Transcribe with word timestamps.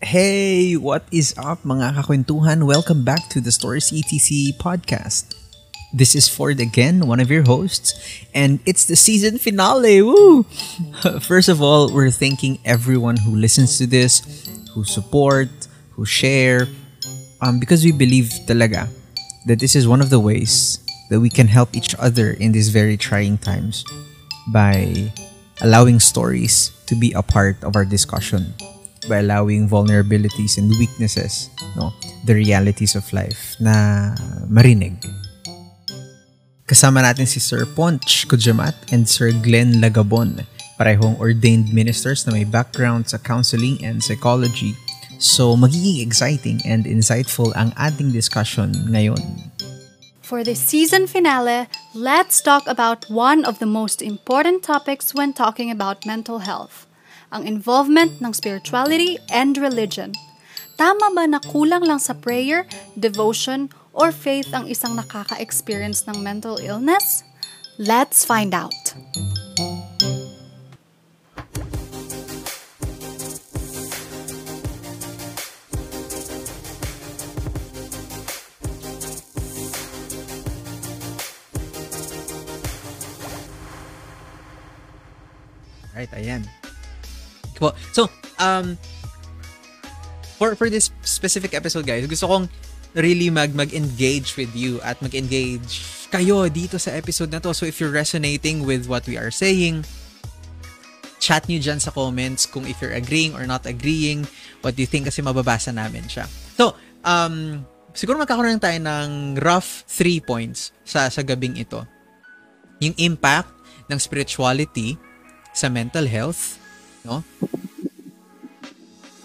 Hey, 0.00 0.80
what 0.80 1.04
is 1.12 1.36
up 1.36 1.60
mga 1.60 1.92
kakwentuhan? 1.92 2.64
Welcome 2.64 3.04
back 3.04 3.28
to 3.36 3.38
the 3.38 3.52
Stories 3.52 3.92
ETC 3.92 4.56
podcast. 4.56 5.36
This 5.92 6.16
is 6.16 6.24
Ford 6.24 6.56
again, 6.56 7.04
one 7.04 7.20
of 7.20 7.28
your 7.28 7.44
hosts, 7.44 7.92
and 8.32 8.64
it's 8.64 8.88
the 8.88 8.96
season 8.96 9.36
finale. 9.36 10.00
Woo! 10.00 10.48
First 11.20 11.52
of 11.52 11.60
all, 11.60 11.92
we're 11.92 12.08
thanking 12.08 12.64
everyone 12.64 13.20
who 13.20 13.36
listens 13.36 13.76
to 13.76 13.84
this, 13.84 14.24
who 14.72 14.88
support, 14.88 15.52
who 15.92 16.08
share, 16.08 16.64
um, 17.44 17.60
because 17.60 17.84
we 17.84 17.92
believe 17.92 18.32
talaga 18.48 18.88
that 19.44 19.60
this 19.60 19.76
is 19.76 19.84
one 19.84 20.00
of 20.00 20.08
the 20.08 20.16
ways 20.16 20.80
that 21.12 21.20
we 21.20 21.28
can 21.28 21.44
help 21.44 21.76
each 21.76 21.92
other 22.00 22.32
in 22.40 22.56
these 22.56 22.72
very 22.72 22.96
trying 22.96 23.36
times 23.36 23.84
by 24.48 25.12
allowing 25.60 26.00
stories 26.00 26.72
to 26.88 26.96
be 26.96 27.12
a 27.12 27.20
part 27.20 27.60
of 27.60 27.76
our 27.76 27.84
discussion 27.84 28.56
by 29.08 29.22
allowing 29.22 29.68
vulnerabilities 29.68 30.58
and 30.58 30.68
weaknesses 30.76 31.48
no 31.76 31.94
the 32.24 32.34
realities 32.34 32.98
of 32.98 33.04
life 33.12 33.56
na 33.60 34.12
marinig 34.50 34.98
Kasama 36.70 37.02
natin 37.02 37.26
si 37.26 37.42
Sir 37.42 37.66
Ponch 37.66 38.30
Kujamat 38.30 38.94
and 38.94 39.02
Sir 39.02 39.34
Glenn 39.34 39.82
Lagabon, 39.82 40.46
parehong 40.78 41.18
ordained 41.18 41.74
ministers 41.74 42.22
na 42.22 42.30
may 42.30 42.46
background 42.46 43.10
sa 43.10 43.18
counseling 43.18 43.82
and 43.82 43.98
psychology. 43.98 44.78
So, 45.18 45.58
magiging 45.58 45.98
exciting 45.98 46.62
and 46.62 46.86
insightful 46.86 47.50
ang 47.58 47.74
ating 47.74 48.14
discussion 48.14 48.70
ngayon. 48.86 49.18
For 50.22 50.46
the 50.46 50.54
season 50.54 51.10
finale, 51.10 51.66
let's 51.90 52.38
talk 52.38 52.62
about 52.70 53.10
one 53.10 53.42
of 53.42 53.58
the 53.58 53.66
most 53.66 53.98
important 53.98 54.62
topics 54.62 55.10
when 55.10 55.34
talking 55.34 55.74
about 55.74 56.06
mental 56.06 56.46
health, 56.46 56.86
ang 57.30 57.46
involvement 57.46 58.18
ng 58.18 58.34
spirituality 58.34 59.18
and 59.30 59.54
religion. 59.56 60.14
Tama 60.74 61.14
ba 61.14 61.24
na 61.30 61.38
kulang 61.38 61.86
lang 61.86 62.02
sa 62.02 62.16
prayer, 62.16 62.66
devotion, 62.98 63.70
or 63.94 64.10
faith 64.10 64.50
ang 64.50 64.66
isang 64.66 64.98
nakaka-experience 64.98 66.06
ng 66.10 66.18
mental 66.22 66.58
illness? 66.58 67.22
Let's 67.78 68.26
find 68.26 68.52
out. 68.52 68.74
Right, 86.00 86.08
ayan. 86.16 86.59
Po. 87.60 87.76
So, 87.92 88.08
um, 88.40 88.80
for 90.40 90.56
for 90.56 90.72
this 90.72 90.88
specific 91.04 91.52
episode, 91.52 91.84
guys, 91.84 92.08
gusto 92.08 92.26
kong 92.26 92.48
really 92.96 93.28
mag 93.28 93.52
mag-engage 93.52 94.34
with 94.34 94.50
you 94.56 94.80
at 94.82 94.98
mag-engage 95.04 95.84
kayo 96.10 96.50
dito 96.50 96.80
sa 96.80 96.90
episode 96.96 97.30
na 97.30 97.38
to. 97.38 97.52
So, 97.52 97.68
if 97.68 97.78
you're 97.78 97.94
resonating 97.94 98.66
with 98.66 98.88
what 98.88 99.06
we 99.06 99.14
are 99.20 99.30
saying, 99.30 99.86
chat 101.20 101.46
nyo 101.46 101.60
dyan 101.60 101.78
sa 101.78 101.92
comments 101.92 102.48
kung 102.48 102.64
if 102.64 102.80
you're 102.80 102.96
agreeing 102.96 103.36
or 103.36 103.44
not 103.44 103.68
agreeing, 103.68 104.24
what 104.64 104.74
do 104.74 104.82
you 104.82 104.88
think 104.88 105.06
kasi 105.06 105.20
mababasa 105.20 105.70
namin 105.70 106.08
siya. 106.08 106.26
So, 106.56 106.74
um, 107.04 107.62
siguro 107.92 108.18
magkakaroon 108.18 108.58
tayo 108.58 108.80
ng 108.80 109.38
rough 109.38 109.84
three 109.86 110.18
points 110.18 110.72
sa, 110.82 111.06
sa 111.12 111.20
gabing 111.20 111.60
ito. 111.60 111.84
Yung 112.80 112.96
impact 112.96 113.52
ng 113.92 114.00
spirituality 114.00 114.96
sa 115.52 115.68
mental 115.68 116.08
health, 116.08 116.59
no? 117.04 117.24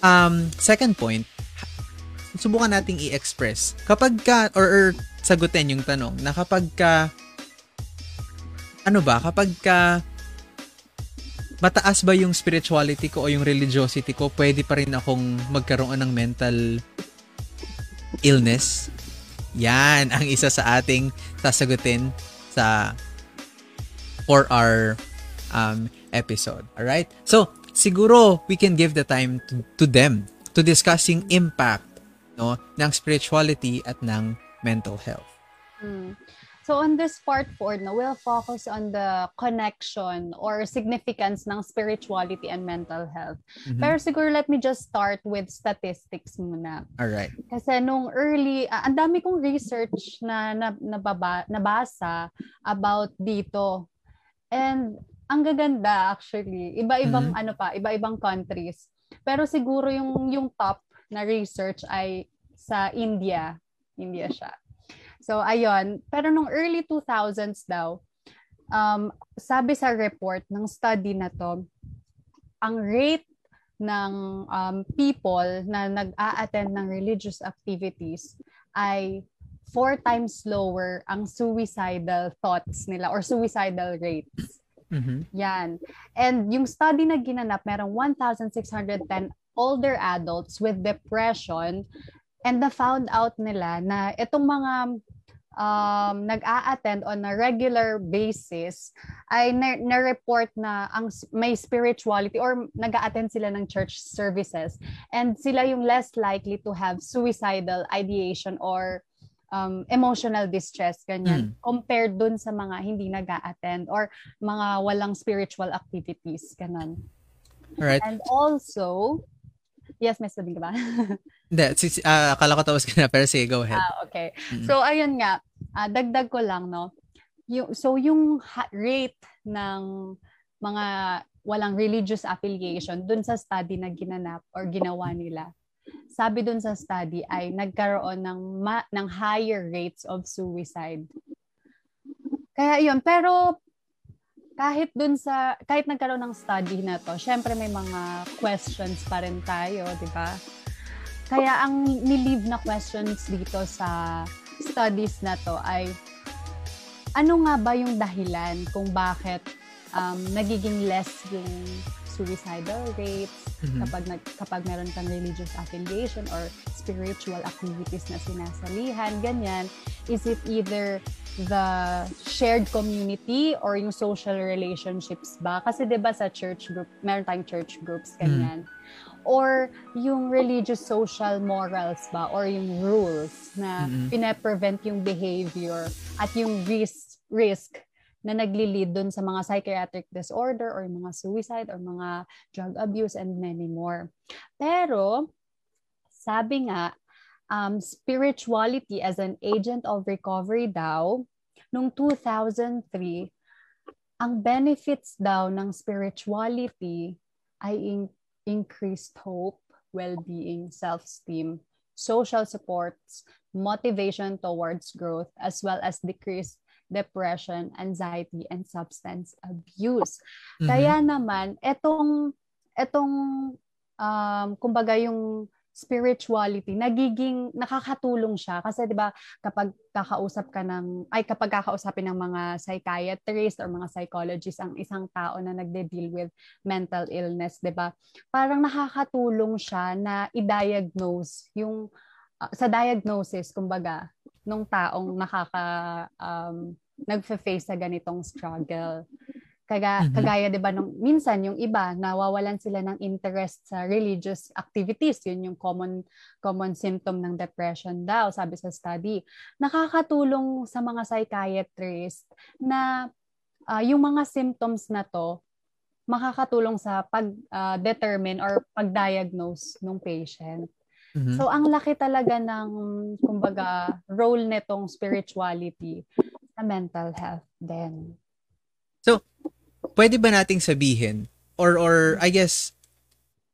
Um, 0.06 0.54
second 0.62 0.96
point, 1.00 1.26
subukan 2.38 2.70
nating 2.70 3.02
i-express. 3.10 3.74
Kapag 3.90 4.22
ka, 4.22 4.54
or, 4.54 4.68
or 4.68 4.86
sagutin 5.26 5.74
yung 5.74 5.82
tanong, 5.82 6.20
na 6.22 6.30
kapag 6.30 6.70
ka, 6.78 7.10
ano 8.86 9.02
ba, 9.02 9.18
kapag 9.18 9.50
ka, 9.66 10.06
mataas 11.64 12.04
ba 12.06 12.14
yung 12.14 12.36
spirituality 12.36 13.10
ko 13.10 13.26
o 13.26 13.32
yung 13.32 13.42
religiosity 13.42 14.14
ko, 14.14 14.30
pwede 14.36 14.62
pa 14.62 14.78
rin 14.78 14.94
akong 14.94 15.40
magkaroon 15.50 15.98
ng 15.98 16.12
mental 16.12 16.78
illness? 18.22 18.94
Yan 19.56 20.12
ang 20.12 20.28
isa 20.28 20.52
sa 20.52 20.78
ating 20.78 21.10
sasagutin 21.40 22.12
sa 22.52 22.92
for 24.28 24.46
our 24.52 25.00
um, 25.56 25.88
episode. 26.12 26.68
Alright? 26.76 27.08
So, 27.24 27.50
siguro 27.76 28.42
we 28.48 28.56
can 28.56 28.74
give 28.74 28.96
the 28.96 29.04
time 29.04 29.44
to, 29.52 29.62
to 29.78 29.86
them 29.86 30.26
to 30.56 30.64
discussing 30.64 31.28
impact 31.30 31.84
no 32.40 32.56
ng 32.80 32.92
spirituality 32.96 33.84
at 33.86 34.00
ng 34.02 34.34
mental 34.64 34.98
health. 34.98 35.28
Mm. 35.84 36.16
So 36.66 36.82
on 36.82 36.98
this 36.98 37.22
part 37.22 37.46
4, 37.62 37.78
no, 37.86 37.94
we'll 37.94 38.18
focus 38.26 38.66
on 38.66 38.90
the 38.90 39.30
connection 39.38 40.34
or 40.34 40.66
significance 40.66 41.46
ng 41.46 41.62
spirituality 41.62 42.50
and 42.50 42.66
mental 42.66 43.06
health. 43.06 43.38
Mhm. 43.70 43.78
Pero 43.78 44.02
siguro 44.02 44.34
let 44.34 44.50
me 44.50 44.58
just 44.58 44.90
start 44.90 45.22
with 45.22 45.54
statistics 45.54 46.42
muna. 46.42 46.90
Alright. 46.98 47.30
Kasi 47.54 47.86
nung 47.86 48.10
early, 48.10 48.66
ah, 48.74 48.82
ang 48.82 48.98
dami 48.98 49.22
kong 49.22 49.46
research 49.46 50.18
na, 50.26 50.58
na 50.58 50.74
nababa, 50.82 51.46
nabasa 51.46 52.34
about 52.66 53.14
dito. 53.22 53.86
And 54.50 54.98
ang 55.26 55.42
gaganda 55.42 56.14
actually. 56.14 56.78
Iba-ibang 56.78 57.34
Mhm. 57.34 57.40
ano 57.40 57.52
pa, 57.58 57.74
iba-ibang 57.74 58.18
countries. 58.18 58.90
Pero 59.26 59.46
siguro 59.46 59.90
yung 59.90 60.30
yung 60.30 60.48
top 60.54 60.82
na 61.10 61.26
research 61.26 61.86
ay 61.90 62.30
sa 62.54 62.90
India. 62.94 63.58
India 63.96 64.30
siya. 64.30 64.54
So 65.22 65.42
ayun, 65.42 66.02
pero 66.10 66.30
nung 66.30 66.50
early 66.50 66.86
2000s 66.86 67.66
daw, 67.66 68.02
um, 68.70 69.10
sabi 69.38 69.74
sa 69.74 69.94
report 69.94 70.46
ng 70.50 70.66
study 70.70 71.18
na 71.18 71.30
to, 71.34 71.66
ang 72.62 72.76
rate 72.82 73.26
ng 73.78 74.14
um, 74.48 74.78
people 74.96 75.66
na 75.68 75.92
nag-a-attend 75.92 76.72
ng 76.72 76.88
religious 76.88 77.44
activities 77.44 78.40
ay 78.72 79.26
four 79.74 80.00
times 80.00 80.48
lower 80.48 81.04
ang 81.10 81.28
suicidal 81.28 82.32
thoughts 82.40 82.88
nila 82.88 83.12
or 83.12 83.20
suicidal 83.20 84.00
rates. 84.00 84.64
Mhm. 84.92 85.26
Yan. 85.34 85.82
And 86.14 86.54
yung 86.54 86.70
study 86.70 87.06
na 87.06 87.18
ginanap, 87.18 87.66
merong 87.66 87.92
1,610 87.92 89.34
older 89.56 89.96
adults 89.98 90.60
with 90.60 90.84
depression 90.84 91.88
and 92.46 92.62
na 92.62 92.70
found 92.70 93.10
out 93.10 93.34
nila 93.42 93.82
na 93.82 94.14
itong 94.20 94.46
mga 94.46 94.74
um, 95.56 96.28
nag-a-attend 96.28 97.04
on 97.04 97.24
a 97.26 97.34
regular 97.34 97.98
basis 97.98 98.92
ay 99.32 99.56
na- 99.56 99.80
na-report 99.80 100.52
na 100.54 100.92
ang 100.94 101.10
may 101.32 101.56
spirituality 101.56 102.38
or 102.38 102.68
nag-a-attend 102.76 103.32
sila 103.32 103.50
ng 103.50 103.66
church 103.66 103.98
services 103.98 104.78
and 105.16 105.40
sila 105.40 105.64
yung 105.66 105.82
less 105.82 106.14
likely 106.20 106.60
to 106.60 106.76
have 106.76 107.02
suicidal 107.02 107.88
ideation 107.90 108.60
or 108.62 109.02
um, 109.56 109.88
emotional 109.88 110.52
distress, 110.52 111.08
ganyan, 111.08 111.56
compared 111.64 112.20
dun 112.20 112.36
sa 112.36 112.52
mga 112.52 112.76
hindi 112.84 113.08
nag-a-attend 113.08 113.88
or 113.88 114.12
mga 114.44 114.84
walang 114.84 115.16
spiritual 115.16 115.72
activities, 115.72 116.52
ganun. 116.60 117.00
Alright. 117.80 118.04
And 118.04 118.20
also, 118.28 119.20
yes, 120.04 120.20
may 120.20 120.28
sabihin 120.28 120.60
ka 120.60 120.64
ba? 120.64 120.72
Hindi, 121.52 121.66
si, 121.78 122.02
ah, 122.04 122.34
akala 122.36 122.58
ko 122.58 122.64
tapos 122.66 122.88
ka 122.88 122.94
na, 122.98 123.08
pero 123.12 123.30
sige, 123.30 123.46
go 123.46 123.64
ahead. 123.64 123.80
ah, 123.80 124.04
okay. 124.08 124.34
Mm. 124.52 124.66
So, 124.66 124.82
ayun 124.82 125.14
nga, 125.20 125.40
ah, 125.76 125.88
dagdag 125.88 126.28
ko 126.32 126.40
lang, 126.42 126.72
no? 126.72 126.92
Yung, 127.52 127.76
so, 127.78 127.96
yung 127.96 128.42
rate 128.74 129.20
ng 129.46 130.16
mga 130.58 130.86
walang 131.46 131.78
religious 131.78 132.26
affiliation 132.26 133.06
dun 133.06 133.22
sa 133.22 133.38
study 133.38 133.78
na 133.78 133.94
ginanap 133.94 134.42
or 134.58 134.66
ginawa 134.66 135.14
nila, 135.14 135.54
sabi 136.16 136.42
dun 136.42 136.64
sa 136.64 136.74
study 136.74 137.22
ay 137.28 137.52
nagkaroon 137.52 138.24
ng, 138.24 138.40
ma- 138.64 138.88
ng 138.90 139.08
higher 139.08 139.68
rates 139.68 140.08
of 140.08 140.24
suicide. 140.24 141.04
Kaya 142.56 142.80
yun, 142.80 143.04
pero 143.04 143.60
kahit 144.56 144.96
dun 144.96 145.20
sa, 145.20 145.60
kahit 145.68 145.84
nagkaroon 145.84 146.24
ng 146.24 146.32
study 146.32 146.80
na 146.80 146.96
to, 147.04 147.20
syempre 147.20 147.52
may 147.60 147.68
mga 147.68 148.24
questions 148.40 149.04
pa 149.12 149.20
rin 149.20 149.44
tayo, 149.44 149.84
di 150.00 150.08
ba? 150.16 150.32
Kaya 151.28 151.68
ang 151.68 151.84
nilive 151.84 152.48
na 152.48 152.62
questions 152.64 153.28
dito 153.28 153.66
sa 153.68 154.24
studies 154.62 155.20
na 155.20 155.36
to 155.44 155.60
ay 155.68 155.92
ano 157.18 157.44
nga 157.44 157.56
ba 157.60 157.74
yung 157.76 158.00
dahilan 158.00 158.64
kung 158.72 158.88
bakit 158.96 159.44
um, 159.92 160.20
nagiging 160.32 160.88
less 160.88 161.24
yung 161.32 161.50
suicidal 162.08 162.84
rates 162.96 163.45
Mhm. 163.66 163.80
kapag 163.86 164.04
nag, 164.06 164.22
kapag 164.38 164.62
meron 164.70 164.90
kang 164.94 165.08
religious 165.10 165.50
affiliation 165.58 166.26
or 166.30 166.48
spiritual 166.72 167.42
activities 167.42 168.06
na 168.14 168.18
sinasalihan, 168.22 169.12
ganyan. 169.20 169.66
Is 170.06 170.30
it 170.30 170.38
either 170.46 171.02
the 171.50 171.68
shared 172.24 172.70
community 172.72 173.58
or 173.60 173.76
yung 173.76 173.92
social 173.92 174.38
relationships 174.38 175.36
ba? 175.42 175.60
Kasi 175.66 175.84
'di 175.84 175.98
ba 175.98 176.14
sa 176.14 176.30
church 176.30 176.70
group, 176.70 176.88
meron 177.02 177.26
tayong 177.26 177.48
church 177.50 177.82
groups 177.82 178.14
ganyan. 178.22 178.64
or 179.26 179.74
yung 179.98 180.30
religious 180.30 180.78
social 180.78 181.42
morals 181.42 181.98
ba 182.14 182.30
or 182.30 182.46
yung 182.46 182.78
rules 182.78 183.50
na 183.58 183.90
Mm-mm. 183.90 184.14
pine-prevent 184.14 184.86
yung 184.86 185.02
behavior 185.02 185.90
at 186.22 186.30
yung 186.38 186.62
risk 186.70 187.18
risk 187.34 187.82
na 188.26 188.34
nagli-lead 188.34 188.90
dun 188.90 189.14
sa 189.14 189.22
mga 189.22 189.46
psychiatric 189.46 190.10
disorder 190.10 190.74
or 190.74 190.90
mga 190.90 191.14
suicide 191.14 191.70
or 191.70 191.78
mga 191.78 192.26
drug 192.50 192.74
abuse 192.82 193.14
and 193.14 193.38
many 193.38 193.70
more. 193.70 194.10
Pero 194.58 195.30
sabi 196.10 196.66
nga 196.66 196.98
um, 197.54 197.78
spirituality 197.78 199.06
as 199.06 199.22
an 199.22 199.38
agent 199.46 199.86
of 199.86 200.10
recovery 200.10 200.66
daw 200.66 201.22
nung 201.70 201.94
2003 201.94 202.82
ang 204.18 204.42
benefits 204.42 205.14
daw 205.22 205.52
ng 205.54 205.70
spirituality 205.70 207.20
ay 207.62 207.78
in- 207.78 208.14
increased 208.50 209.14
hope, 209.22 209.62
well-being, 209.94 210.72
self-esteem, 210.72 211.60
social 211.94 212.48
supports, 212.48 213.28
motivation 213.52 214.40
towards 214.40 214.96
growth, 214.96 215.32
as 215.40 215.60
well 215.64 215.80
as 215.84 216.00
decreased 216.00 216.60
depression, 216.92 217.74
anxiety, 217.80 218.46
and 218.54 218.66
substance 218.68 219.34
abuse. 219.42 220.22
Mhm. 220.62 220.68
Kaya 220.70 220.96
naman, 221.02 221.58
etong, 221.62 222.34
etong, 222.78 223.14
um, 223.98 224.50
kumbaga 224.60 224.94
yung 225.00 225.50
spirituality, 225.76 226.72
nagiging, 226.72 227.52
nakakatulong 227.52 228.40
siya. 228.40 228.64
Kasi 228.64 228.88
di 228.88 228.96
ba 228.96 229.12
kapag 229.44 229.76
kakausap 229.92 230.48
ka 230.48 230.64
ng, 230.64 231.12
ay 231.12 231.28
kapag 231.28 231.52
kakausapin 231.52 232.08
ng 232.08 232.16
mga 232.16 232.42
psychiatrist 232.64 233.60
or 233.60 233.68
mga 233.68 233.92
psychologist 233.92 234.64
ang 234.64 234.72
isang 234.80 235.12
tao 235.12 235.36
na 235.44 235.52
nagde-deal 235.52 236.16
with 236.16 236.32
mental 236.64 237.04
illness, 237.12 237.60
di 237.60 237.76
ba? 237.76 237.92
Parang 238.32 238.64
nakakatulong 238.64 239.60
siya 239.60 240.00
na 240.00 240.32
i-diagnose 240.32 241.52
yung, 241.60 241.92
uh, 242.40 242.52
sa 242.56 242.72
diagnosis, 242.72 243.52
kumbaga, 243.52 244.15
nung 244.48 244.64
taong 244.70 245.18
nakaka, 245.18 245.66
um, 246.22 246.74
nagfe-face 247.06 247.68
sa 247.70 247.76
ganitong 247.76 248.24
struggle. 248.24 249.04
Kaga, 249.66 250.06
Mhm. 250.06 250.14
Kagaya 250.14 250.46
'di 250.54 250.62
ba 250.62 250.70
nung 250.70 250.94
minsan 251.02 251.42
yung 251.42 251.58
iba 251.58 251.98
nawawalan 251.98 252.62
sila 252.62 252.86
ng 252.86 253.02
interest 253.02 253.66
sa 253.66 253.90
religious 253.90 254.54
activities, 254.54 255.26
yun 255.26 255.50
yung 255.50 255.58
common 255.58 256.06
common 256.38 256.78
symptom 256.78 257.18
ng 257.18 257.34
depression 257.34 258.06
daw 258.06 258.30
sabi 258.30 258.62
sa 258.62 258.70
study. 258.70 259.26
Nakakatulong 259.58 260.70
sa 260.70 260.86
mga 260.86 261.02
psychiatrist 261.10 262.30
na 262.62 263.10
ah, 263.66 263.84
yung 263.86 264.02
mga 264.06 264.24
symptoms 264.30 264.90
na 264.94 265.02
to 265.06 265.42
makakatulong 266.06 266.78
sa 266.78 267.02
pag-determine 267.10 268.38
or 268.42 268.66
pag-diagnose 268.78 269.82
ng 269.82 269.98
patient. 269.98 270.70
Mhm. 271.16 271.40
So 271.40 271.48
ang 271.48 271.72
laki 271.72 271.96
talaga 271.96 272.36
ng 272.38 272.70
kumbaga 273.24 273.98
role 274.12 274.44
nitong 274.46 274.92
spirituality 274.92 276.04
sa 276.54 276.62
mental 276.62 277.16
health 277.16 277.48
din. 277.58 278.14
pwede 279.96 280.20
ba 280.20 280.30
nating 280.30 280.60
sabihin 280.60 281.26
or 281.56 281.80
or 281.80 282.20
I 282.20 282.30
guess 282.30 282.76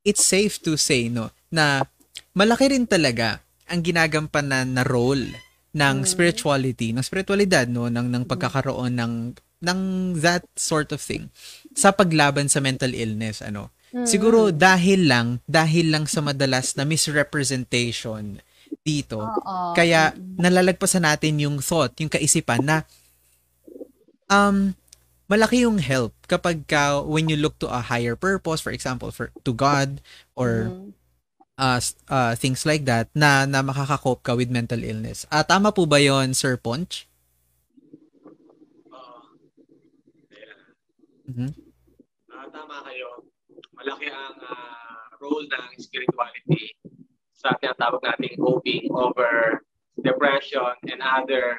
it's 0.01 0.25
safe 0.25 0.57
to 0.65 0.75
say 0.75 1.07
no 1.07 1.29
na 1.53 1.85
malaki 2.33 2.73
rin 2.73 2.89
talaga 2.89 3.39
ang 3.69 3.85
ginagampanan 3.85 4.75
na 4.75 4.83
role 4.83 5.23
ng 5.71 6.03
Mm. 6.03 6.07
spirituality, 6.09 6.91
ng 6.91 7.05
spiritualidad 7.05 7.69
no 7.71 7.87
ng 7.87 8.09
ng 8.11 8.23
pagkakaroon 8.27 8.91
ng 8.91 9.13
ng 9.61 9.79
that 10.19 10.43
sort 10.57 10.91
of 10.91 10.99
thing 10.99 11.29
sa 11.77 11.93
paglaban 11.95 12.49
sa 12.51 12.59
mental 12.59 12.91
illness 12.91 13.39
ano. 13.39 13.71
Siguro 14.07 14.55
dahil 14.55 15.11
lang 15.11 15.43
dahil 15.43 15.91
lang 15.91 16.07
sa 16.07 16.23
madalas 16.23 16.79
na 16.79 16.87
misrepresentation 16.87 18.39
dito. 18.81 19.19
Oo. 19.27 19.75
Kaya 19.75 20.15
nalalagpasan 20.39 21.03
natin 21.03 21.37
yung 21.43 21.59
thought, 21.59 21.93
yung 21.99 22.09
kaisipan 22.09 22.63
na 22.63 22.77
um 24.31 24.71
malaki 25.27 25.63
yung 25.63 25.79
help 25.79 26.11
kapag 26.27 26.63
ka 26.67 26.99
when 27.03 27.27
you 27.31 27.35
look 27.39 27.55
to 27.59 27.67
a 27.67 27.79
higher 27.83 28.15
purpose, 28.15 28.59
for 28.63 28.71
example, 28.71 29.11
for 29.11 29.31
to 29.43 29.51
God 29.55 29.99
or 30.35 30.71
Mm. 30.71 30.91
uh, 31.59 31.79
uh, 32.11 32.33
things 32.35 32.65
like 32.67 32.83
that 32.87 33.07
na 33.15 33.45
na 33.47 33.63
makakakope 33.63 34.23
ka 34.23 34.33
with 34.35 34.51
mental 34.51 34.81
illness. 34.83 35.23
Ah, 35.31 35.43
tama 35.45 35.71
po 35.71 35.87
ba 35.87 35.99
'yon, 36.03 36.31
Sir 36.35 36.55
Ponch? 36.59 37.07
Mhm. 41.27 41.53
Ah, 42.33 42.47
tama 42.51 42.83
kayo. 42.83 43.20
Malaki 43.81 44.13
ang 44.13 44.37
ah, 44.45 45.09
role 45.17 45.49
ng 45.49 45.73
spirituality 45.81 46.69
sa 47.33 47.57
tinatawag 47.57 47.97
nating 48.05 48.37
coping 48.37 48.85
over 48.93 49.57
depression 49.97 50.77
and 50.85 51.01
other 51.01 51.57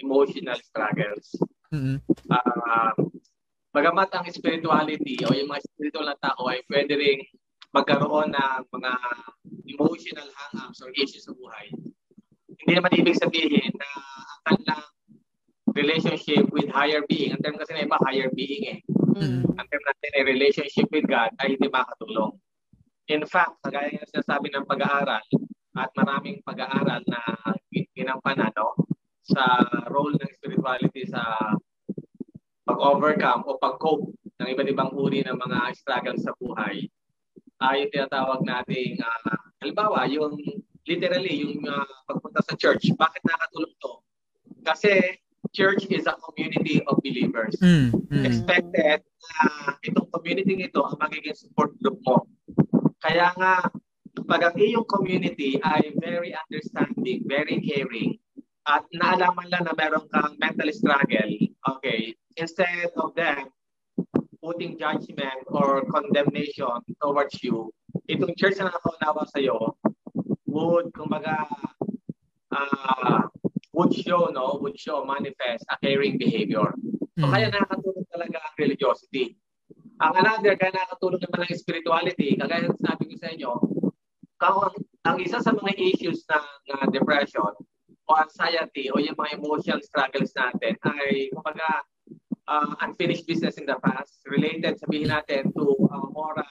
emotional 0.00 0.56
struggles. 0.64 1.36
Mhm. 1.68 2.00
Ah, 2.32 2.96
bagamat 3.76 4.08
ang 4.16 4.24
spirituality 4.32 5.20
o 5.28 5.36
yung 5.36 5.52
mga 5.52 5.68
spiritual 5.68 6.08
na 6.08 6.16
tao 6.16 6.48
ay 6.48 6.64
pwede 6.72 6.96
ring 6.96 7.20
magkaroon 7.76 8.32
ng 8.32 8.64
mga 8.72 8.92
emotional 9.68 10.24
hang-ups 10.24 10.80
or 10.80 10.88
issues 10.96 11.28
sa 11.28 11.36
buhay. 11.36 11.68
Hindi 12.64 12.72
naman 12.80 12.96
ibig 12.96 13.20
sabihin 13.20 13.76
na 13.76 13.88
ang 13.92 14.40
kanilang 14.56 14.84
relationship 15.76 16.48
with 16.48 16.72
higher 16.72 17.04
being, 17.04 17.36
ang 17.36 17.44
term 17.44 17.60
kasi 17.60 17.76
na 17.76 17.84
iba, 17.84 18.00
higher 18.08 18.32
being 18.32 18.64
eh, 18.72 18.78
Mm. 19.08 19.42
ang 19.56 19.66
term 19.72 19.84
natin 19.84 20.10
ay 20.16 20.22
relationship 20.26 20.86
with 20.92 21.08
God 21.08 21.32
ay 21.40 21.56
hindi 21.56 21.68
makatulong. 21.68 22.36
In 23.08 23.24
fact, 23.24 23.56
kagaya 23.64 23.96
ng 23.96 24.10
sinasabi 24.12 24.52
ng 24.52 24.68
pag-aaral 24.68 25.24
at 25.78 25.90
maraming 25.96 26.44
pag-aaral 26.44 27.00
na 27.08 27.20
ginampanan 27.96 28.52
no, 28.54 28.76
sa 29.24 29.64
role 29.88 30.12
ng 30.16 30.32
spirituality 30.36 31.08
sa 31.08 31.22
pag-overcome 32.68 33.48
o 33.48 33.56
pag-cope 33.56 34.12
ng 34.38 34.48
iba't 34.52 34.68
ibang 34.70 34.92
uri 34.92 35.24
ng 35.24 35.34
mga 35.34 35.58
struggle 35.74 36.18
sa 36.20 36.36
buhay 36.36 36.84
ay 37.58 37.90
tinatawag 37.90 38.44
nating 38.44 39.00
ah, 39.02 39.40
halimbawa 39.58 40.06
yung 40.06 40.36
literally 40.86 41.42
yung 41.42 41.58
ah, 41.66 41.88
pagpunta 42.06 42.44
sa 42.44 42.54
church 42.54 42.92
bakit 42.94 43.24
nakatulong 43.26 43.74
to 43.82 43.92
kasi 44.62 45.18
church 45.52 45.86
is 45.90 46.06
a 46.06 46.14
community 46.22 46.82
of 46.86 47.00
believers 47.02 47.56
Mm, 47.58 47.90
mm. 47.90 48.24
expected 48.24 49.00
na 49.02 49.40
itong 49.82 50.08
community 50.12 50.54
ito 50.60 50.84
ang 50.84 50.98
magiging 51.00 51.36
support 51.36 51.72
group 51.80 51.98
mo. 52.04 52.26
Kaya 53.02 53.32
nga, 53.38 53.66
pag 54.26 54.42
ang 54.44 54.56
iyong 54.58 54.86
community 54.86 55.56
ay 55.62 55.94
very 55.98 56.34
understanding, 56.34 57.24
very 57.26 57.58
caring, 57.62 58.18
at 58.68 58.84
naalaman 58.92 59.48
lang 59.48 59.64
na 59.64 59.74
meron 59.74 60.04
kang 60.12 60.36
mental 60.36 60.68
struggle, 60.74 61.32
okay, 61.64 62.12
instead 62.36 62.92
of 63.00 63.16
them 63.16 63.48
putting 64.44 64.76
judgment 64.76 65.40
or 65.48 65.82
condemnation 65.88 66.78
towards 67.00 67.40
you, 67.40 67.72
itong 68.10 68.36
church 68.36 68.60
na 68.60 68.68
nakaunawa 68.68 69.24
sa'yo 69.32 69.74
would, 70.46 70.92
kumbaga, 70.92 71.48
ah 72.52 73.28
would 73.78 73.94
show, 73.94 74.26
no, 74.34 74.58
would 74.58 74.74
show, 74.74 75.06
manifest 75.06 75.62
a 75.70 75.78
caring 75.78 76.18
behavior. 76.18 76.74
So 77.14 77.26
Mm. 77.26 77.34
kaya 77.34 77.46
nakakatulong 77.54 78.06
talaga 78.10 78.38
ang 78.42 78.54
religiosity. 78.58 79.38
Ang 80.02 80.14
another, 80.18 80.54
kaya 80.58 80.74
nakakatulong 80.74 81.22
naman 81.22 81.46
ang 81.46 81.54
spirituality, 81.54 82.34
kagaya 82.34 82.66
ng 82.66 82.78
sabi 82.82 83.02
ko 83.10 83.14
sa 83.18 83.28
inyo, 83.34 83.52
ang 85.08 85.16
isa 85.18 85.38
sa 85.42 85.50
mga 85.50 85.74
issues 85.78 86.22
ng 86.30 86.46
uh, 86.78 86.86
depression 86.94 87.50
o 88.08 88.10
anxiety 88.16 88.88
o 88.94 89.02
yung 89.02 89.18
mga 89.18 89.40
emotional 89.40 89.82
struggles 89.82 90.30
natin 90.38 90.78
ay 90.86 91.28
kumbaga 91.34 91.82
uh, 92.46 92.72
unfinished 92.86 93.26
business 93.26 93.58
in 93.58 93.66
the 93.66 93.76
past 93.84 94.22
related 94.30 94.78
sabihin 94.80 95.12
natin 95.12 95.50
to 95.52 95.76
uh, 95.92 96.06
moral 96.14 96.46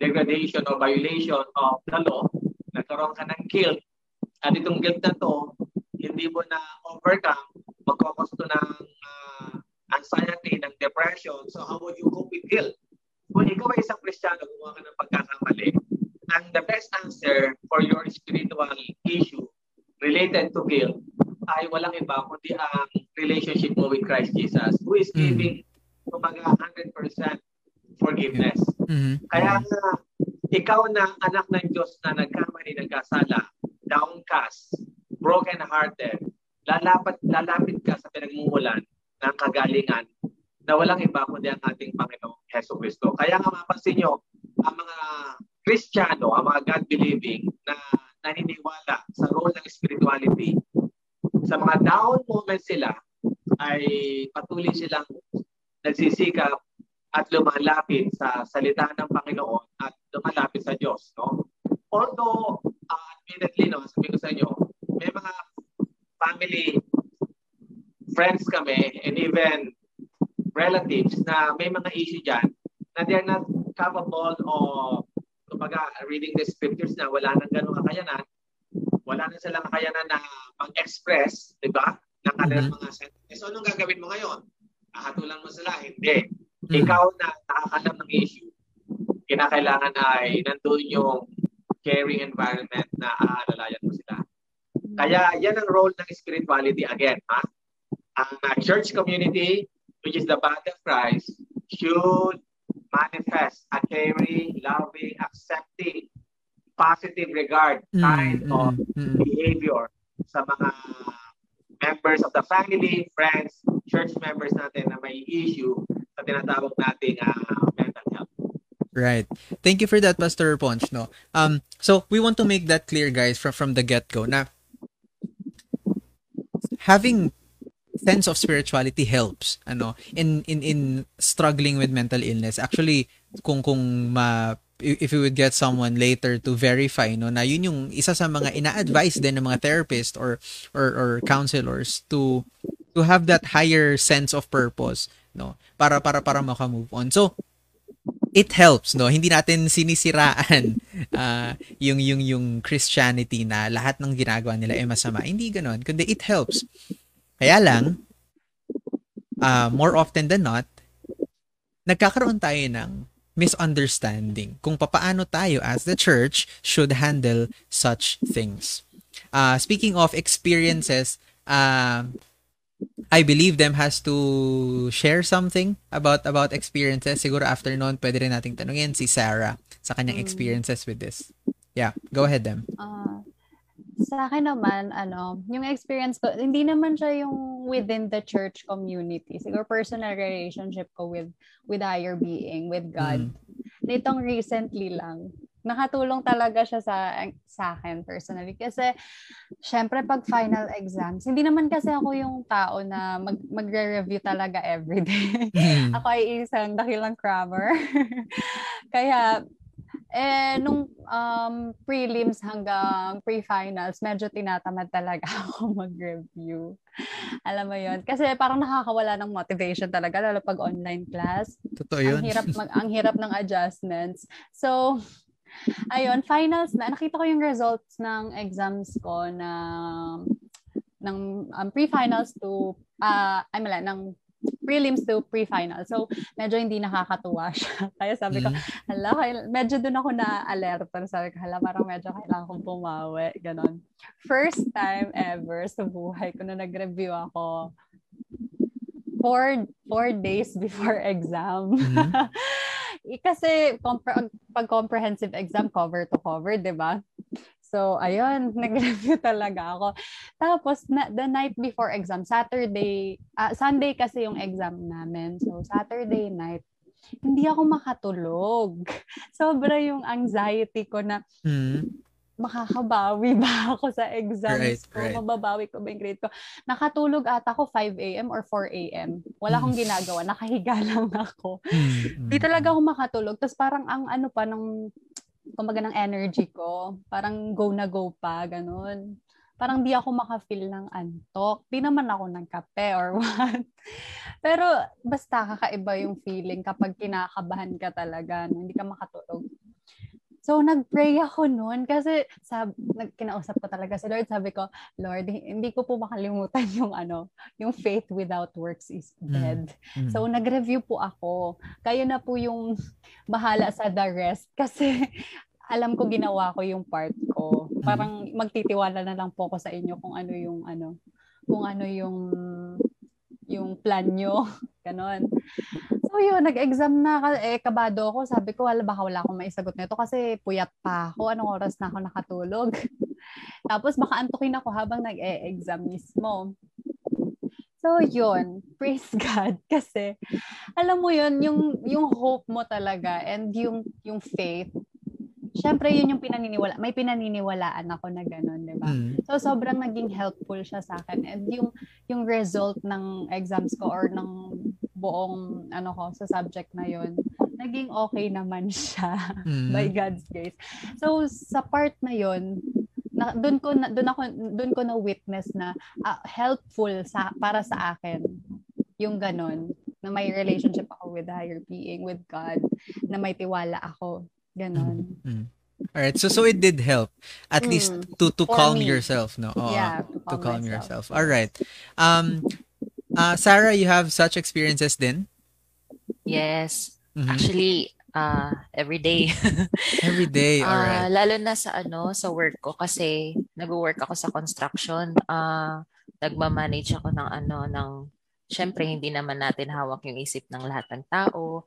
degradation 0.00 0.64
or 0.70 0.80
violation 0.80 1.42
of 1.58 1.82
the 1.84 1.98
law 2.08 2.24
nagkaroon 2.72 3.12
ka 3.12 3.26
ng 3.28 3.42
guilt 3.50 3.80
at 4.40 4.56
itong 4.56 4.80
guilt 4.80 5.02
na 5.04 5.12
to 5.20 5.52
hindi 6.20 6.36
mo 6.36 6.44
na 6.52 6.60
overcome 6.84 7.48
magkakos 7.88 8.28
to 8.36 8.44
ng 8.44 8.68
uh, 8.84 9.56
anxiety, 9.96 10.60
ng 10.60 10.68
depression. 10.76 11.48
So 11.48 11.64
how 11.64 11.80
would 11.80 11.96
you 11.96 12.12
cope 12.12 12.28
with 12.28 12.44
guilt? 12.52 12.76
Kung 13.32 13.48
ikaw 13.48 13.72
ay 13.72 13.80
isang 13.80 13.96
Kristiyano, 14.04 14.44
gumawa 14.44 14.76
ka 14.76 14.84
ng 14.84 14.96
pagkakamali, 15.00 15.68
ang 16.36 16.44
the 16.52 16.60
best 16.68 16.92
answer 17.00 17.56
for 17.72 17.80
your 17.80 18.04
spiritual 18.12 18.68
issue 19.08 19.48
related 20.04 20.52
to 20.52 20.60
guilt 20.68 21.00
ay 21.56 21.64
walang 21.72 21.96
iba 21.96 22.28
kundi 22.28 22.52
ang 22.52 22.84
relationship 23.16 23.72
mo 23.80 23.88
with 23.88 24.04
Christ 24.04 24.36
Jesus 24.36 24.76
who 24.84 25.00
is 25.00 25.08
Mm. 25.16 25.24
giving 25.24 25.56
kumbaga 26.04 26.44
100% 26.44 27.40
forgiveness. 27.96 28.60
Mhm. 28.84 29.24
Kaya 29.32 29.56
nga, 29.64 29.82
ikaw 30.52 30.84
na 30.92 31.16
anak 31.24 31.48
ng 31.48 31.72
Diyos 31.72 31.96
na 32.04 32.12
nagkamali, 32.12 32.76
nagkasala, 32.76 33.40
downcast, 33.88 34.76
broken-hearted, 35.20 36.18
lalapit, 36.66 37.16
lalapit 37.22 37.76
ka 37.84 37.94
sa 38.00 38.08
pinagmumulan 38.10 38.80
ng 39.20 39.34
kagalingan 39.36 40.08
na 40.64 40.72
walang 40.76 41.00
iba 41.04 41.28
kundi 41.28 41.52
ang 41.52 41.60
ating 41.60 41.92
Panginoong 41.96 42.40
Heso 42.48 42.76
Kristo. 42.80 43.12
Kaya 43.16 43.36
nga 43.40 43.52
mapansin 43.52 44.00
nyo, 44.00 44.24
ang 44.64 44.76
mga 44.76 44.98
Kristiyano, 45.64 46.32
ang 46.32 46.48
mga 46.48 46.60
God-believing 46.64 47.48
na 47.68 47.76
naniniwala 48.24 48.96
sa 49.12 49.26
role 49.32 49.52
ng 49.52 49.66
spirituality, 49.68 50.56
sa 51.44 51.56
mga 51.60 51.84
down 51.84 52.20
moments 52.28 52.68
sila, 52.68 52.92
ay 53.60 53.84
patuloy 54.32 54.72
silang 54.72 55.04
nagsisikap 55.84 56.56
at 57.10 57.26
lumalapit 57.34 58.08
sa 58.14 58.46
salita 58.46 58.88
ng 58.94 59.08
Panginoon 59.10 59.64
at 59.82 59.92
lumalapit 60.14 60.62
sa 60.62 60.76
Diyos. 60.78 61.10
No? 61.18 61.50
Although, 61.90 62.62
uh, 62.62 63.06
admittedly, 63.18 63.66
no, 63.66 63.82
sabi 63.90 64.14
ko 64.14 64.16
sa 64.20 64.30
inyo, 64.30 64.48
may 65.00 65.08
mga 65.08 65.32
family 66.20 66.66
friends 68.12 68.44
kami 68.52 69.00
and 69.00 69.16
even 69.16 69.72
relatives 70.52 71.16
na 71.24 71.56
may 71.56 71.72
mga 71.72 71.90
issue 71.96 72.20
dyan 72.20 72.52
na 72.94 73.08
they're 73.08 73.24
not 73.24 73.48
capable 73.72 74.36
of 74.44 75.08
kumbaga, 75.60 75.92
reading 76.08 76.32
the 76.38 76.46
scriptures 76.46 76.96
na 76.96 77.10
wala 77.10 77.36
nang 77.36 77.52
ganung 77.52 77.76
kakayanan, 77.76 78.24
wala 79.04 79.28
na 79.28 79.36
silang 79.36 79.66
kakayanan 79.66 80.06
na 80.08 80.22
mag-express, 80.62 81.52
di 81.60 81.68
ba? 81.68 81.98
Ng 82.24 82.36
kanilang 82.40 82.72
mm-hmm. 82.72 82.86
mga 82.86 82.96
sentences. 82.96 83.36
So, 83.42 83.52
anong 83.52 83.66
gagawin 83.66 84.00
mo 84.00 84.08
ngayon? 84.08 84.46
Kahatulan 84.94 85.42
mo 85.42 85.52
sila? 85.52 85.74
Hindi. 85.82 86.30
Mm-hmm. 86.64 86.80
Ikaw 86.80 87.04
na 87.18 87.28
nakakalam 87.50 87.96
ng 87.98 88.10
issue, 88.14 88.48
kinakailangan 89.26 89.94
ay 90.00 90.40
nandun 90.46 90.84
yung 90.86 91.28
caring 91.82 92.24
environment 92.24 92.88
na 92.96 93.12
aalalayan 93.20 93.84
mo 93.84 93.92
sila. 93.92 94.22
Kaya 94.96 95.36
yan 95.38 95.58
ang 95.58 95.68
role 95.68 95.92
ng 95.94 96.10
spirituality 96.10 96.84
again. 96.86 97.18
Ha? 97.30 97.40
Ang 98.20 98.32
uh, 98.42 98.56
church 98.62 98.92
community, 98.94 99.68
which 100.02 100.16
is 100.16 100.26
the 100.26 100.38
body 100.38 100.66
of 100.66 100.78
Christ, 100.82 101.30
should 101.70 102.40
manifest 102.90 103.66
a 103.70 103.78
caring, 103.86 104.58
loving, 104.64 105.14
accepting, 105.20 106.10
positive 106.74 107.28
regard 107.32 107.84
mm, 107.94 108.00
kind 108.00 108.40
mm, 108.48 108.52
of 108.56 108.72
mm, 108.96 109.16
behavior 109.20 109.92
sa 110.26 110.42
mga 110.48 110.68
members 111.80 112.20
of 112.24 112.32
the 112.32 112.44
family, 112.48 113.08
friends, 113.12 113.60
church 113.88 114.12
members 114.20 114.52
natin 114.56 114.88
na 114.88 114.96
may 115.00 115.24
issue 115.28 115.76
sa 116.16 116.24
tinatawag 116.24 116.72
nating 116.76 117.20
uh, 117.20 117.68
mental 117.76 118.06
health. 118.12 118.32
Right. 118.92 119.28
Thank 119.62 119.80
you 119.80 119.88
for 119.88 120.00
that, 120.00 120.18
Pastor 120.18 120.56
Ponch. 120.56 120.88
No. 120.92 121.08
Um. 121.32 121.62
So 121.80 122.04
we 122.10 122.20
want 122.20 122.36
to 122.40 122.44
make 122.44 122.66
that 122.68 122.88
clear, 122.88 123.08
guys, 123.08 123.38
from 123.38 123.52
from 123.52 123.70
the 123.74 123.84
get 123.84 124.08
go. 124.12 124.24
Na 124.28 124.52
having 126.86 127.32
sense 127.98 128.30
of 128.30 128.38
spirituality 128.38 129.04
helps 129.04 129.58
ano 129.66 129.98
in 130.14 130.40
in 130.46 130.62
in 130.62 130.80
struggling 131.18 131.76
with 131.76 131.92
mental 131.92 132.22
illness. 132.22 132.56
Actually 132.56 133.10
kung 133.42 133.60
kung 133.60 134.14
ma 134.14 134.56
if 134.80 135.12
you 135.12 135.20
would 135.20 135.36
get 135.36 135.52
someone 135.52 136.00
later 136.00 136.40
to 136.40 136.56
verify 136.56 137.12
no 137.12 137.28
na 137.28 137.44
yun 137.44 137.68
yung 137.68 137.78
isa 137.92 138.16
sa 138.16 138.32
mga 138.32 138.56
ina-advise 138.56 139.20
din 139.20 139.36
ng 139.36 139.44
mga 139.44 139.60
therapist 139.60 140.16
or 140.16 140.40
or 140.72 140.88
or 140.96 141.10
counselors 141.28 142.00
to 142.08 142.48
to 142.96 143.04
have 143.04 143.28
that 143.28 143.52
higher 143.52 144.00
sense 144.00 144.32
of 144.32 144.48
purpose 144.48 145.06
no 145.36 145.60
para 145.76 146.00
para 146.00 146.24
para 146.24 146.40
maka-move 146.40 146.88
on. 146.96 147.12
So 147.12 147.36
it 148.30 148.54
helps 148.54 148.94
no? 148.94 149.10
Hindi 149.10 149.28
natin 149.28 149.66
sinisiraan 149.66 150.78
uh, 151.14 151.52
yung 151.86 151.98
yung 151.98 152.22
yung 152.22 152.46
Christianity 152.62 153.42
na 153.42 153.66
lahat 153.66 153.98
ng 153.98 154.14
ginagawa 154.14 154.54
nila 154.56 154.78
ay 154.78 154.86
masama. 154.86 155.22
Hindi 155.22 155.50
ganoon 155.50 155.82
kundi 155.82 156.06
it 156.06 156.24
helps. 156.26 156.64
Kaya 157.40 157.56
lang, 157.56 158.04
uh, 159.40 159.72
more 159.72 159.96
often 159.96 160.28
than 160.28 160.44
not, 160.44 160.68
nagkakaroon 161.88 162.36
tayo 162.36 162.60
ng 162.68 163.08
misunderstanding 163.32 164.60
kung 164.60 164.76
papaano 164.76 165.24
tayo 165.24 165.64
as 165.64 165.88
the 165.88 165.96
church 165.96 166.44
should 166.60 166.92
handle 167.00 167.48
such 167.72 168.20
things. 168.20 168.84
Uh, 169.32 169.56
speaking 169.56 169.96
of 169.96 170.12
experiences, 170.12 171.16
uh, 171.48 172.04
I 173.10 173.26
believe 173.26 173.58
them 173.58 173.74
has 173.74 173.98
to 174.06 174.86
share 174.94 175.26
something 175.26 175.74
about 175.90 176.22
about 176.22 176.54
experiences. 176.54 177.18
Siguro 177.18 177.42
after 177.42 177.74
noon, 177.74 177.98
pwede 177.98 178.22
rin 178.22 178.30
nating 178.30 178.54
tanungin 178.54 178.94
si 178.94 179.10
Sarah 179.10 179.58
sa 179.82 179.98
kanyang 179.98 180.22
mm. 180.22 180.24
experiences 180.24 180.86
with 180.86 181.02
this. 181.02 181.34
Yeah, 181.74 181.92
go 182.14 182.24
ahead 182.30 182.46
them. 182.46 182.70
Uh, 182.78 183.26
sa 184.00 184.30
akin 184.30 184.46
naman, 184.46 184.94
ano, 184.94 185.42
yung 185.50 185.66
experience 185.66 186.22
ko, 186.22 186.32
hindi 186.32 186.62
naman 186.62 186.96
siya 186.96 187.26
yung 187.26 187.66
within 187.66 188.08
the 188.08 188.22
church 188.22 188.64
community. 188.64 189.42
Siguro 189.42 189.66
personal 189.66 190.14
relationship 190.14 190.88
ko 190.94 191.10
with 191.10 191.28
with 191.66 191.82
higher 191.82 192.14
being, 192.14 192.70
with 192.70 192.94
God. 192.94 193.30
Mm. 193.30 193.34
Nitong 193.84 194.22
recently 194.22 194.94
lang, 194.94 195.34
nakatulong 195.60 196.24
talaga 196.24 196.64
siya 196.64 196.80
sa 196.80 196.96
sa 197.44 197.76
akin 197.76 198.02
personally 198.04 198.56
kasi 198.56 198.96
syempre 199.60 200.00
pag 200.04 200.24
final 200.24 200.68
exams 200.76 201.28
hindi 201.28 201.44
naman 201.44 201.68
kasi 201.68 201.92
ako 201.92 202.16
yung 202.16 202.36
tao 202.48 202.80
na 202.80 203.20
mag 203.20 203.36
magre-review 203.48 204.20
talaga 204.24 204.60
everyday 204.64 205.52
mm. 205.52 205.92
ako 205.96 206.06
ay 206.08 206.44
isang 206.44 206.76
dakilang 206.76 207.16
crammer 207.16 207.76
kaya 208.94 209.44
eh, 210.10 210.58
nung 210.58 210.90
um, 210.90 211.54
prelims 211.86 212.42
hanggang 212.42 213.22
pre-finals, 213.22 214.02
medyo 214.02 214.26
tinatamad 214.26 214.90
talaga 214.90 215.26
ako 215.46 215.70
mag-review. 215.86 216.74
Alam 217.46 217.70
mo 217.70 217.76
yon 217.78 218.02
Kasi 218.02 218.26
parang 218.34 218.58
nakakawala 218.58 219.14
ng 219.22 219.30
motivation 219.30 219.86
talaga, 219.86 220.18
lalo 220.18 220.42
pag 220.42 220.58
online 220.58 221.06
class. 221.06 221.54
Totoo 221.78 222.02
yun. 222.02 222.18
Ang 222.18 222.26
hirap, 222.26 222.46
mag, 222.58 222.68
ang 222.74 222.88
hirap 222.90 223.14
ng 223.14 223.32
adjustments. 223.38 224.26
So, 224.50 224.98
ayun, 225.92 226.22
finals 226.24 226.72
na. 226.72 226.90
Nakita 226.90 227.18
ko 227.20 227.24
yung 227.24 227.42
results 227.42 227.98
ng 227.98 228.34
exams 228.38 228.96
ko 229.02 229.28
na 229.28 229.50
ng 231.00 231.18
um, 231.48 231.68
pre-finals 231.72 232.36
to, 232.36 232.76
uh, 233.00 233.40
ay 233.50 233.60
mala, 233.60 233.80
ng 233.80 234.12
prelims 234.64 235.04
to 235.04 235.20
pre-final. 235.28 235.84
So, 235.84 236.08
medyo 236.36 236.56
hindi 236.56 236.80
nakakatuwa 236.80 237.52
siya. 237.52 237.88
Kaya 238.00 238.14
sabi 238.16 238.40
ko, 238.40 238.48
mm-hmm. 238.52 238.88
hala, 238.88 239.10
medyo 239.48 239.76
doon 239.80 240.00
ako 240.00 240.08
na-alerta. 240.14 240.98
Sabi 241.08 241.34
ko, 241.34 241.42
hala, 241.42 241.60
parang 241.60 241.84
medyo 241.84 242.12
kailangan 242.12 242.46
kong 242.48 242.64
pumawi. 242.64 243.34
Ganon. 243.40 243.82
First 244.24 244.70
time 244.72 245.12
ever 245.12 245.66
sa 245.68 245.84
buhay 245.84 246.32
ko 246.36 246.46
na 246.46 246.56
nag-review 246.56 247.12
ako 247.12 247.74
four, 249.20 249.68
four 249.84 250.12
days 250.16 250.56
before 250.56 250.96
exam. 251.12 251.76
Mm-hmm. 251.76 252.14
Kasi 253.24 253.80
compre- 253.80 254.28
pag 254.52 254.68
comprehensive 254.68 255.32
exam, 255.32 255.72
cover 255.72 256.04
to 256.06 256.18
cover, 256.20 256.60
di 256.60 256.74
ba? 256.74 257.00
So, 257.64 257.96
ayun, 258.02 258.52
nag-review 258.58 259.16
talaga 259.22 259.78
ako. 259.78 259.88
Tapos, 260.36 260.84
na, 260.90 261.08
the 261.08 261.24
night 261.24 261.54
before 261.56 261.94
exam, 261.94 262.26
Saturday, 262.26 263.16
uh, 263.38 263.54
Sunday 263.54 263.94
kasi 263.96 264.26
yung 264.26 264.36
exam 264.36 264.90
namin. 264.90 265.38
So, 265.40 265.62
Saturday 265.64 266.28
night, 266.28 266.66
hindi 267.24 267.48
ako 267.48 267.62
makatulog. 267.64 268.84
Sobra 269.38 269.80
yung 269.80 270.04
anxiety 270.04 270.84
ko 270.84 271.00
na, 271.00 271.24
mm 271.46 272.09
makakabawi 272.40 273.36
ba 273.36 273.52
ako 273.76 273.92
sa 273.92 274.08
exams 274.16 274.82
right, 274.82 274.82
ko? 274.88 274.98
Right. 275.04 275.14
Mababawi 275.14 275.64
ko 275.68 275.78
ba 275.78 275.92
yung 275.92 276.00
grade 276.00 276.20
ko? 276.20 276.32
Nakatulog 276.64 277.28
ata 277.28 277.52
ako 277.52 277.68
5 277.68 278.00
a.m. 278.00 278.32
or 278.32 278.40
4 278.42 278.72
a.m. 278.72 279.20
Wala 279.36 279.60
akong 279.60 279.76
ginagawa. 279.76 280.20
Nakahiga 280.24 280.80
lang 280.88 281.12
ako. 281.12 281.60
Hindi 281.68 282.36
mm 282.40 282.42
talaga 282.42 282.72
ako 282.72 282.80
makatulog. 282.80 283.36
Tapos 283.36 283.54
parang 283.54 283.84
ang 283.84 284.08
ano 284.08 284.32
pa, 284.32 284.48
ng 284.48 284.88
kumbaga 285.54 285.84
ng 285.84 285.94
energy 285.94 286.48
ko, 286.48 286.96
parang 287.12 287.52
go 287.52 287.68
na 287.70 287.84
go 287.84 288.16
pa, 288.16 288.48
ganun. 288.48 289.20
Parang 289.60 289.84
di 289.84 289.92
ako 289.92 290.08
maka-feel 290.16 290.72
ng 290.72 290.88
antok. 290.88 291.68
Di 291.68 291.84
naman 291.84 292.08
ako 292.08 292.32
nagkape 292.32 292.96
or 292.96 293.12
what. 293.20 293.60
Pero 294.40 294.64
basta 295.04 295.44
kakaiba 295.52 296.00
yung 296.00 296.16
feeling 296.24 296.64
kapag 296.64 296.96
kinakabahan 296.96 297.76
ka 297.76 297.92
talaga, 297.92 298.48
no? 298.48 298.64
hindi 298.64 298.72
ka 298.72 298.88
makatulog. 298.88 299.44
So, 300.40 300.64
nag-pray 300.64 301.20
ako 301.20 301.52
noon 301.52 301.84
kasi 301.84 302.24
sab 302.40 302.72
kinausap 303.20 303.60
ko 303.60 303.68
talaga 303.68 304.00
si 304.00 304.08
Lord. 304.08 304.24
Sabi 304.24 304.56
ko, 304.56 304.72
Lord, 304.96 305.28
hindi 305.28 305.68
ko 305.68 305.84
po 305.84 306.00
makalimutan 306.00 306.64
yung 306.80 306.96
ano, 306.96 307.28
yung 307.60 307.76
faith 307.76 308.08
without 308.08 308.48
works 308.56 308.88
is 308.88 309.12
mm, 309.20 309.28
dead. 309.30 309.62
Mm. 309.94 310.08
Mm. 310.08 310.10
So, 310.16 310.24
nag-review 310.24 310.80
po 310.80 310.96
ako. 310.96 311.60
Kayo 311.84 312.08
na 312.08 312.16
po 312.16 312.40
yung 312.40 312.80
bahala 313.28 313.68
sa 313.68 313.92
the 313.92 314.06
rest 314.16 314.48
kasi 314.60 315.04
alam 315.70 315.94
ko 315.94 316.08
ginawa 316.08 316.56
ko 316.56 316.64
yung 316.64 316.88
part 316.88 317.14
ko. 317.36 317.68
Mm. 317.68 317.84
Parang 317.84 318.12
magtitiwala 318.32 319.04
na 319.04 319.12
lang 319.12 319.30
po 319.36 319.52
ako 319.52 319.60
sa 319.60 319.68
inyo 319.68 320.00
kung 320.00 320.16
ano 320.16 320.32
yung 320.32 320.64
ano, 320.64 320.96
kung 321.44 321.68
ano 321.68 321.84
yung 321.84 322.16
yung 323.50 323.76
plan 323.76 324.08
nyo. 324.08 324.48
Ganon. 324.86 325.28
So 326.10 326.18
yun, 326.18 326.42
nag-exam 326.42 327.06
na, 327.06 327.38
eh, 327.38 327.62
kabado 327.62 328.10
ako. 328.10 328.26
Sabi 328.26 328.50
ko, 328.50 328.66
wala, 328.66 328.82
baka 328.82 329.06
wala 329.06 329.22
akong 329.22 329.38
maisagot 329.38 329.78
nito 329.78 329.94
kasi 329.94 330.42
puyat 330.42 330.66
pa 330.82 331.14
ako. 331.14 331.30
Anong 331.30 331.54
oras 331.54 331.78
na 331.78 331.86
ako 331.86 331.96
nakatulog? 332.02 332.70
Tapos 333.70 333.94
baka 333.94 334.26
antukin 334.26 334.58
ako 334.58 334.74
habang 334.74 335.06
nag-e-exam 335.06 335.86
mismo. 335.86 336.58
So 337.78 338.02
yun, 338.02 338.60
praise 338.74 339.06
God 339.30 339.62
kasi 339.70 340.18
alam 340.76 341.00
mo 341.00 341.14
yun, 341.14 341.40
yung 341.40 341.80
yung 341.86 342.12
hope 342.12 342.44
mo 342.50 342.60
talaga 342.66 343.24
and 343.24 343.56
yung 343.56 343.86
yung 344.04 344.20
faith 344.20 344.68
syempre 345.56 345.90
yun 345.92 346.14
yung 346.14 346.22
pinaniniwala, 346.22 346.78
may 346.78 346.94
pinaniniwalaan 346.94 347.88
ako 347.90 348.06
na 348.12 348.22
gano'n, 348.22 348.60
di 348.64 348.76
ba? 348.78 348.90
Mm. 348.90 349.20
So 349.26 349.36
sobrang 349.36 349.82
naging 349.82 350.10
helpful 350.12 350.60
siya 350.62 350.80
sa 350.80 350.98
akin. 351.02 351.26
And 351.26 351.42
yung 351.50 351.68
yung 352.06 352.22
result 352.24 352.78
ng 352.86 353.28
exams 353.34 353.74
ko 353.76 353.90
or 353.90 354.06
ng 354.08 354.28
buong 355.00 355.66
ano 355.72 355.90
ko 355.96 356.12
sa 356.12 356.28
subject 356.28 356.68
na 356.76 356.84
yun, 356.84 357.16
naging 357.56 357.88
okay 357.88 358.28
naman 358.28 358.68
siya 358.68 359.16
Mm. 359.48 359.72
by 359.72 359.86
God's 359.88 360.22
grace. 360.28 360.56
So 361.00 361.24
sa 361.26 361.64
part 361.64 361.96
na 362.04 362.12
yun, 362.12 362.60
na, 363.10 363.32
doon 363.32 363.56
ko 363.58 363.72
na 363.72 363.88
doon 363.88 364.08
ako 364.12 364.20
doon 364.54 364.72
ko 364.76 364.80
na 364.84 364.96
witness 364.96 365.50
na 365.52 365.72
ah, 366.00 366.20
helpful 366.24 366.92
sa 367.04 367.32
para 367.36 367.64
sa 367.64 367.96
akin 367.96 368.38
yung 369.00 369.16
ganon 369.16 369.72
na 370.00 370.08
may 370.08 370.32
relationship 370.32 370.88
ako 370.88 371.16
with 371.16 371.28
the 371.28 371.34
higher 371.34 371.60
being 371.68 372.04
with 372.04 372.20
God 372.28 372.64
na 373.08 373.16
may 373.16 373.32
tiwala 373.32 373.80
ako 373.80 374.28
ganon 374.52 375.16
Mm. 375.24 375.48
All 375.90 376.06
right. 376.06 376.14
So 376.14 376.30
so 376.30 376.46
it 376.46 376.62
did 376.62 376.78
help 376.80 377.10
at 377.50 377.66
Mm. 377.66 377.70
least 377.74 377.92
to 378.22 378.30
to 378.30 378.46
For 378.46 378.54
calm 378.54 378.78
me. 378.78 378.86
yourself, 378.86 379.36
no? 379.42 379.50
Oo, 379.58 379.74
yeah 379.74 380.06
to 380.30 380.38
calm 380.38 380.62
myself. 380.62 380.70
yourself. 380.70 381.04
All 381.10 381.26
right. 381.26 381.50
Um 381.98 382.46
uh 383.16 383.36
Sarah, 383.36 383.74
you 383.74 383.86
have 383.86 384.12
such 384.12 384.36
experiences 384.36 384.96
din? 384.96 385.26
Yes. 386.24 386.98
Mhm. 387.16 387.28
Actually, 387.30 387.90
uh, 388.14 388.54
every 388.74 388.98
day. 388.98 389.32
Every 390.02 390.26
day. 390.26 390.62
All 390.62 390.72
Ah, 390.72 391.04
right. 391.06 391.12
lalo 391.12 391.34
na 391.40 391.54
sa 391.56 391.74
ano, 391.76 392.12
sa 392.14 392.30
work 392.32 392.56
ko 392.62 392.72
kasi 392.76 393.34
nag-work 393.56 393.98
ako 394.00 394.14
sa 394.16 394.30
construction. 394.32 395.12
Ah, 395.28 395.84
nagma-manage 396.20 396.96
ako 396.96 397.10
ng 397.12 397.28
ano 397.28 397.58
ng 397.68 397.90
Syempre, 398.50 398.82
hindi 398.82 399.14
naman 399.14 399.38
natin 399.38 399.70
hawak 399.70 400.02
yung 400.10 400.18
isip 400.18 400.42
ng 400.50 400.66
lahat 400.66 400.90
ng 400.90 401.06
tao. 401.06 401.62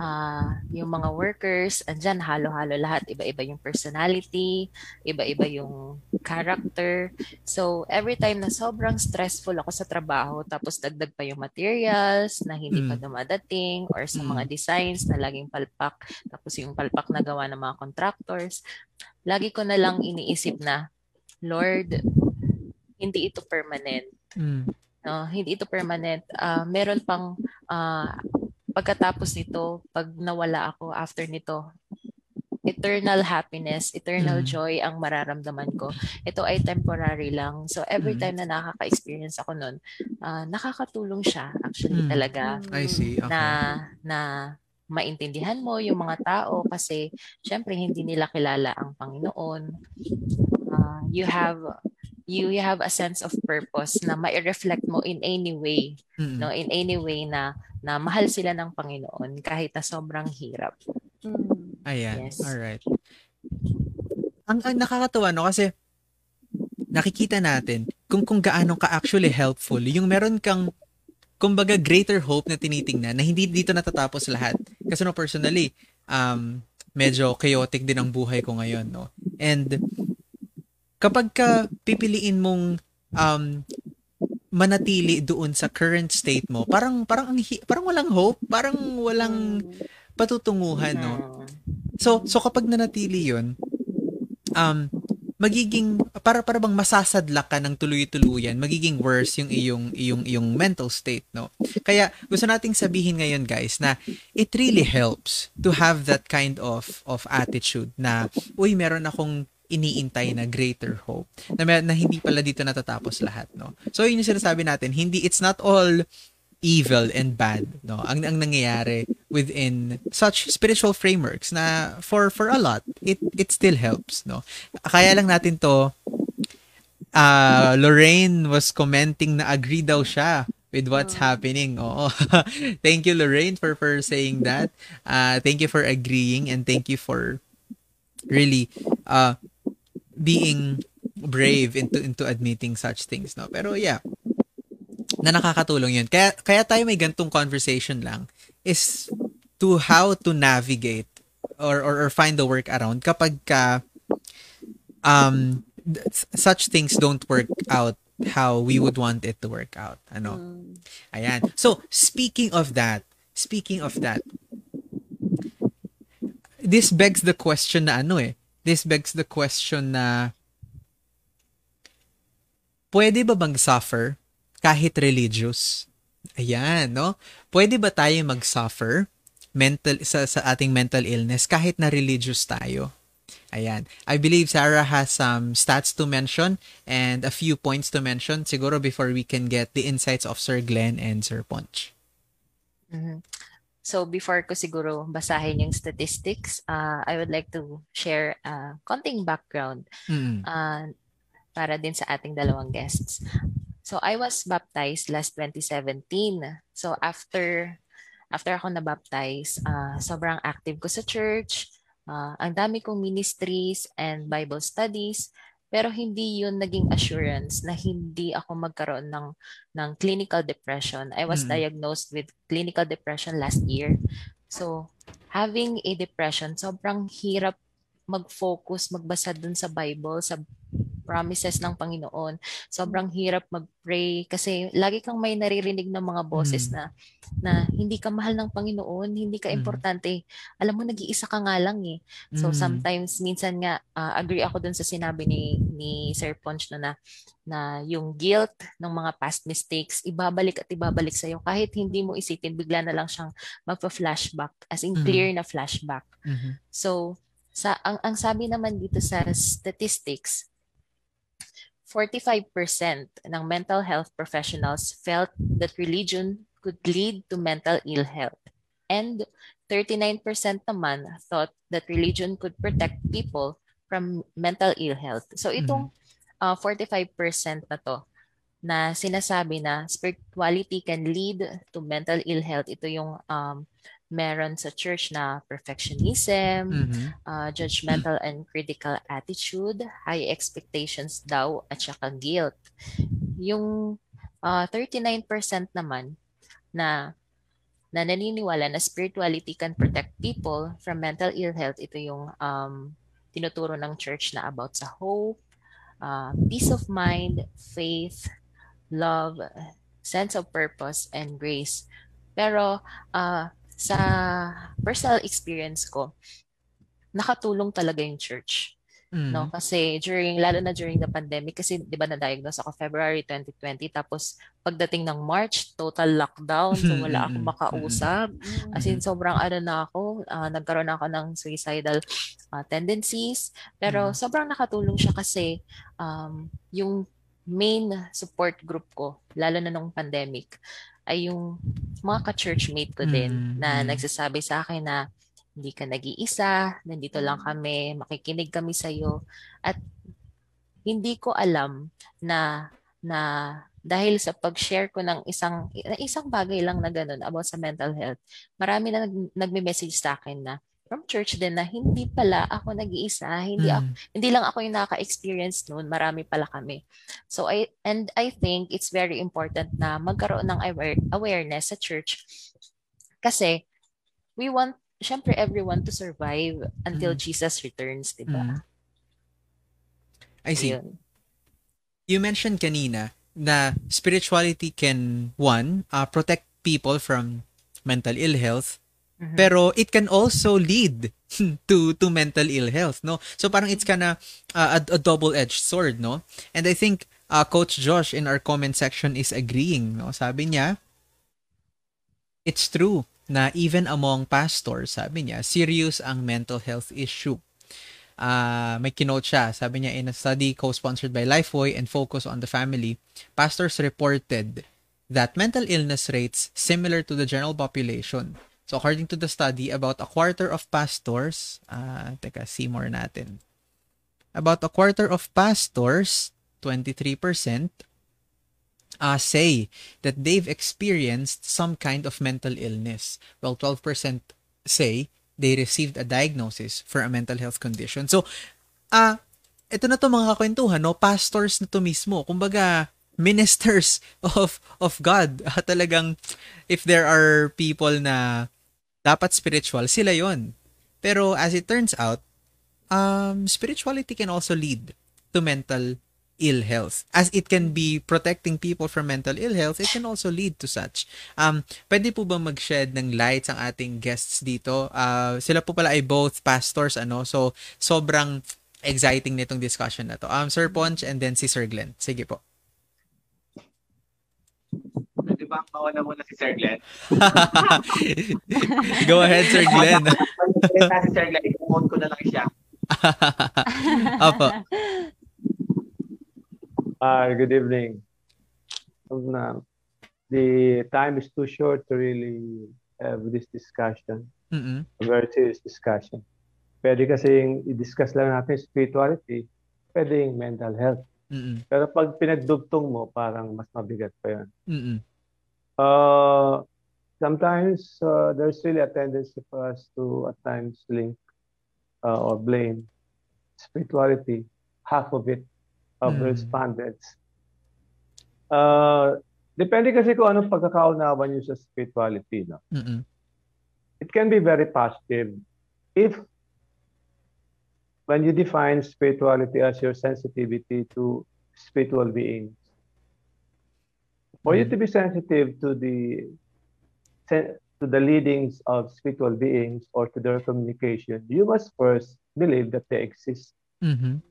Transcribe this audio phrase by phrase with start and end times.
[0.00, 3.04] Ah, yung mga workers, andyan, halo-halo lahat.
[3.04, 4.72] Iba-iba yung personality,
[5.04, 7.12] iba-iba yung character.
[7.44, 12.56] So, every time na sobrang stressful ako sa trabaho, tapos dagdag pa yung materials na
[12.56, 13.02] hindi pa Mm.
[13.04, 16.00] dumadating, or sa mga designs na laging palpak,
[16.32, 18.64] tapos yung palpak na gawa ng mga contractors,
[19.28, 20.88] lagi ko na lang iniisip na,
[21.44, 22.00] Lord,
[22.96, 24.64] hindi ito permanent Mm.
[25.02, 27.34] No hindi ito permanent Ah, meron pang
[27.66, 28.14] ah,
[28.72, 31.68] pagkatapos nito pag nawala ako after nito
[32.62, 34.46] eternal happiness eternal Mm.
[34.46, 35.90] joy ang mararamdaman ko
[36.22, 38.20] ito ay temporary lang so every Mm.
[38.22, 39.76] time na nakaka-experience ako nun
[40.22, 42.10] ah, nakakatulong siya actually Mm.
[42.10, 43.18] talaga I see.
[43.18, 43.26] Okay.
[43.26, 43.42] na
[44.00, 44.18] na
[44.86, 49.62] maintindihan mo yung mga tao kasi syempre hindi nila kilala ang Panginoon.
[50.68, 51.56] Ah, you have
[52.26, 56.38] you you have a sense of purpose na mai-reflect mo in any way, Mm.
[56.38, 60.78] no, in any way na na mahal sila ng Panginoon kahit na sobrang hirap.
[61.26, 61.82] Mm.
[61.82, 62.16] Ayan.
[62.30, 62.38] Yes.
[62.42, 62.82] All right.
[64.46, 65.74] Ang, ang nakakatuwa no kasi
[66.92, 70.68] nakikita natin kung kung gaano ka actually helpful yung meron kang
[71.40, 74.54] kumbaga greater hope na tinitingnan na hindi dito natatapos lahat.
[74.86, 75.74] Kasi no personally,
[76.06, 79.08] um medyo chaotic din ang buhay ko ngayon, no.
[79.40, 79.66] And
[81.02, 82.78] kapag ka pipiliin mong
[83.18, 83.66] um
[84.52, 89.58] manatili doon sa current state mo, parang parang ang parang walang hope, parang walang
[90.14, 91.42] patutunguhan, no.
[91.98, 93.58] So, so kapag nanatili 'yon,
[94.54, 94.92] um
[95.42, 100.86] magiging para para bang masasadlak ka ng tuloy-tuluyan, magiging worse yung iyong iyong iyong mental
[100.86, 101.50] state, no.
[101.82, 103.98] Kaya gusto nating sabihin ngayon, guys, na
[104.38, 110.36] it really helps to have that kind of of attitude na uy, meron akong iniintay
[110.36, 114.36] na greater hope na, mer- na hindi pala dito natatapos lahat no so yun yung
[114.36, 116.04] sinasabi natin hindi it's not all
[116.62, 122.60] evil and bad no ang ang nangyayari within such spiritual frameworks na for for a
[122.60, 124.44] lot it it still helps no
[124.86, 125.90] kaya lang natin to
[127.14, 131.76] uh, Lorraine was commenting na agree daw siya with what's happening.
[131.78, 132.08] Oo.
[132.84, 134.72] thank you Lorraine for for saying that.
[135.04, 137.38] Uh, thank you for agreeing and thank you for
[138.26, 138.70] really
[139.06, 139.34] uh
[140.18, 140.82] being
[141.16, 143.48] brave into into admitting such things no?
[143.48, 144.00] Pero yeah.
[145.22, 146.08] Na nakakatulong yun.
[146.10, 148.26] Kaya kaya tayo may gantong conversation lang
[148.66, 149.10] is
[149.62, 151.08] to how to navigate
[151.58, 153.04] or or, or find the work around.
[153.04, 153.86] Kapag ka
[155.06, 155.62] um
[156.34, 157.98] such things don't work out
[158.38, 160.38] how we would want it to work out ano?
[161.14, 161.50] Ayan.
[161.54, 164.22] So speaking of that speaking of that
[166.62, 170.30] this begs the question na ano eh this begs the question na
[172.92, 174.16] pwede ba mag-suffer
[174.62, 175.86] kahit religious?
[176.38, 177.18] Ayan, no?
[177.50, 179.10] Pwede ba tayo mag-suffer
[179.52, 182.94] mental sa, sa ating mental illness kahit na religious tayo?
[183.52, 183.84] Ayan.
[184.08, 186.56] I believe Sarah has some stats to mention
[186.88, 190.64] and a few points to mention siguro before we can get the insights of Sir
[190.64, 191.92] Glenn and Sir Ponch.
[192.88, 193.20] Mhm.
[193.82, 199.26] So before ko siguro basahin yung statistics, uh, I would like to share uh, konting
[199.26, 200.46] background Mm.
[200.46, 200.94] uh,
[201.52, 203.20] para din sa ating dalawang guests.
[203.82, 206.06] So I was baptized last 2017.
[206.72, 207.76] So after
[208.32, 211.68] after ako na-baptize, uh, sobrang active ko sa church.
[212.08, 215.28] Uh, ang dami kong ministries and Bible studies.
[215.72, 219.32] Pero hindi yun naging assurance na hindi ako magkaroon ng,
[219.72, 221.08] ng clinical depression.
[221.16, 221.48] I was Mm.
[221.48, 223.96] diagnosed with clinical depression last year.
[224.52, 224.92] So,
[225.32, 227.56] having a depression, sobrang hirap
[228.04, 230.36] mag-focus, magbasa dun sa Bible, sa
[231.12, 232.40] promises ng Panginoon.
[232.72, 236.72] Sobrang hirap mag-pray kasi lagi kang may naririnig ng mga boses Mm.
[236.72, 236.82] na
[237.44, 239.56] na hindi ka mahal ng Panginoon, hindi ka Mm.
[239.60, 240.24] importante.
[240.56, 242.00] Alam mo nag-iisa ka nga lang eh.
[242.32, 242.56] So Mm.
[242.56, 246.96] sometimes minsan nga ah, agree ako dun sa sinabi ni ni Sir Ponch no na
[247.44, 252.14] na yung guilt ng mga past mistakes ibabalik at ibabalik sa iyo kahit hindi mo
[252.14, 253.34] isipin bigla na lang siyang
[253.66, 255.04] magpa-flashback as in Mm.
[255.04, 256.06] clear na flashback.
[256.24, 256.56] Mhm.
[256.70, 257.18] So
[257.52, 260.48] sa ang ang sabi naman dito sa statistics
[261.92, 262.48] 45%
[263.28, 268.40] ng mental health professionals felt that religion could lead to mental ill health.
[268.88, 269.28] And
[269.68, 270.24] 39%
[270.64, 275.28] naman thought that religion could protect people from mental ill health.
[275.36, 275.92] So itong
[276.40, 278.08] uh, 45% na to
[278.62, 281.42] na sinasabi na spirituality can lead
[281.74, 282.70] to mental ill health.
[282.70, 283.66] Ito yung um,
[284.12, 287.04] meron sa church na perfectionism, Mhm.
[287.24, 292.54] uh, judgmental and critical attitude, high expectations daw, at saka guilt.
[293.40, 293.96] Yung
[294.44, 296.20] uh, 39% naman
[296.70, 297.16] na
[297.92, 302.96] na naniniwala na spirituality can protect people from mental ill health, ito yung um,
[303.32, 305.40] tinuturo ng church na about sa hope,
[306.00, 308.28] uh, peace of mind, faith,
[308.88, 309.36] love,
[310.00, 311.84] sense of purpose, and grace.
[312.32, 312.80] Pero
[313.12, 313.98] uh, sa
[314.78, 316.14] personal experience ko,
[317.10, 318.78] nakatulong talaga yung church.
[319.12, 319.28] Mm.
[319.28, 319.42] No?
[319.52, 324.40] Kasi during, lalo na during the pandemic, kasi di ba na-diagnose ako February 2020, tapos
[324.64, 328.32] pagdating ng March, total lockdown, so wala akong makausap.
[328.72, 332.00] As in, sobrang ano na ako, ah, nagkaroon ako ng suicidal
[332.48, 333.52] ah, tendencies.
[333.76, 334.16] Pero Mm.
[334.16, 335.60] sobrang nakatulong siya kasi
[336.00, 337.04] um, yung
[337.44, 340.56] main support group ko, lalo na nung pandemic,
[341.06, 341.58] ay yung
[342.02, 343.86] mga ka-churchmate ko din Mm, na mm.
[343.94, 344.96] nagsasabi sa akin na
[345.52, 347.46] hindi ka nag-iisa, nandito lang Mm.
[347.46, 349.22] kami, makikinig kami sa iyo
[349.60, 349.76] at
[350.82, 352.70] hindi ko alam na
[353.02, 353.20] na
[353.82, 355.66] dahil sa pag-share ko ng isang
[355.98, 358.18] isang bagay lang na ganun about sa mental health,
[358.54, 360.54] marami na nag, nagme-message sa akin na
[360.92, 363.94] from church din na hindi pala ako nag-iisa, hindi ako, Mm.
[364.12, 366.84] hindi lang ako yung naka-experience noon, marami pala kami.
[367.32, 372.28] So I and I think it's very important na magkaroon ng aware, awareness sa church
[373.24, 373.64] kasi
[374.36, 377.24] we want syempre everyone to survive until Mm.
[377.24, 378.44] Jesus returns, 'di ba?
[378.44, 378.58] Mm.
[380.44, 380.76] I see.
[380.76, 381.00] Ayun.
[382.04, 387.48] You mentioned kanina na spirituality can one uh, protect people from
[387.80, 388.81] mental ill health
[389.22, 389.38] Mhm.
[389.38, 391.14] pero it can also lead
[391.70, 394.18] to to mental ill health no so parang it's kind of
[394.58, 398.42] uh, a, a double edged sword no and i think uh, coach Josh in our
[398.42, 400.82] comment section is agreeing no sabi niya
[402.42, 407.38] it's true na even among pastors sabi niya serious ang mental health issue
[408.18, 409.50] uh, may kinote siya.
[409.50, 412.98] Sabi niya, in a study co-sponsored by Lifeway and Focus on the Family,
[413.34, 414.62] pastors reported
[415.10, 418.38] that mental illness rates similar to the general population.
[418.66, 423.38] So according to the study, about a quarter of pastors, uh, teka, see more natin.
[424.34, 427.70] About a quarter of pastors, 23%,
[429.00, 429.68] uh, say
[430.02, 434.20] that they've experienced some kind of mental illness, while 12%
[434.64, 438.06] say they received a diagnosis for a mental health condition.
[438.06, 438.24] So,
[438.94, 439.18] ah,
[439.72, 440.94] ito na to mga kakwentuhan, no?
[440.94, 442.22] Pastors na to mismo.
[442.22, 442.92] Kumbaga,
[443.22, 445.40] ministers of of God.
[445.52, 446.18] Ah, talagang,
[446.66, 448.48] if there are people na
[449.06, 450.58] dapat spiritual, sila yon.
[451.02, 452.22] Pero as it turns out,
[452.90, 454.94] um, spirituality can also lead
[455.34, 455.98] to mental
[456.42, 457.04] ill health.
[457.14, 460.66] As it can be protecting people from mental ill health, it can also lead to
[460.66, 461.06] such.
[461.38, 464.90] Um, pwede po ba mag-shed ng lights ang ating guests dito?
[464.90, 467.22] Uh, sila po pala ay both pastors, ano?
[467.22, 468.42] So, sobrang
[468.82, 470.26] exciting nitong discussion na to.
[470.26, 471.94] Um, Sir Ponch and then si Sir Glenn.
[472.02, 472.42] Sige po.
[475.52, 476.80] Ba mauna muna si Sir Glenn?
[479.04, 480.00] Go ahead, Sir Glenn.
[480.64, 480.80] Si
[481.12, 482.44] Sir Glenn, i-promote ko na lang siya.
[484.32, 484.48] Apo.
[487.04, 488.00] Hi, good evening.
[489.12, 489.60] Um, uh,
[490.32, 494.88] the time is too short to really have this discussion, Mm-mm.
[494.88, 496.24] a very serious discussion.
[496.80, 499.44] Pwede kasing i-discuss lang natin spirituality,
[499.92, 501.04] pwede yung mental health.
[501.28, 501.60] Mm-mm.
[501.68, 504.48] Pero pag pinagdugtong mo, parang mas mabigat pa yan.
[504.64, 505.11] Mm-mm.
[505.82, 506.62] Uh,
[507.18, 511.18] sometimes uh, there's really a tendency for us to at times link
[512.06, 512.86] uh, or blame
[513.58, 514.44] spirituality,
[514.86, 515.42] half of it,
[515.98, 516.22] of Mm.
[516.30, 517.06] respondents.
[518.50, 519.18] Uh,
[519.58, 522.46] depende kasi kung anong pagkakaunawa niyo sa spirituality.
[522.46, 522.58] No?
[522.70, 523.02] Mm-mm.
[524.02, 525.34] It can be very positive
[525.94, 526.18] if
[528.06, 531.22] when you define spirituality as your sensitivity to
[531.54, 532.52] spiritual beings,
[534.42, 536.26] for you to be sensitive to the
[537.30, 542.70] sen- to the leadings of spiritual beings or to their communication, you must first believe
[542.70, 543.54] that they exist.
[543.82, 544.22] Mhm.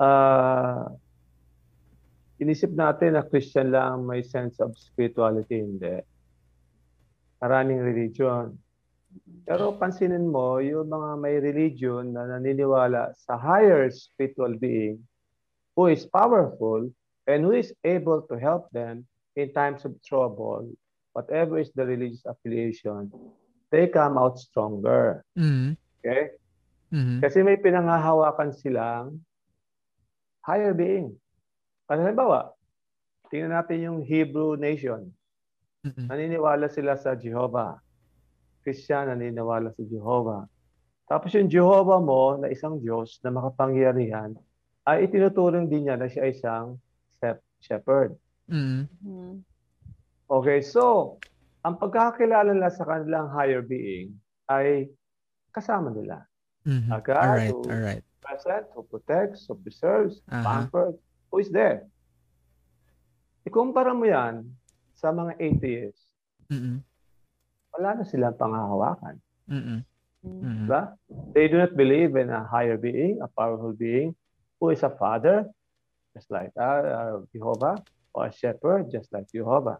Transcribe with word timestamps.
Ah, 0.00 0.88
inisip 2.40 2.72
natin 2.72 3.18
na 3.18 3.26
Christian 3.26 3.68
lang 3.68 4.06
may 4.08 4.24
sense 4.24 4.56
of 4.64 4.72
spirituality, 4.78 5.60
hindi. 5.60 6.00
Maraming 7.42 7.84
religion. 7.84 8.56
Pero 9.44 9.76
pansinin 9.76 10.28
mo, 10.28 10.60
yung 10.62 10.88
mga 10.88 11.10
may 11.20 11.36
religion 11.40 12.12
na 12.16 12.28
naniniwala 12.28 13.12
sa 13.16 13.36
higher 13.36 13.88
spiritual 13.90 14.56
being 14.56 15.00
who 15.76 15.88
is 15.88 16.08
powerful 16.08 16.88
and 17.28 17.44
who 17.44 17.52
is 17.52 17.76
able 17.84 18.24
to 18.24 18.40
help 18.40 18.72
them 18.72 19.04
in 19.36 19.52
times 19.52 19.84
of 19.84 19.92
trouble, 20.00 20.64
whatever 21.12 21.60
is 21.60 21.68
the 21.76 21.84
religious 21.84 22.24
affiliation, 22.24 23.12
they 23.68 23.86
come 23.86 24.16
out 24.16 24.40
stronger. 24.40 25.20
Mhm. 25.36 25.76
Okay? 26.00 26.32
Mhm. 26.88 27.20
Kasi 27.20 27.44
may 27.44 27.60
pinangahawakan 27.60 28.56
silang 28.56 29.20
higher 30.40 30.72
being. 30.72 31.12
Halimbawa, 31.84 32.56
tingnan 33.28 33.52
natin 33.52 33.84
yung 33.84 34.00
Hebrew 34.00 34.56
nation. 34.56 35.12
Mhm. 35.84 36.08
Naniniwala 36.08 36.72
sila 36.72 36.96
sa 36.96 37.12
Jehovah. 37.12 37.76
Christian 38.64 39.12
naniniwala 39.12 39.76
sa 39.76 39.84
Jehovah. 39.84 40.48
Tapos 41.08 41.32
yung 41.32 41.48
Jehovah 41.48 42.00
mo 42.00 42.36
na 42.36 42.52
isang 42.52 42.80
Diyos 42.80 43.20
na 43.24 43.32
makapangyarihan 43.32 44.36
ay 44.84 45.08
itinuturing 45.08 45.68
din 45.68 45.88
niya 45.88 45.96
na 45.96 46.08
siya 46.08 46.28
isang 46.28 46.76
shepherd. 47.60 48.16
Mhm. 48.48 48.88
Mhm. 49.04 49.34
Okay, 50.28 50.60
so 50.60 51.16
ang 51.64 51.76
pagkakakilala 51.76 52.52
nila 52.54 52.70
sa 52.72 52.84
kanilang 52.84 53.28
higher 53.32 53.60
being 53.60 54.16
ay 54.48 54.88
kasama 55.52 55.92
nila. 55.92 56.24
Mhm. 56.64 56.88
Okay, 57.00 57.12
All 57.16 57.32
right, 57.34 57.52
so- 57.52 57.68
all 57.68 57.82
right. 57.82 58.04
present, 58.20 58.64
who 58.76 58.84
protects, 58.84 59.48
who 59.48 59.56
preserves, 59.56 60.20
Aha. 60.28 60.44
pampered, 60.44 60.96
who 61.32 61.40
is 61.40 61.48
there. 61.48 61.88
Ikumpara 63.48 63.96
mo 63.96 64.04
yan 64.04 64.44
sa 64.92 65.08
mga 65.08 65.40
atheists, 65.40 66.12
Mhm. 66.52 66.84
wala 67.72 67.88
na 67.96 68.04
silang 68.04 68.36
panghahawakan. 68.36 69.16
Mhm. 69.48 69.80
Mhm. 70.20 70.40
Mhm. 70.44 70.66
Diba? 70.68 70.82
They 71.32 71.48
do 71.48 71.56
not 71.56 71.72
believe 71.72 72.18
in 72.20 72.28
a 72.28 72.44
higher 72.44 72.76
being, 72.76 73.22
a 73.24 73.28
powerful 73.32 73.72
being, 73.72 74.12
who 74.60 74.74
is 74.74 74.84
a 74.84 74.92
father, 74.92 75.48
just 76.18 76.30
like 76.30 76.52
uh, 76.60 77.20
Jehovah, 77.34 77.82
or 78.14 78.26
a 78.26 78.32
shepherd, 78.32 78.90
just 78.90 79.12
like 79.12 79.26
Jehovah. 79.34 79.78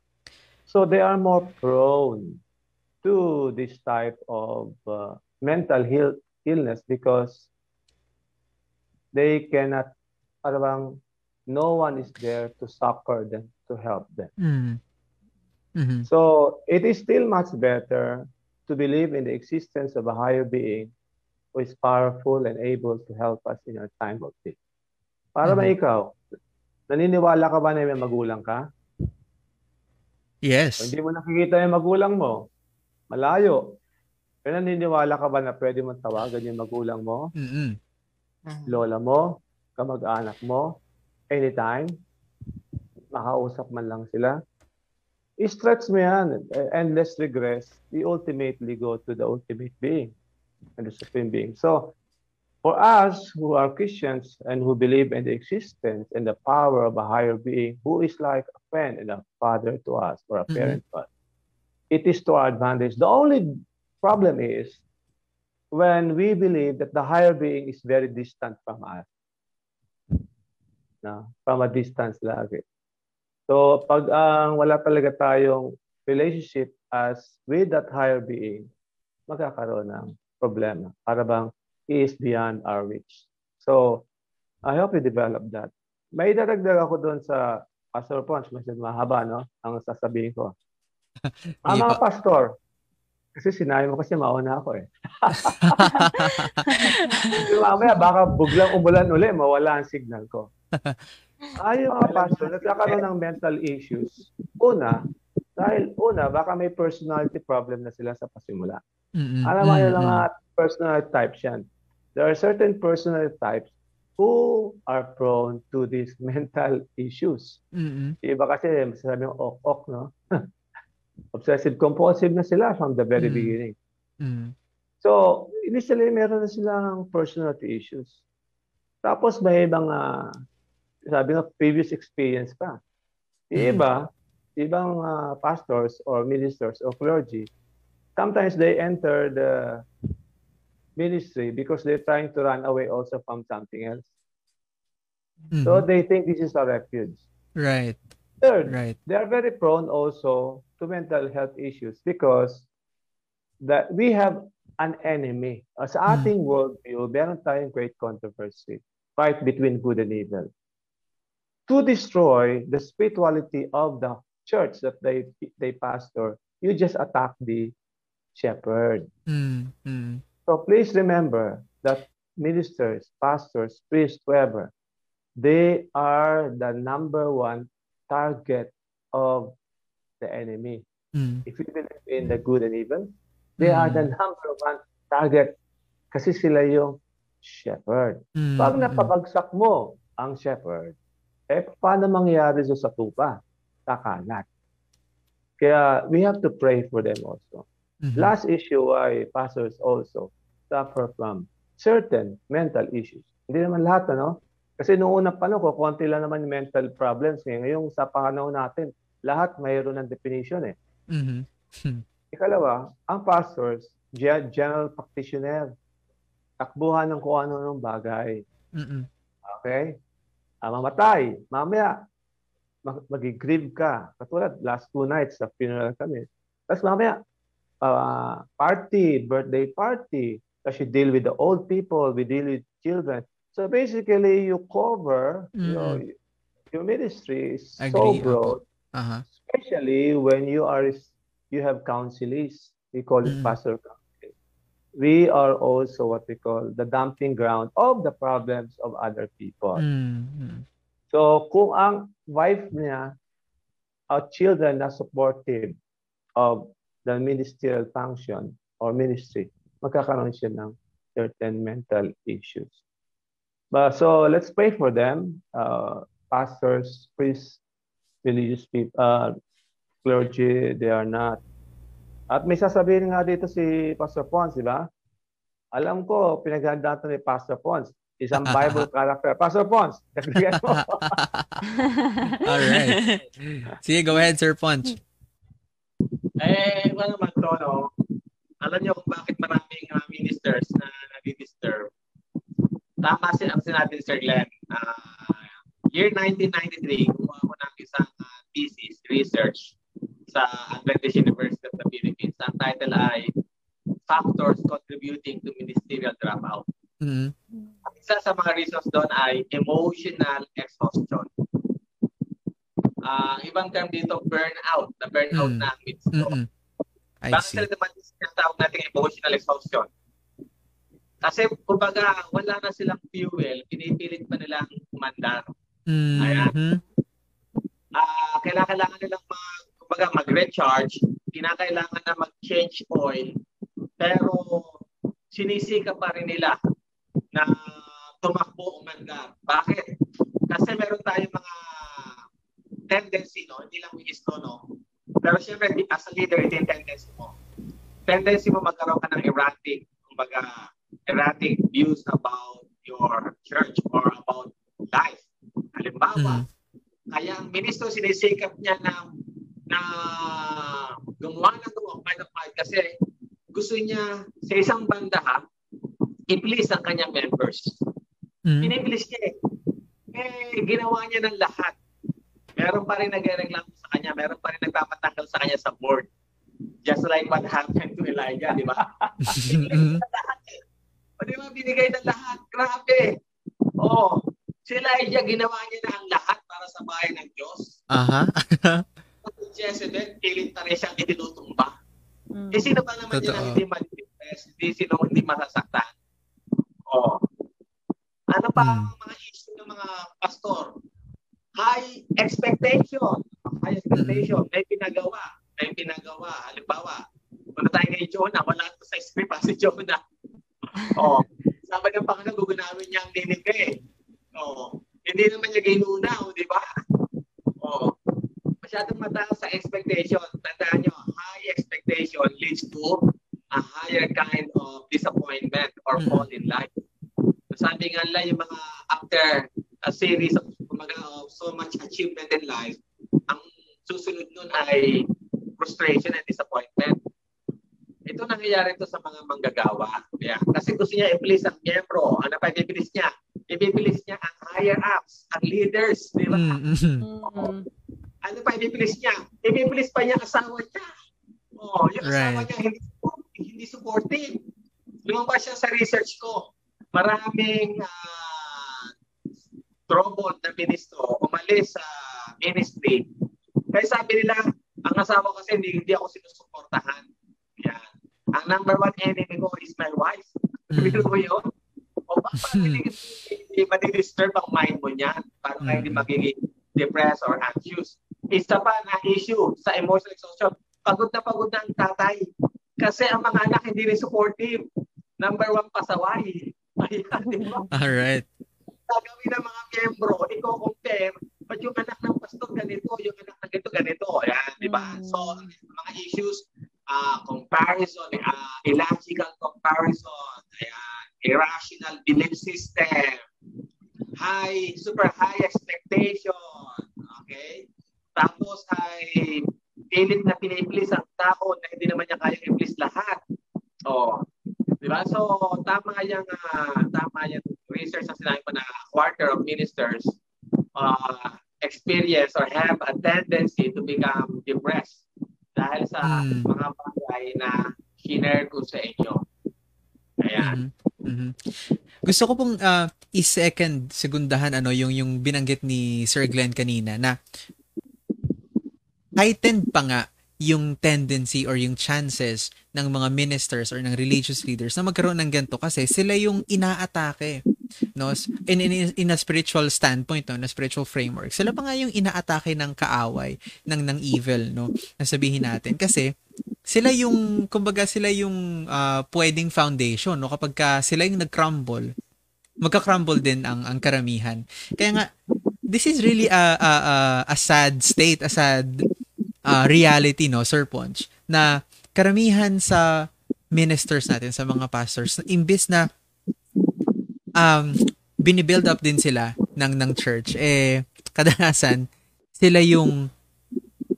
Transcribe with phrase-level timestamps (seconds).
[0.64, 2.40] So they are more prone
[3.05, 7.48] to this type of uh, mental heal- illness because
[9.12, 9.87] they cannot,
[10.44, 11.01] parang
[11.46, 14.31] no one is there to succor them, to help them.
[14.38, 14.81] Mhm.
[15.74, 16.03] Mhm.
[16.03, 18.29] So it is still much better
[18.68, 20.92] to believe in the existence of a higher being
[21.53, 24.57] who is powerful and able to help us in our time of need.
[25.38, 25.74] Para ba Mhm.
[25.79, 26.01] ikaw,
[26.90, 28.74] naniniwala ka ba na may magulang ka?
[30.42, 30.83] Yes.
[30.83, 32.51] O hindi mo nakikita yung magulang mo,
[33.07, 33.79] malayo.
[34.42, 37.79] Pero naniniwala ka ba na pwede mong tawagan yung magulang mo, Mhm.
[38.51, 38.66] Mhm.
[38.66, 39.38] lola mo,
[39.79, 40.83] kamag-anak mo,
[41.31, 41.87] anytime?
[43.14, 44.42] Makausap man lang sila?
[45.38, 46.51] I-stretch mo yan.
[46.74, 47.70] Endless regress.
[47.94, 50.11] You ultimately go to the ultimate being
[50.74, 51.55] and the supreme being.
[51.55, 51.94] So,
[52.62, 56.97] for us who are Christians and who believe in the existence and the power of
[56.97, 60.47] a higher being who is like a friend and a father to us or a
[60.47, 60.55] Mhm.
[60.55, 61.11] parent to us,
[61.90, 62.99] it is to our advantage.
[62.99, 63.55] The only
[64.03, 64.75] problem is
[65.71, 69.07] when we believe that the higher being is very distant from us.
[71.03, 71.31] No?
[71.44, 72.64] From a distance lagi.
[73.47, 75.73] So, pag ang wala talaga tayong
[76.05, 78.68] relationship as with that higher being,
[79.29, 80.09] magkakaroon ng
[80.40, 80.92] problema.
[81.05, 81.49] Para bang
[81.88, 83.24] is beyond our reach.
[83.59, 84.05] So,
[84.62, 85.72] I hope you develop that.
[86.12, 89.48] May dadagdag ako doon sa Pastor Pons, mas mahaba, no?
[89.64, 90.53] Ang sasabihin ko.
[91.66, 92.62] Ang mga pastor,
[93.35, 94.87] kasi sinabi mo kasi mauna ako eh.
[97.62, 100.51] Mamaya baka buglang umulan uli, mawala ang signal ko.
[101.62, 104.31] Ay, yung mga pastor, nagkakaroon ng mental issues.
[104.62, 105.03] Una,
[105.59, 108.79] dahil una, baka may personality problem na sila sa pasimula.
[109.14, 109.42] Mhm.
[109.42, 110.03] Alam mo yung Mhm.
[110.07, 110.18] mga
[110.55, 111.61] personality types yan.
[112.18, 113.70] There are certain personality types
[114.18, 117.62] who are prone to these mental issues.
[117.70, 118.18] Mhm.
[118.18, 120.11] Yung Iba kasi masasabi yung ok-ok, no?
[121.38, 123.38] Obsessive compulsive na sila from the very Mm.
[123.38, 123.74] beginning.
[124.18, 124.50] Mhm.
[124.98, 128.18] So, initially, meron na silang personality issues.
[128.98, 129.98] Tapos may mga,
[131.07, 132.83] sabi nga, previous experience pa.
[133.54, 133.72] Yung Mm.
[133.78, 133.92] iba,
[134.59, 137.46] ibang ah, pastors or ministers or clergy,
[138.18, 139.50] sometimes they enter the
[140.98, 144.04] ministry because they're trying to run away also from something else.
[145.62, 145.87] So Mhm.
[145.87, 147.16] they think this is a refuge.
[147.54, 147.96] Right.
[148.42, 148.98] Third, Right.
[149.06, 152.66] they are very prone also to mental health issues because
[153.62, 154.42] that we have
[154.78, 155.66] an enemy.
[155.74, 156.14] Uh, Sa Mm.
[156.14, 158.78] ating worldview, meron tayong great controversy,
[159.18, 160.46] fight between good and evil.
[161.68, 165.26] To destroy the spirituality of the church that they
[165.58, 167.74] they pastor, you just attack the
[168.38, 169.11] shepherd.
[169.26, 170.22] Mhm.
[170.48, 172.08] So please remember that
[172.40, 174.72] ministers, pastors, priests, whoever,
[175.37, 177.68] they are the number one
[178.08, 178.72] target
[179.12, 179.52] of
[180.24, 180.88] the enemy.
[181.12, 181.44] Mhm.
[181.44, 183.12] If you believe in the good and evil,
[183.61, 184.80] they are the number one
[185.12, 185.61] target
[186.08, 186.96] kasi sila yung
[187.44, 188.24] shepherd.
[188.32, 188.56] Mhm.
[188.56, 190.96] Pag napabagsak mo ang shepherd,
[191.52, 193.44] eh paano mangyayari doon sa tupa?
[193.84, 194.48] Kakalat.
[195.61, 197.68] Kaya we have to pray for them also.
[198.00, 198.16] Mhm.
[198.16, 200.32] Last issue why pastors also
[200.68, 203.24] suffer from certain mental issues.
[203.48, 204.44] Hindi naman lahat, ano?
[204.78, 207.42] Kasi noong unang panahon ko, konti lang naman yung mental problems.
[207.48, 207.59] Eh.
[207.59, 208.94] Ngayon, sa panahon natin,
[209.26, 210.76] lahat mayroon ng definition eh.
[211.11, 211.42] Mhm.
[212.35, 215.74] Ikalawa, ang pastors, ge- general practitioner.
[216.61, 218.44] Takbuhan ng kung ano-anong bagay.
[218.70, 219.02] Mhm.
[219.59, 219.98] Okay?
[220.62, 221.38] Ah, mamatay.
[221.50, 222.07] Mamaya,
[222.83, 224.14] mag- mag-grieve ka.
[224.18, 226.26] Katulad, last two nights sa funeral kami.
[226.66, 227.22] Tapos mamaya,
[227.83, 230.38] ah, party, birthday party.
[230.68, 233.24] Tapos you deal with the old people, we deal with children.
[233.52, 236.02] So basically, you cover your,
[236.72, 238.61] your ministry is so broad,
[238.92, 239.24] Aha.
[239.24, 240.92] especially when you are
[241.48, 242.68] you have counselees.
[242.92, 243.42] We call it Mm.
[243.42, 244.37] pastor counsel.
[244.92, 249.81] We are also what we call the dumping ground of the problems of other people.
[249.81, 250.68] Mhm.
[251.09, 253.16] So kung ang wife niya
[254.12, 255.72] or children na supportive
[256.37, 256.68] of
[257.09, 259.48] the ministerial function or ministry,
[259.83, 260.71] magkakaroon siya ng
[261.14, 262.71] certain mental issues.
[263.69, 267.61] But so let's pray for them, uh, pastors, priests,
[268.25, 269.37] religious people, uh,
[270.05, 271.45] clergy, they are not.
[272.29, 274.88] At may sasabihin nga dito si Pastor Pons, di ba?
[275.73, 277.93] Alam ko, pinaghandaan to ni Pastor Pons.
[278.21, 279.37] Isang Bible character.
[279.37, 280.73] Pastor Pons, dagdagan mo.
[282.51, 283.21] All right.
[283.85, 284.97] Sige, go ahead, Sir Punch.
[286.38, 287.73] Eh, wala naman to, no?
[288.59, 291.94] Alam niyo kung bakit maraming uh, ministers na nadi-disturb.
[292.99, 294.51] Tama sin ang sinabi ni Sir Glenn.
[294.75, 294.99] Ah,
[295.94, 299.79] year 1993, gumawa ko ng isang uh, thesis, research
[300.27, 300.42] sa
[300.75, 302.35] Adventist University of the Philippines.
[302.42, 303.31] Ang title ay
[304.05, 306.66] Factors Contributing to Ministerial Dropout.
[306.99, 307.31] Mhm.
[307.87, 311.23] Ang isa sa mga reasons doon ay emotional exhaustion.
[312.99, 314.90] Ah, ibang term dito, burnout.
[314.99, 315.61] Na burnout Mm.
[315.62, 315.81] na ang.
[316.11, 316.44] Mhm.
[317.18, 317.66] I Bakit see.
[317.66, 319.87] naman tinatawag natin emotional exhaustion?
[321.18, 325.42] Kasi, kumbaga, wala na silang fuel, pinipilit pa nilang mandar.
[325.83, 326.78] Mhm.
[327.90, 331.02] Ah, kailangan nilang mag, kumbaga, mag-recharge,
[331.35, 333.35] kinakailangan na mag-change oil,
[333.98, 334.31] pero
[335.26, 336.54] sinisika pa rin nila
[337.35, 337.42] na
[338.22, 339.35] tumakbo o mandar.
[339.42, 339.98] Bakit?
[340.46, 341.54] Kasi meron tayong mga
[342.87, 343.59] tendency, no?
[343.59, 344.70] Hindi lang wis to, no?
[345.29, 347.37] Pero syempre, as a leader, ito yung tendency mo.
[348.09, 350.73] Tendency mo magkaroon ka ng erratic, kumbaga,
[351.05, 354.57] erratic views about your church or about
[354.88, 355.21] life.
[355.77, 356.49] Halimbawa,
[357.12, 359.12] kaya ang ministro sinisikap niya na
[359.69, 359.81] na
[361.21, 362.81] gumawa ng gumawa kind of fight kasi
[363.53, 365.45] gusto niya sa isang banda ha,
[366.25, 367.69] i-please ang kanyang members.
[368.49, 368.64] Mhm.
[368.64, 369.35] Pinipilis niya eh.
[370.17, 371.77] Eh, ginawa niya ng lahat.
[372.59, 376.11] Meron pa rin nagre-reklamo sa kanya, meron pa rin nagpapatanggal sa kanya sa board.
[376.83, 378.75] Just like what happened to Elijah, di ba?
[378.75, 380.38] Lahat.
[381.18, 382.38] O di ba, binigay ng lahat.
[382.47, 383.23] Grabe.
[383.79, 384.23] Oo.
[384.62, 387.83] Si Elijah, ginawa niya na ang lahat para sa bahay ng Diyos.
[387.90, 388.27] Aha.
[389.53, 391.85] Si Jezebel, pilit na rin siyang itinutumba.
[392.33, 392.49] Mm.
[392.49, 393.37] Eh, sino ba naman yun Totoo.
[393.37, 394.42] ang hindi manifest?
[394.57, 395.90] Hindi sino hindi masasaktan?
[396.88, 397.21] Oo.
[398.29, 400.81] Ano pa ang mga issue ng mga pastor?
[401.59, 403.18] High expectation.
[403.66, 404.47] High expectation.
[404.55, 405.18] May pinagawa.
[405.59, 406.31] May pinagawa.
[406.47, 407.03] Halimbawa,
[407.51, 408.47] punta tayo kay Jonah.
[408.47, 409.99] Wala ito sa script ha, si Jonah.
[411.03, 411.18] Oo.
[411.66, 413.83] Sabi ng Panginoon, gugunawin niya ang dinig eh.
[414.38, 414.79] Oo.
[415.03, 416.62] Hindi naman niya ginuna, o, di ba?
[417.66, 417.99] Oo.
[418.62, 420.23] Masyadong mataas sa expectation.
[420.38, 423.03] Tandaan nyo, high expectation leads to
[423.51, 426.07] a higher kind of disappointment or Mm.
[426.07, 426.71] fall in life.
[427.59, 428.59] Sabi nga nila yung mga
[428.92, 429.25] after
[429.83, 430.47] a series of,
[430.79, 432.79] kumaga, of so much achievement in life,
[433.27, 433.43] ang
[433.91, 435.03] susunod nun ay
[435.59, 437.03] frustration and disappointment.
[438.07, 440.07] Ito nangyayari to sa mga manggagawa.
[440.23, 440.38] Yeah.
[440.55, 442.23] Kasi gusto niya i-please ang miyembro.
[442.23, 443.11] Ano pa i-please niya?
[443.51, 446.14] I-please niya ang higher ups, ang leaders.
[446.14, 446.38] Di ba?
[446.38, 446.73] Mhm.
[446.79, 447.61] Mm.
[448.25, 449.12] Ano pa i-please niya?
[449.45, 450.87] I-please pa niya ang asawa niya.
[451.59, 452.49] Oh, yung asawa Right.
[452.49, 452.81] niya hindi,
[453.35, 454.41] hindi supportive.
[455.05, 456.55] Lumabas siya sa research ko.
[456.95, 458.28] Maraming ah,
[459.88, 461.83] trouble na ministro umalis sa
[462.38, 463.09] ministry.
[463.72, 464.37] Kaya sabi nila,
[464.85, 467.05] ang asawa kasi hindi, hindi ako sinusuportahan.
[467.66, 467.89] Yan.
[468.36, 470.28] Ang number one enemy ko is my wife.
[470.70, 470.84] Mm.
[470.84, 471.45] Biro mo yun?
[472.09, 472.84] O ba, parang hindi,
[473.32, 475.99] hindi matidisturb ang mind mo niyan para ka hindi Mm.
[475.99, 476.39] magiging
[476.76, 477.99] depressed or anxious.
[478.28, 480.53] Isa pa na issue sa emotional exhaustion,
[480.84, 482.22] pagod na pagod na ang tatay.
[482.78, 484.62] Kasi ang mga anak hindi rin supportive.
[485.18, 486.55] Number one, pasaway.
[486.86, 487.66] Ayan, di ba?
[487.74, 488.22] All right.
[488.89, 493.68] Gagawin ng mga miyembro, i-compare, but yung anak ng pastor ganito, yung anak ng ganito,
[493.68, 494.09] ganito.
[494.24, 494.97] Ayan, di ba?
[494.97, 495.05] Mm.
[495.05, 496.49] So, mga issues,
[496.89, 503.20] ah comparison, ah illogical comparison, ayan, irrational belief system,
[504.16, 506.32] high, super high expectation,
[507.22, 507.68] okay?
[508.16, 509.45] Tapos ay
[509.93, 513.20] pilit na piniplis ang tao na hindi naman niya kayang i-please lahat.
[513.86, 514.20] Oh,
[514.79, 515.03] di ba?
[515.07, 515.26] So,
[515.66, 518.64] tama yung, uh, tama yung research na sinabi ko na
[518.95, 520.07] quarter of ministers
[520.79, 525.03] uh, experience or have a tendency to become depressed
[525.59, 526.47] dahil sa mm.
[526.47, 527.51] mga bagay na
[527.99, 529.14] shinare ko sa inyo.
[530.22, 530.70] Ayan.
[530.70, 531.07] Mm-hmm.
[531.09, 531.31] Mm-hmm.
[532.07, 537.18] Gusto ko pong uh, i-second, segundahan ano, yung, yung binanggit ni Sir Glenn kanina na
[539.18, 540.01] heightened pa nga
[540.39, 545.34] yung tendency or yung chances ng mga ministers or ng religious leaders na magkaroon ng
[545.34, 547.43] ganito kasi sila yung inaatake
[547.99, 548.14] no?
[548.47, 550.39] In, in, in a spiritual standpoint no?
[550.39, 551.34] Na spiritual framework.
[551.34, 553.34] Sila pa nga yung inaatake ng kaaway
[553.66, 554.70] ng ng evil no?
[554.95, 555.74] Nasabihin natin.
[555.74, 556.14] Kasi
[556.62, 560.30] sila yung kumbaga sila yung uh, pwedeng foundation no?
[560.30, 561.99] Kapag ka sila yung nag-crumble
[562.59, 564.43] magka-crumble din ang ang karamihan.
[564.74, 565.05] Kaya nga
[565.62, 566.97] this is really a a, a,
[567.30, 568.82] a sad state a sad
[569.49, 571.64] uh, reality, no, Sir Ponch, na
[571.96, 573.09] karamihan sa
[573.49, 575.88] ministers natin, sa mga pastors, imbis na
[577.32, 577.72] um,
[578.20, 580.84] binibuild up din sila ng, ng church, eh,
[581.16, 581.88] kadalasan,
[582.36, 583.09] sila yung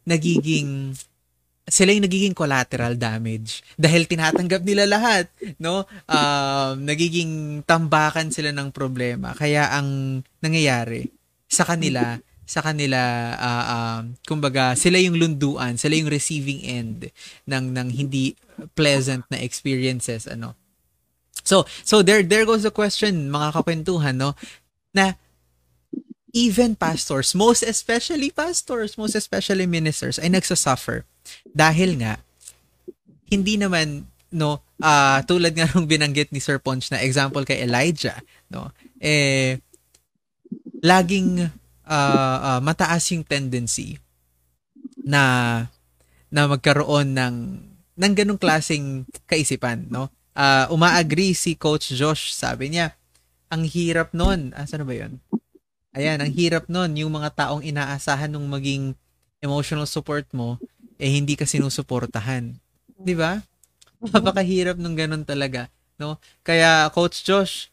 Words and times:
nagiging 0.06 0.96
sila 1.70 1.94
yung 1.94 2.02
nagiging 2.02 2.34
collateral 2.34 2.98
damage. 2.98 3.62
Dahil 3.78 4.10
tinatanggap 4.10 4.66
nila 4.66 4.90
lahat 4.90 5.30
no? 5.62 5.86
Um, 6.10 6.82
nagiging 6.82 7.62
tambakan 7.62 8.34
sila 8.34 8.50
ng 8.50 8.74
problema. 8.74 9.38
Kaya 9.38 9.70
ang 9.70 10.20
nangyayari 10.42 11.06
sa 11.46 11.62
kanila 11.62 12.18
sa 12.50 12.66
kanila 12.66 12.98
uh, 13.38 13.64
uh, 13.70 14.00
kumbaga 14.26 14.74
sila 14.74 14.98
yung 14.98 15.14
lunduan, 15.14 15.78
sila 15.78 15.94
yung 15.94 16.10
receiving 16.10 16.66
end 16.66 17.14
ng 17.46 17.70
ng 17.70 17.88
hindi 17.94 18.34
pleasant 18.74 19.22
na 19.30 19.38
experiences 19.38 20.26
ano. 20.26 20.58
So 21.46 21.62
so 21.86 22.02
there 22.02 22.26
there 22.26 22.42
goes 22.42 22.66
the 22.66 22.74
question 22.74 23.30
mga 23.30 23.54
kakwentuhan 23.54 24.18
no 24.18 24.34
na 24.90 25.14
even 26.34 26.74
pastors, 26.74 27.38
most 27.38 27.62
especially 27.62 28.34
pastors, 28.34 28.98
most 28.98 29.14
especially 29.14 29.70
ministers 29.70 30.18
ay 30.18 30.34
nagsasuffer 30.34 31.06
dahil 31.54 32.02
nga 32.02 32.18
hindi 33.30 33.54
naman 33.54 34.10
no 34.34 34.58
uh, 34.82 35.22
tulad 35.22 35.54
nga 35.54 35.70
nung 35.70 35.86
binanggit 35.86 36.34
ni 36.34 36.42
Sir 36.42 36.58
Ponch 36.58 36.90
na 36.90 36.98
example 36.98 37.46
kay 37.46 37.62
Elijah 37.62 38.18
no 38.50 38.74
eh 38.98 39.58
laging 40.82 41.59
uh, 41.90 42.36
uh, 42.38 42.60
mataas 42.62 43.10
yung 43.10 43.26
tendency 43.26 43.98
na 45.02 45.66
na 46.30 46.46
magkaroon 46.46 47.10
ng 47.10 47.36
ng 47.98 48.12
ganung 48.14 48.38
klaseng 48.38 49.04
kaisipan, 49.26 49.90
no? 49.90 50.08
Uh, 50.32 50.70
umaagree 50.70 51.34
si 51.34 51.58
Coach 51.58 51.92
Josh, 51.92 52.32
sabi 52.32 52.70
niya, 52.72 52.94
ang 53.50 53.66
hirap 53.66 54.14
noon. 54.14 54.54
Asa 54.54 54.78
na 54.78 54.86
ba 54.86 54.94
'yon? 54.94 55.18
Ayan, 55.90 56.22
ang 56.22 56.30
hirap 56.30 56.70
noon 56.70 56.94
yung 56.94 57.10
mga 57.10 57.34
taong 57.34 57.66
inaasahan 57.66 58.30
nung 58.30 58.46
maging 58.46 58.94
emotional 59.42 59.90
support 59.90 60.24
mo 60.30 60.62
eh 61.00 61.10
hindi 61.10 61.34
ka 61.34 61.48
sinusuportahan. 61.48 62.54
'Di 62.94 63.14
ba? 63.18 63.42
Napakahirap 63.98 64.78
nung 64.78 64.94
ganun 64.94 65.26
talaga, 65.26 65.66
no? 65.98 66.20
Kaya 66.46 66.86
Coach 66.94 67.26
Josh, 67.26 67.69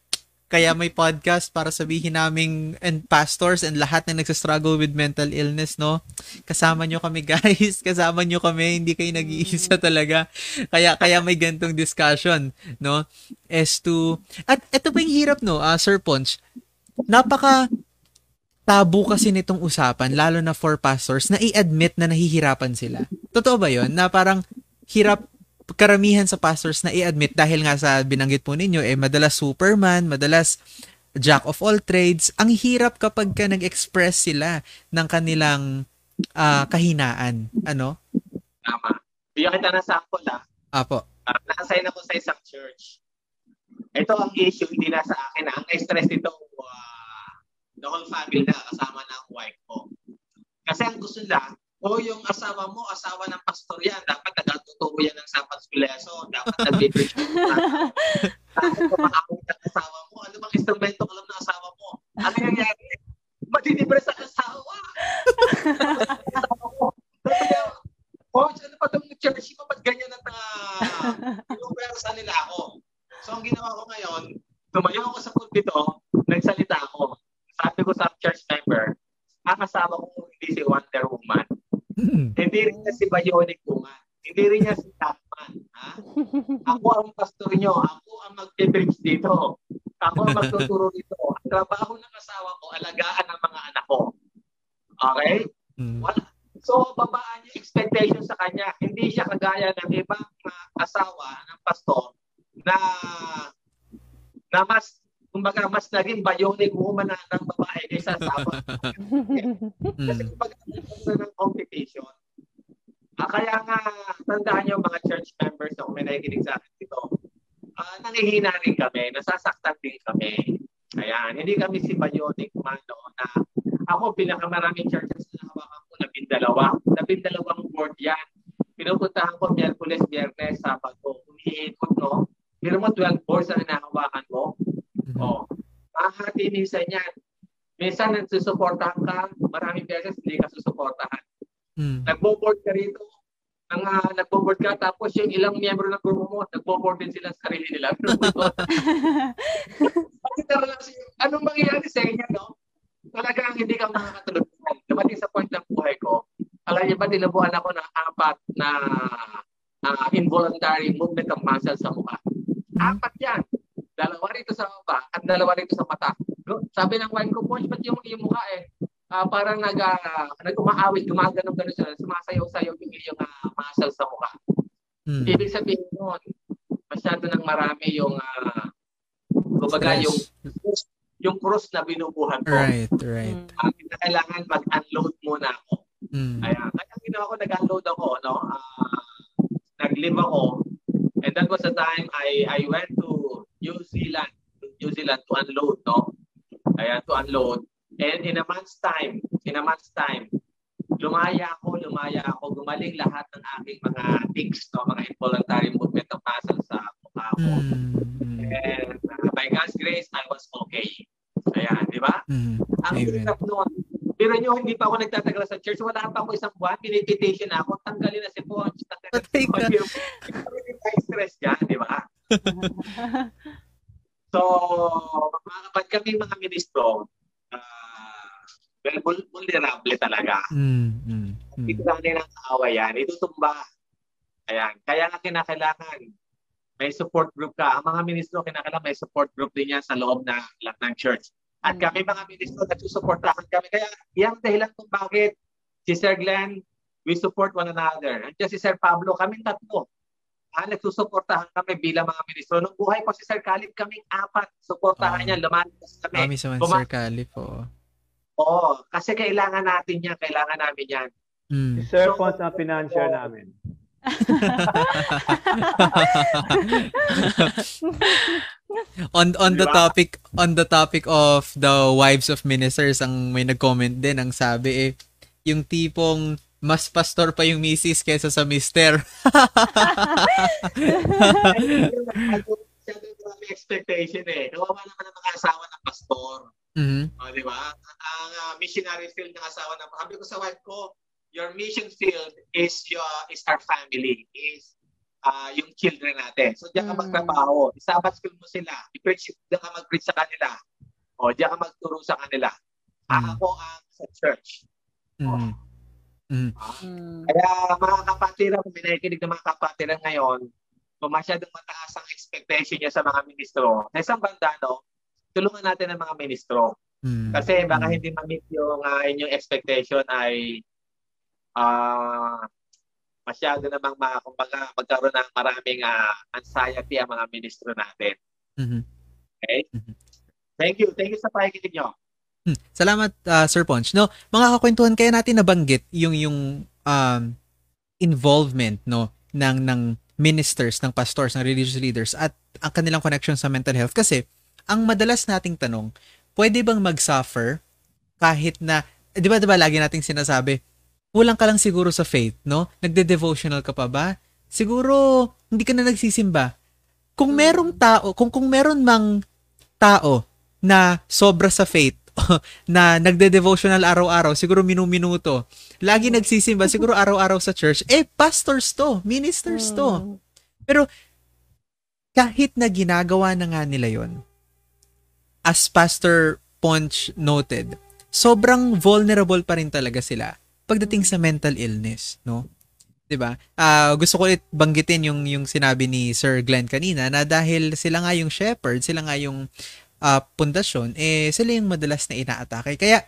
kaya 0.48 0.72
may 0.72 0.88
podcast 0.88 1.52
para 1.52 1.68
sabihin 1.68 2.16
naming 2.16 2.72
and 2.80 3.04
pastors 3.04 3.60
and 3.60 3.76
lahat 3.76 4.08
na 4.08 4.16
nagsa-struggle 4.16 4.80
with 4.80 4.96
mental 4.96 5.28
illness, 5.28 5.76
no? 5.76 6.00
Kasama 6.48 6.88
nyo 6.88 7.04
kami, 7.04 7.20
guys. 7.36 7.84
Kasama 7.84 8.24
nyo 8.24 8.40
kami. 8.40 8.80
Hindi 8.80 8.96
kayo 8.96 9.12
nag-iisa 9.12 9.76
talaga. 9.76 10.24
Kaya 10.72 10.96
kaya 10.96 11.20
may 11.20 11.36
gantong 11.36 11.76
discussion, 11.76 12.56
no? 12.80 13.04
As 13.44 13.76
to 13.84 14.24
at 14.48 14.64
ito 14.72 14.88
pa 14.88 14.98
yung 15.04 15.12
hirap, 15.12 15.38
no? 15.44 15.60
Uh, 15.60 15.76
Sir 15.76 16.00
Ponch. 16.00 16.40
Napaka 17.04 17.68
tabu 18.68 19.04
kasi 19.08 19.32
nitong 19.32 19.64
usapan, 19.64 20.12
lalo 20.12 20.40
na 20.44 20.52
for 20.52 20.76
pastors, 20.76 21.32
na 21.32 21.40
i-admit 21.40 21.96
na 21.96 22.04
nahihirapan 22.08 22.76
sila. 22.76 23.04
Totoo 23.32 23.56
ba 23.56 23.72
yon 23.72 23.92
Na 23.96 24.12
parang 24.12 24.44
hirap 24.84 25.24
karamihan 25.76 26.24
sa 26.24 26.40
pastors 26.40 26.80
na 26.80 26.94
i-admit 26.94 27.36
dahil 27.36 27.64
nga 27.64 27.76
sa 27.76 28.00
binanggit 28.00 28.40
po 28.40 28.56
ninyo, 28.56 28.80
eh 28.80 28.96
madalas 28.96 29.36
superman, 29.36 30.08
madalas 30.08 30.56
jack 31.16 31.44
of 31.44 31.60
all 31.60 31.76
trades. 31.82 32.32
Ang 32.40 32.54
hirap 32.54 32.96
kapag 32.96 33.34
ka 33.36 33.50
nag-express 33.50 34.30
sila 34.30 34.64
ng 34.92 35.06
kanilang 35.10 35.84
uh, 36.32 36.64
kahinaan. 36.70 37.52
Ano? 37.66 38.00
Tama. 38.64 38.96
Bigyan 39.34 39.54
kita 39.58 39.70
ng 39.70 39.84
sample 39.84 40.24
ah. 40.30 40.42
Apo. 40.74 41.04
Uh, 41.28 41.40
nakasign 41.48 41.86
ako 41.86 42.00
sa 42.04 42.14
isang 42.16 42.40
church. 42.44 43.02
Ito 43.94 44.14
ang 44.14 44.32
issue, 44.36 44.68
hindi 44.68 44.88
na 44.88 45.04
sa 45.04 45.16
akin. 45.16 45.48
Ang 45.48 45.64
stress 45.78 46.08
nito, 46.10 46.30
uh, 46.32 47.30
the 47.78 47.88
whole 47.88 48.06
family 48.08 48.44
na 48.44 48.56
kasama 48.56 49.00
ng 49.04 49.24
wife 49.32 49.58
ko. 49.68 49.88
Kasi 50.66 50.82
ang 50.84 51.00
gusto 51.00 51.24
nila, 51.24 51.56
o 51.78 52.02
yung 52.02 52.22
asawa 52.26 52.66
mo, 52.74 52.82
asawa 52.90 53.30
ng 53.30 53.42
pastor 53.46 53.78
yan, 53.86 54.02
dapat 54.02 54.34
nagatutubo 54.34 54.98
yan 54.98 55.14
ng 55.14 55.28
sapat 55.30 55.62
kuleso, 55.70 56.26
dapat 56.34 56.54
nag-preach. 56.74 57.14
Dapat 58.58 58.82
kumakawin 58.90 59.42
ng 59.46 59.60
asawa 59.70 59.98
mo. 60.10 60.16
Ano 60.26 60.34
bang 60.42 60.54
instrumento 60.58 61.02
alam 61.06 61.22
ng 61.22 61.38
asawa 61.38 61.68
mo? 61.78 61.88
Ano 62.18 62.34
nangyari? 62.34 62.84
Madidibre 63.46 64.02
sa 64.02 64.10
asawa. 64.18 64.74
Coach, 68.28 68.60
ano 68.66 68.74
pa 68.76 68.86
itong 68.90 69.06
church 69.22 69.54
mo? 69.54 69.62
Ba't 69.70 69.80
ganyan 69.86 70.10
ang 70.10 70.24
uh, 70.26 71.94
sa 71.98 72.10
nila 72.18 72.34
ako? 72.46 72.82
So, 73.22 73.38
ang 73.38 73.46
ginawa 73.46 73.78
ko 73.78 73.82
ngayon, 73.86 74.22
tumayo 74.74 75.00
ako 75.10 75.18
sa 75.22 75.34
pulpito, 75.34 76.02
nagsalita 76.26 76.76
ako. 76.90 77.18
Sabi 77.58 77.80
ko 77.86 77.90
sa 77.94 78.10
church 78.18 78.42
member, 78.50 78.98
ang 79.46 79.58
asawa 79.62 79.94
ko 79.94 80.26
hindi 80.38 80.58
si 80.58 80.62
Wonder 80.66 81.06
Woman. 81.06 81.46
Hindi 82.38 82.60
rin 82.62 82.76
niya 82.82 82.92
si 82.94 83.04
Bionic 83.10 83.60
Woman. 83.66 84.00
Hindi 84.22 84.44
rin 84.44 84.60
niya 84.66 84.76
si 84.76 84.88
Batman. 84.94 85.52
Ha? 85.74 85.88
Ako 86.76 86.86
ang 87.00 87.10
pastor 87.16 87.50
niyo. 87.54 87.74
Ako 87.74 88.10
ang 88.28 88.34
mag-preach 88.38 88.98
dito. 89.00 89.62
Ako 89.98 90.18
ang 90.28 90.34
magtuturo 90.36 90.92
dito. 90.94 91.16
Ang 91.16 91.48
trabaho 91.48 91.96
ng 91.96 92.14
asawa 92.14 92.50
ko, 92.62 92.64
alagaan 92.76 93.26
ang 93.26 93.40
mga 93.40 93.60
anak 93.72 93.84
ko. 93.88 93.98
Okay? 94.98 95.34
Mm. 95.78 96.00
Wala. 96.02 96.22
So, 96.62 96.92
babaan 96.98 97.46
yung 97.48 97.56
expectation 97.56 98.22
sa 98.26 98.34
kanya. 98.36 98.74
Hindi 98.82 99.14
siya 99.14 99.24
kagaya 99.24 99.72
ng 99.72 99.90
ibang 99.94 100.22
uh, 100.22 100.68
asawa 100.82 101.46
ng 101.48 101.58
pastor 101.62 102.18
na 102.66 102.76
na 104.48 104.60
mas 104.66 104.98
kumbaga 105.28 105.68
mas 105.68 105.86
naging 105.92 106.24
bionic 106.24 106.72
woman 106.72 107.12
na 107.12 107.16
ng 107.16 107.46
babae 107.54 107.82
kaysa 107.88 108.16
sa 108.16 108.20
asawa. 108.20 108.52
Kasi 110.08 110.22
kumbaga 110.24 110.56
ng 111.24 111.34
competition. 111.36 112.08
Ah, 113.18 113.26
kaya 113.26 113.54
nga, 113.66 113.78
tandaan 114.30 114.62
niyo 114.62 114.78
mga 114.78 115.02
church 115.02 115.34
members 115.42 115.74
na 115.74 115.82
kung 115.82 115.94
may 115.98 116.06
nakikinig 116.06 116.46
sa 116.46 116.54
akin 116.54 116.72
dito, 116.78 117.18
uh, 117.74 117.96
nangihina 118.06 118.54
rin 118.62 118.78
kami, 118.78 119.10
nasasaktan 119.10 119.74
din 119.82 119.98
kami. 120.06 120.32
Ayan, 120.96 121.34
hindi 121.34 121.58
kami 121.58 121.82
si 121.82 121.98
Bionic 121.98 122.54
man 122.62 122.78
no, 122.86 122.96
na 123.18 123.26
ako 123.90 124.14
pinakamaraming 124.14 124.86
churches 124.86 125.26
na 125.34 125.50
hawakan 125.50 125.80
ko, 125.84 125.92
labindalawa. 125.98 126.64
Labindalawang 126.94 127.62
board 127.74 127.94
yan. 127.98 128.26
Pinupuntahan 128.78 129.34
ko 129.36 129.50
Miyerkules, 129.50 130.00
Biyernes, 130.06 130.62
Sabado. 130.62 131.26
Umiikot, 131.26 131.92
no? 131.98 132.30
Pero 132.62 132.78
mo 132.78 132.94
12 132.94 133.26
boards 133.26 133.50
na 133.50 133.66
nahawakan 133.66 134.24
mo. 134.30 134.54
Mm-hmm. 135.08 135.24
Oh, 135.24 135.48
mahati 135.96 136.52
minsan 136.52 136.84
yan. 136.84 137.12
Minsan 137.80 138.12
nagsusuportahan 138.12 139.00
ka, 139.00 139.32
maraming 139.40 139.88
beses 139.88 140.12
hindi 140.20 140.36
ka 140.36 140.52
susuportahan. 140.52 141.24
Mm. 141.78 142.02
Nagbo-board 142.04 142.58
ka 142.66 142.74
rito, 142.74 143.06
ang 143.70 143.86
uh, 143.86 144.10
nagbo-board 144.18 144.58
ka 144.58 144.74
tapos 144.76 145.14
yung 145.14 145.30
ilang 145.30 145.54
miyembro 145.56 145.86
ng 145.88 146.02
grupo 146.02 146.26
mo, 146.28 146.44
nagbo-board 146.50 147.00
din 147.00 147.14
sila 147.14 147.32
sa 147.32 147.48
sarili 147.48 147.64
nila. 147.70 147.94
anong 151.24 151.44
mangyayari 151.46 151.88
sa 151.88 152.02
inyo, 152.02 152.26
no? 152.34 152.58
Talagang 153.14 153.56
hindi 153.56 153.78
ka 153.78 153.88
makakatulog. 153.88 154.44
Dumating 154.90 155.20
sa 155.22 155.30
point 155.32 155.48
ng 155.48 155.64
buhay 155.72 155.96
ko, 156.02 156.26
alam 156.68 156.84
niyo 156.84 157.00
ba, 157.00 157.08
nilabuhan 157.08 157.54
ako 157.56 157.72
ng 157.72 157.88
apat 157.94 158.36
na 158.58 158.68
uh, 159.86 160.06
involuntary 160.12 160.92
movement 160.98 161.30
of 161.32 161.40
muscle 161.40 161.78
sa 161.78 161.94
mukha. 161.94 162.18
Apat 162.76 163.14
yan. 163.22 163.40
Dalawa 163.98 164.26
rito 164.30 164.54
sa 164.54 164.70
baba 164.70 165.02
at 165.10 165.22
dalawa 165.26 165.58
rito 165.58 165.74
sa 165.74 165.82
mata. 165.82 166.14
Sabi 166.70 167.02
ng 167.02 167.10
wife 167.10 167.34
ko, 167.34 167.42
Punch, 167.42 167.66
ba't 167.66 167.82
yung, 167.82 167.98
yung 168.06 168.22
mukha 168.22 168.42
eh? 168.54 168.70
Uh, 169.10 169.26
parang 169.26 169.58
nag, 169.58 169.74
uh, 169.74 170.30
nag-umaawit, 170.46 171.08
gumagano 171.08 171.50
gano'n 171.50 171.74
siya, 171.74 171.98
sumasayaw-sayaw 171.98 172.76
yung, 172.78 172.92
yung 172.94 173.18
uh, 173.18 173.48
muscle 173.58 173.90
sa 173.90 174.06
mukha. 174.06 174.30
Hmm. 175.02 175.24
Ibig 175.26 175.50
sabihin 175.50 175.90
nun, 175.90 176.22
masyado 176.86 177.26
nang 177.26 177.42
marami 177.42 177.90
yung 177.98 178.14
uh, 178.14 178.66
kumbaga 179.34 179.98
yung 179.98 180.14
yung 181.18 181.36
cross 181.42 181.66
na 181.74 181.82
binubuhan 181.82 182.44
ko. 182.46 182.54
Right, 182.54 182.92
right. 183.02 183.48
Uh, 183.58 183.72
kailangan 183.98 184.46
mag-unload 184.46 185.14
muna 185.26 185.50
ako. 185.50 185.82
Mm. 186.14 186.38
Kaya, 186.38 186.62
kaya 186.70 186.94
ginawa 187.02 187.24
ko, 187.26 187.34
nag-unload 187.34 187.84
ako, 187.90 188.06
no? 188.22 188.34
Uh, 188.38 188.92
nag-live 189.82 190.18
ako. 190.22 190.42
And 191.26 191.34
that 191.34 191.50
was 191.50 191.66
the 191.66 191.74
time 191.74 192.06
I 192.14 192.46
I 192.46 192.60
went 192.70 192.94
to 193.02 193.42
New 193.60 193.76
Zealand, 193.84 194.32
New 194.80 194.90
Zealand 194.92 195.22
to 195.26 195.32
unload, 195.38 195.78
no? 195.86 196.14
Kaya 196.76 197.02
to 197.06 197.12
unload. 197.18 197.66
And 197.98 198.22
in 198.22 198.38
a 198.38 198.46
month's 198.46 198.78
time, 198.78 199.20
in 199.44 199.56
a 199.58 199.62
month's 199.62 199.90
time, 199.90 200.30
lumaya 201.02 201.50
ako, 201.58 201.82
lumaya 201.82 202.22
ako, 202.22 202.62
gumaling 202.62 202.94
lahat 202.94 203.26
ng 203.34 203.44
aking 203.58 203.78
mga 203.82 204.04
tics, 204.34 204.70
no? 204.74 204.86
mga 204.86 205.02
involuntary 205.10 205.70
movement 205.74 206.08
of 206.14 206.22
muscle 206.22 206.62
sa 206.66 206.78
mukha 207.02 207.26
ko. 207.34 207.50
Mm. 207.58 208.48
And 208.48 208.98
uh, 209.02 209.28
by 209.34 209.50
God's 209.50 209.74
grace, 209.76 210.06
I 210.14 210.22
was 210.30 210.46
okay. 210.66 210.86
Ayan, 211.58 211.90
di 211.90 211.98
ba? 211.98 212.22
Mm. 212.30 212.62
Ang 212.86 212.94
hirap 213.02 213.40
noon, 213.42 213.70
pero 214.18 214.34
nyo, 214.34 214.58
hindi 214.58 214.74
pa 214.74 214.90
ako 214.90 214.98
nagtatagal 214.98 215.44
sa 215.46 215.62
church. 215.62 215.78
Wala 215.78 216.10
pa 216.10 216.26
ako 216.26 216.34
isang 216.34 216.50
buwan. 216.58 216.74
Pinipetition 216.82 217.54
ako. 217.54 217.78
Tanggalin 217.86 218.18
na 218.18 218.30
si 218.34 218.42
Ponch. 218.42 218.82
Tanggalin 218.82 219.14
na 219.14 219.22
si 219.22 219.46
Ponch. 219.46 219.70
Yung 219.70 219.88
stress 221.06 221.38
dyan, 221.38 221.60
di 221.70 221.78
ba? 221.78 222.02
so, 224.32 224.40
mga 225.44 225.60
kapag 225.70 225.86
kami 225.88 226.10
mga 226.20 226.36
ministro, 226.40 227.08
uh, 227.52 228.38
well, 228.84 228.98
vulnerable 229.32 229.94
talaga. 229.98 230.44
Mm, 230.52 230.90
mm, 231.04 231.28
mm. 231.58 231.66
Ito 231.68 231.82
lang 231.84 232.00
din 232.04 232.16
ang 232.20 232.30
awa 232.52 232.68
yan. 232.68 232.94
Itutumba. 232.96 233.64
Ayan. 234.48 234.74
Kaya 234.84 235.12
nga 235.12 235.18
kinakailangan 235.20 235.98
may 236.78 236.94
support 236.94 237.34
group 237.34 237.58
ka. 237.58 237.82
Ang 237.82 237.84
mga 237.90 238.00
ministro, 238.06 238.46
kinakailangan 238.46 238.86
may 238.86 238.96
support 238.96 239.28
group 239.34 239.50
din 239.52 239.74
yan 239.74 239.82
sa 239.82 239.98
loob 239.98 240.22
na, 240.22 240.46
ng 240.62 240.94
church. 240.94 241.34
At 241.66 241.76
mm. 241.76 241.82
kami 241.82 241.98
mga 242.06 242.24
ministro, 242.30 242.62
nagsusuportahan 242.64 243.46
kami. 243.50 243.66
Kaya 243.68 243.88
yan 244.14 244.38
dahilan 244.38 244.70
kung 244.78 244.88
bakit 244.88 245.34
si 245.84 245.98
Sir 245.98 246.14
Glenn, 246.14 246.62
we 247.02 247.18
support 247.18 247.56
one 247.56 247.72
another. 247.72 248.22
Andiyan 248.28 248.50
si 248.52 248.60
Sir 248.60 248.78
Pablo, 248.78 249.18
kami 249.18 249.42
tatlo. 249.42 249.90
Ah, 250.56 250.66
nagsusuportahan 250.66 251.52
kami 251.52 251.78
bilang 251.78 252.08
mga 252.08 252.22
ministro. 252.26 252.58
Nung 252.58 252.74
buhay 252.74 253.04
ko 253.04 253.12
si 253.12 253.22
Sir 253.22 253.44
Calip, 253.44 253.76
kaming 253.76 254.02
apat. 254.08 254.48
Suportahan 254.64 255.22
oh. 255.22 255.24
niya, 255.24 255.36
lumalas 255.38 256.00
kami. 256.02 256.24
Kami 256.24 256.36
sa 256.40 256.56
Buma- 256.56 256.82
Sir 256.82 256.88
Calip, 256.88 257.30
oo. 257.36 257.62
Oo, 258.38 258.70
kasi 258.88 259.18
kailangan 259.18 259.66
natin 259.66 259.98
yan, 259.98 260.16
kailangan 260.16 260.58
namin 260.58 260.86
yan. 260.86 261.08
Mm. 261.50 261.74
Si 261.80 261.82
Sir 261.90 262.12
so, 262.12 262.16
Pons 262.16 262.38
ang 262.38 262.54
financier 262.54 263.08
so, 263.10 263.12
namin. 263.12 263.46
on 269.12 269.34
on 269.36 269.58
the 269.58 269.66
topic 269.68 270.16
on 270.38 270.54
the 270.54 270.64
topic 270.64 271.04
of 271.10 271.50
the 271.58 271.92
wives 271.92 272.30
of 272.30 272.46
ministers 272.46 273.02
ang 273.02 273.34
may 273.34 273.42
nag-comment 273.42 273.98
din 274.00 274.22
ang 274.22 274.30
sabi 274.30 274.92
eh 274.92 274.94
yung 275.44 275.66
tipong 275.66 276.38
mas 276.58 276.90
pastor 276.90 277.30
pa 277.30 277.46
yung 277.46 277.62
misis 277.62 278.02
kaysa 278.02 278.30
sa 278.30 278.42
mister. 278.42 278.98
expectation 283.48 284.24
eh. 284.28 284.48
Kawawa 284.52 284.80
naman 284.80 285.04
ang 285.08 285.16
mga 285.16 285.30
asawa 285.36 285.64
ng 285.64 285.82
pastor. 285.84 286.36
Mm-hmm. 286.78 287.04
O, 287.18 287.30
di 287.34 287.44
ba? 287.44 287.60
Ang 287.76 288.30
uh, 288.32 288.54
missionary 288.62 289.08
field 289.12 289.34
ng 289.34 289.44
asawa 289.44 289.72
ng 289.76 289.90
Sabi 289.98 290.14
ko 290.14 290.24
sa 290.24 290.38
wife 290.40 290.60
ko, 290.62 290.94
your 291.34 291.52
mission 291.52 291.88
field 291.92 292.32
is 292.56 292.80
your 292.88 293.12
is 293.28 293.44
our 293.44 293.60
family, 293.60 294.24
is 294.32 294.78
uh, 295.26 295.50
yung 295.52 295.68
children 295.76 296.16
natin. 296.16 296.54
So, 296.56 296.70
diyan 296.72 296.88
ka 296.88 296.94
mm. 296.96 297.00
magtrabaho. 297.04 297.74
Isabat 297.76 298.16
school 298.16 298.36
mo 298.38 298.46
sila. 298.48 298.72
I-preach, 298.96 299.34
diyan 299.52 299.60
ka 299.60 299.70
mag-preach 299.74 300.06
sa 300.06 300.16
kanila. 300.16 300.54
O, 301.18 301.34
diyan 301.34 301.50
ka 301.52 301.58
magturo 301.58 301.98
sa 302.00 302.16
kanila. 302.16 302.48
Mm. 303.10 303.36
Ako 303.36 303.46
ang 303.58 303.82
sa 303.92 304.04
church. 304.14 304.64
Mm. 305.18 305.52
Mm. 306.28 306.52
Uh, 306.52 307.24
kaya 307.24 307.48
mga 307.80 308.04
kapatiran, 308.04 308.60
kung 308.60 308.76
nakikinig 308.76 309.20
ng 309.20 309.32
mga 309.32 309.46
kapatiran 309.48 310.00
ngayon, 310.04 310.40
kung 310.98 311.12
masyadong 311.14 311.52
mataas 311.54 311.92
ang 311.96 312.08
expectation 312.12 312.76
niya 312.76 312.92
sa 312.92 313.00
mga 313.00 313.24
ministro, 313.24 313.88
sa 313.88 313.98
isang 314.02 314.20
banda, 314.20 314.52
no, 314.60 314.84
tulungan 315.32 315.64
natin 315.64 315.88
ang 315.94 316.00
mga 316.00 316.14
ministro. 316.20 316.76
Mm. 317.00 317.32
Kasi 317.32 317.64
baka 317.64 317.86
mm. 317.88 317.92
hindi 317.94 318.08
ma-meet 318.12 318.44
yung 318.52 318.80
uh, 318.82 319.02
inyong 319.06 319.32
expectation 319.32 320.04
ay 320.10 320.60
uh, 321.56 322.42
masyado 323.28 323.68
namang 323.68 323.96
mga, 323.96 324.16
kumbaga, 324.24 324.58
magkaroon 324.72 325.14
ng 325.14 325.30
maraming 325.36 325.80
uh, 325.84 326.14
anxiety 326.32 326.96
ang 326.96 327.08
mga 327.12 327.24
ministro 327.28 327.70
natin. 327.76 328.14
Mm-hmm. 328.56 328.82
Okay? 329.38 329.58
Mm-hmm. 329.76 329.94
Thank 330.58 330.76
you. 330.80 330.88
Thank 330.96 331.10
you 331.12 331.20
sa 331.20 331.30
pakikinig 331.30 331.76
nyo. 331.76 331.92
Hmm. 332.48 332.56
Salamat, 332.72 333.12
uh, 333.28 333.44
Sir 333.44 333.68
Ponch. 333.68 333.92
No, 333.92 334.08
mga 334.32 334.56
kakwentuhan, 334.56 334.96
kaya 334.96 335.12
natin 335.12 335.36
nabanggit 335.36 335.84
yung 335.92 336.16
yung 336.16 336.64
um, 336.64 337.22
involvement 338.00 338.80
no 338.88 339.12
ng 339.36 339.68
ng 339.68 340.00
ministers, 340.16 340.80
ng 340.80 340.88
pastors, 340.96 341.36
ng 341.36 341.44
religious 341.44 341.76
leaders 341.76 342.16
at 342.16 342.32
ang 342.64 342.72
kanilang 342.72 343.04
connection 343.04 343.36
sa 343.36 343.52
mental 343.52 343.76
health 343.76 343.92
kasi 343.92 344.24
ang 344.64 344.88
madalas 344.88 345.28
nating 345.28 345.60
tanong, 345.60 345.92
pwede 346.32 346.64
bang 346.64 346.80
mag-suffer 346.80 347.60
kahit 348.16 348.56
na, 348.64 348.82
eh, 349.12 349.20
di 349.20 349.28
ba, 349.28 349.36
di 349.36 349.46
ba 349.48 349.60
lagi 349.60 349.76
nating 349.76 350.04
sinasabi, 350.04 350.58
kulang 351.12 351.36
ka 351.36 351.44
lang 351.44 351.60
siguro 351.60 351.92
sa 351.92 352.02
faith, 352.02 352.36
no? 352.48 352.68
Nagde-devotional 352.80 353.60
ka 353.60 353.76
pa 353.76 353.86
ba? 353.88 354.16
Siguro, 354.48 355.28
hindi 355.52 355.62
ka 355.68 355.76
na 355.76 355.84
nagsisimba. 355.84 356.56
Kung 357.12 357.36
merong 357.36 357.76
tao, 357.76 358.16
kung 358.16 358.32
kung 358.32 358.48
meron 358.48 358.80
mang 358.80 359.20
tao 359.76 360.24
na 360.58 361.02
sobra 361.10 361.52
sa 361.52 361.68
faith, 361.68 361.97
na 362.74 362.98
nagde-devotional 362.98 363.82
araw-araw, 363.82 364.34
siguro 364.34 364.60
minu-minuto, 364.66 365.46
lagi 365.82 366.10
nagsisimba, 366.10 366.66
siguro 366.66 366.94
araw-araw 366.94 367.38
sa 367.38 367.54
church, 367.54 367.86
eh, 367.86 368.06
pastors 368.18 368.74
to, 368.74 369.00
ministers 369.06 369.70
to. 369.72 369.88
Hmm. 369.88 370.16
Pero, 370.68 370.84
kahit 372.12 372.52
na 372.58 372.66
ginagawa 372.66 373.32
na 373.38 373.46
nga 373.46 373.62
nila 373.62 373.88
yon 373.88 374.26
as 375.46 375.70
Pastor 375.70 376.42
Ponch 376.58 377.14
noted, 377.14 377.78
sobrang 378.10 378.74
vulnerable 378.74 379.40
pa 379.46 379.56
rin 379.56 379.70
talaga 379.70 380.02
sila 380.02 380.34
pagdating 380.68 381.02
sa 381.08 381.16
mental 381.16 381.56
illness, 381.56 382.20
no? 382.28 382.44
'Di 383.08 383.16
ba? 383.16 383.40
Uh, 383.56 383.96
gusto 383.96 384.20
ko 384.20 384.28
ulit 384.28 384.44
banggitin 384.52 385.08
yung 385.08 385.24
yung 385.24 385.48
sinabi 385.48 385.88
ni 385.88 386.12
Sir 386.12 386.44
Glenn 386.44 386.68
kanina 386.68 387.08
na 387.08 387.24
dahil 387.24 387.72
sila 387.72 388.04
nga 388.04 388.12
yung 388.12 388.28
shepherd, 388.28 388.84
sila 388.84 389.00
nga 389.08 389.16
yung 389.16 389.48
uh, 390.02 390.20
pundasyon, 390.38 390.94
eh 390.94 391.30
sila 391.34 391.54
yung 391.54 391.70
madalas 391.70 392.06
na 392.10 392.18
inaatake. 392.18 392.78
Kaya 392.78 393.04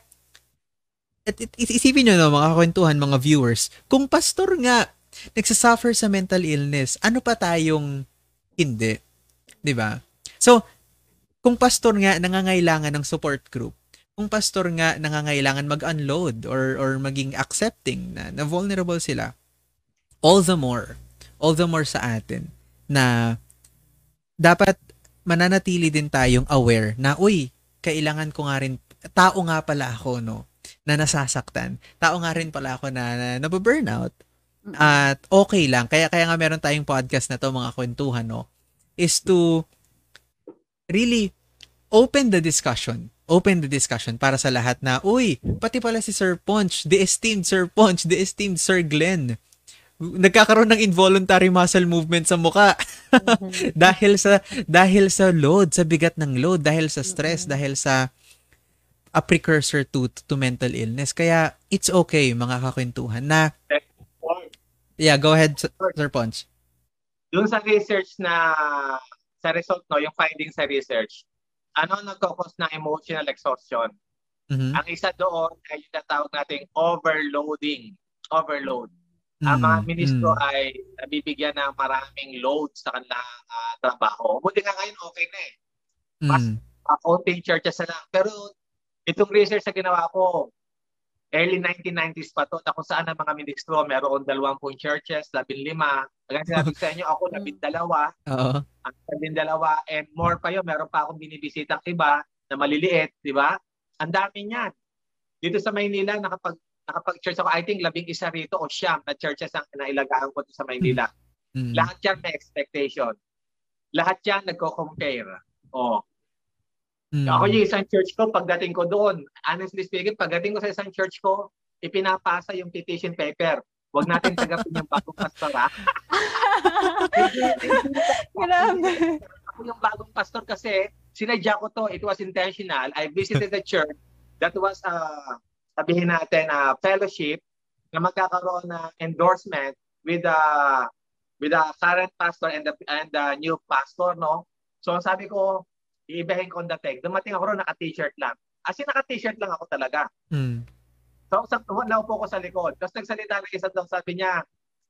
at, 1.28 1.36
at, 1.36 1.52
isipin 1.56 2.08
niyo 2.08 2.16
no 2.16 2.32
mga 2.32 2.56
kwentuhan, 2.56 2.96
mga 2.96 3.18
viewers, 3.20 3.68
kung 3.86 4.08
pastor 4.08 4.56
nga 4.64 4.88
nagsasuffer 5.36 5.92
sa 5.92 6.08
mental 6.08 6.42
illness, 6.42 6.96
ano 7.04 7.20
pa 7.20 7.36
tayong 7.36 8.06
hindi? 8.56 8.96
'Di 9.60 9.74
ba? 9.76 10.00
So, 10.40 10.64
kung 11.44 11.60
pastor 11.60 11.96
nga 12.00 12.16
nangangailangan 12.16 12.92
ng 12.96 13.04
support 13.04 13.48
group, 13.52 13.76
kung 14.16 14.28
pastor 14.28 14.68
nga 14.76 14.96
nangangailangan 14.96 15.68
mag-unload 15.68 16.48
or 16.48 16.76
or 16.80 16.96
maging 16.96 17.36
accepting 17.36 18.16
na, 18.16 18.32
na 18.32 18.44
vulnerable 18.44 19.00
sila, 19.00 19.36
all 20.24 20.40
the 20.40 20.56
more, 20.56 20.96
all 21.40 21.52
the 21.52 21.68
more 21.68 21.84
sa 21.84 22.00
atin 22.00 22.52
na 22.88 23.36
dapat 24.40 24.76
mananatili 25.30 25.94
din 25.94 26.10
tayong 26.10 26.50
aware 26.50 26.98
na, 26.98 27.14
uy, 27.14 27.54
kailangan 27.78 28.34
ko 28.34 28.50
nga 28.50 28.58
rin, 28.58 28.82
tao 29.14 29.38
nga 29.46 29.62
pala 29.62 29.94
ako, 29.94 30.18
no, 30.18 30.50
na 30.82 30.98
nasasaktan. 30.98 31.78
Tao 32.02 32.18
nga 32.18 32.34
rin 32.34 32.50
pala 32.50 32.74
ako 32.74 32.90
na, 32.90 33.14
na 33.14 33.28
nababurnout. 33.38 34.10
At 34.74 35.22
okay 35.30 35.70
lang. 35.70 35.86
Kaya, 35.86 36.10
kaya 36.10 36.26
nga 36.26 36.36
meron 36.36 36.60
tayong 36.60 36.84
podcast 36.84 37.30
na 37.30 37.38
to, 37.38 37.54
mga 37.54 37.78
kwentuhan, 37.78 38.26
no, 38.26 38.50
is 38.98 39.22
to 39.22 39.62
really 40.90 41.30
open 41.94 42.34
the 42.34 42.42
discussion 42.42 43.14
open 43.30 43.62
the 43.62 43.70
discussion 43.70 44.18
para 44.18 44.34
sa 44.34 44.50
lahat 44.50 44.82
na, 44.82 44.98
uy, 45.06 45.38
pati 45.62 45.78
pala 45.78 46.02
si 46.02 46.10
Sir 46.10 46.34
Ponch, 46.34 46.82
the 46.82 46.98
esteemed 46.98 47.46
Sir 47.46 47.70
Ponch, 47.70 48.02
the 48.02 48.18
esteemed 48.18 48.58
Sir 48.58 48.82
Glenn, 48.82 49.38
nagkakaroon 50.00 50.72
ng 50.72 50.80
involuntary 50.80 51.52
muscle 51.52 51.84
movement 51.84 52.24
sa 52.24 52.40
muka. 52.40 52.74
dahil 53.76 54.16
sa 54.16 54.40
dahil 54.64 55.12
sa 55.12 55.28
load, 55.28 55.76
sa 55.76 55.84
bigat 55.84 56.16
ng 56.16 56.40
load, 56.40 56.64
dahil 56.64 56.88
sa 56.88 57.04
stress, 57.04 57.44
dahil 57.44 57.76
sa 57.76 58.08
a 59.12 59.20
precursor 59.20 59.84
to 59.84 60.08
to 60.08 60.34
mental 60.40 60.72
illness. 60.72 61.12
Kaya 61.12 61.52
it's 61.68 61.92
okay 61.92 62.32
mga 62.32 62.64
kakwentuhan 62.64 63.28
na 63.28 63.52
Yeah, 65.00 65.16
go 65.16 65.32
ahead 65.32 65.56
Sir 65.56 66.12
Ponch. 66.12 66.44
Yung 67.32 67.48
sa 67.48 67.64
research 67.64 68.20
na 68.20 68.52
sa 69.40 69.56
result 69.56 69.80
no, 69.88 69.96
yung 69.96 70.12
findings 70.12 70.60
sa 70.60 70.68
research, 70.68 71.24
ano 71.72 72.04
nagko-cause 72.04 72.52
ng 72.60 72.68
emotional 72.76 73.24
exhaustion? 73.32 73.88
Mhm. 74.52 74.76
Ang 74.76 74.86
isa 74.92 75.08
doon 75.16 75.56
ay 75.72 75.80
yung 75.80 75.94
natawag 75.96 76.28
nating 76.36 76.68
overloading. 76.76 77.96
Overload. 78.28 78.92
Ang 79.40 79.58
mga 79.64 79.78
Mm, 79.80 79.86
ministro 79.88 80.36
mm. 80.36 80.42
ay 80.44 80.60
nabibigyan 81.00 81.56
ng 81.56 81.72
maraming 81.72 82.44
load 82.44 82.76
sa 82.76 82.92
kanilang 82.92 83.28
ah, 83.48 83.74
trabaho. 83.80 84.36
Buti 84.44 84.60
nga 84.60 84.76
ngayon 84.76 84.98
okay 85.00 85.26
na 85.32 85.40
eh. 85.40 85.52
Mas 86.28 86.44
Mm. 86.44 86.60
uh, 86.60 86.98
konting 87.00 87.40
churches 87.40 87.80
na 87.80 87.88
lang. 87.88 88.04
Pero 88.12 88.28
itong 89.08 89.32
research 89.32 89.64
na 89.64 89.72
ginawa 89.72 90.04
ko, 90.12 90.52
early 91.32 91.56
1990s 91.56 92.36
pa 92.36 92.44
to, 92.44 92.60
na 92.60 92.74
kung 92.76 92.84
saan 92.84 93.08
ang 93.08 93.16
mga 93.16 93.32
ministro, 93.32 93.80
meron 93.88 94.26
20 94.28 94.60
churches, 94.76 95.32
15. 95.32 95.72
Hanggang 96.28 96.46
sinabi 96.46 96.70
sa 96.76 96.92
inyo, 96.92 97.04
ako 97.08 97.22
12, 97.32 98.12
Oo. 98.28 98.60
ang 98.60 98.94
12, 99.08 99.88
and 99.88 100.06
more 100.12 100.36
pa 100.36 100.52
yun, 100.52 100.66
meron 100.66 100.90
pa 100.90 101.08
akong 101.08 101.16
binibisitang 101.16 101.80
iba 101.88 102.20
na 102.50 102.54
maliliit, 102.60 103.16
di 103.24 103.32
ba? 103.32 103.56
Ang 104.02 104.12
dami 104.12 104.52
niyan. 104.52 104.72
Dito 105.40 105.56
sa 105.62 105.72
Maynila, 105.72 106.18
nakapag 106.20 106.60
nakapag-church 106.90 107.38
ako, 107.38 107.48
I 107.48 107.62
think 107.62 107.80
labing 107.80 108.10
isa 108.10 108.28
rito 108.34 108.58
o 108.58 108.66
siyam 108.66 109.00
na 109.06 109.14
churches 109.14 109.54
ang 109.54 109.64
nailagaan 109.78 110.34
ko 110.34 110.42
sa 110.50 110.66
Maynila. 110.66 111.06
Mm. 111.54 111.72
Lahat 111.78 111.96
yan 112.02 112.18
may 112.20 112.34
expectation. 112.34 113.14
Lahat 113.94 114.18
yan 114.26 114.42
nagko-compare. 114.46 115.30
Oh, 115.70 116.02
Mm. 117.10 117.26
ako 117.26 117.44
yung 117.50 117.66
isang 117.66 117.82
church 117.90 118.14
ko, 118.14 118.30
pagdating 118.30 118.70
ko 118.70 118.86
doon, 118.86 119.26
honestly 119.50 119.82
speaking, 119.82 120.14
pagdating 120.14 120.54
ko 120.54 120.62
sa 120.62 120.70
isang 120.70 120.94
church 120.94 121.18
ko, 121.18 121.50
ipinapasa 121.82 122.54
yung 122.54 122.70
petition 122.70 123.18
paper. 123.18 123.58
Huwag 123.90 124.06
natin 124.06 124.38
tagapin 124.38 124.78
yung 124.78 124.86
bagong 124.86 125.18
pastor, 125.18 125.50
ha? 125.50 125.66
Grabe. 128.38 129.18
Ako 129.50 129.58
yung 129.66 129.80
bagong 129.82 130.14
pastor 130.14 130.46
kasi 130.46 130.86
sinadya 131.10 131.58
ko 131.58 131.66
to. 131.74 131.90
It 131.90 132.06
was 132.06 132.22
intentional. 132.22 132.94
I 132.94 133.10
visited 133.10 133.50
the 133.50 133.58
church 133.58 133.98
that 134.38 134.54
was, 134.54 134.78
uh, 134.86 135.34
sabihin 135.80 136.12
natin, 136.12 136.52
a 136.52 136.76
fellowship 136.84 137.40
na 137.90 138.04
magkakaroon 138.04 138.68
ng 138.68 138.88
endorsement 139.00 139.72
with 140.04 140.22
the 140.22 140.40
with 141.40 141.56
the 141.56 141.64
current 141.80 142.12
pastor 142.20 142.52
and 142.52 142.68
the 142.68 142.74
and 142.92 143.08
the 143.10 143.40
new 143.40 143.56
pastor, 143.64 144.12
no? 144.14 144.44
So 144.84 145.00
sabi 145.00 145.26
ko, 145.26 145.64
iibahin 146.10 146.52
ko 146.52 146.60
ang 146.60 146.70
dating. 146.76 147.00
Dumating 147.00 147.32
ako 147.38 147.54
ron, 147.54 147.60
naka-t-shirt 147.62 148.12
lang. 148.18 148.34
As 148.66 148.76
in, 148.76 148.86
naka-t-shirt 148.90 149.38
lang 149.38 149.54
ako 149.54 149.64
talaga. 149.70 150.10
Mm. 150.34 150.66
So, 151.30 151.46
sa, 151.46 151.62
naupo 151.62 152.18
ko 152.18 152.26
sa 152.26 152.42
likod. 152.42 152.74
Tapos 152.76 152.92
nagsalita 152.98 153.38
ng 153.38 153.54
isa 153.54 153.70
doon, 153.70 153.86
sabi 153.86 154.18
niya, 154.18 154.42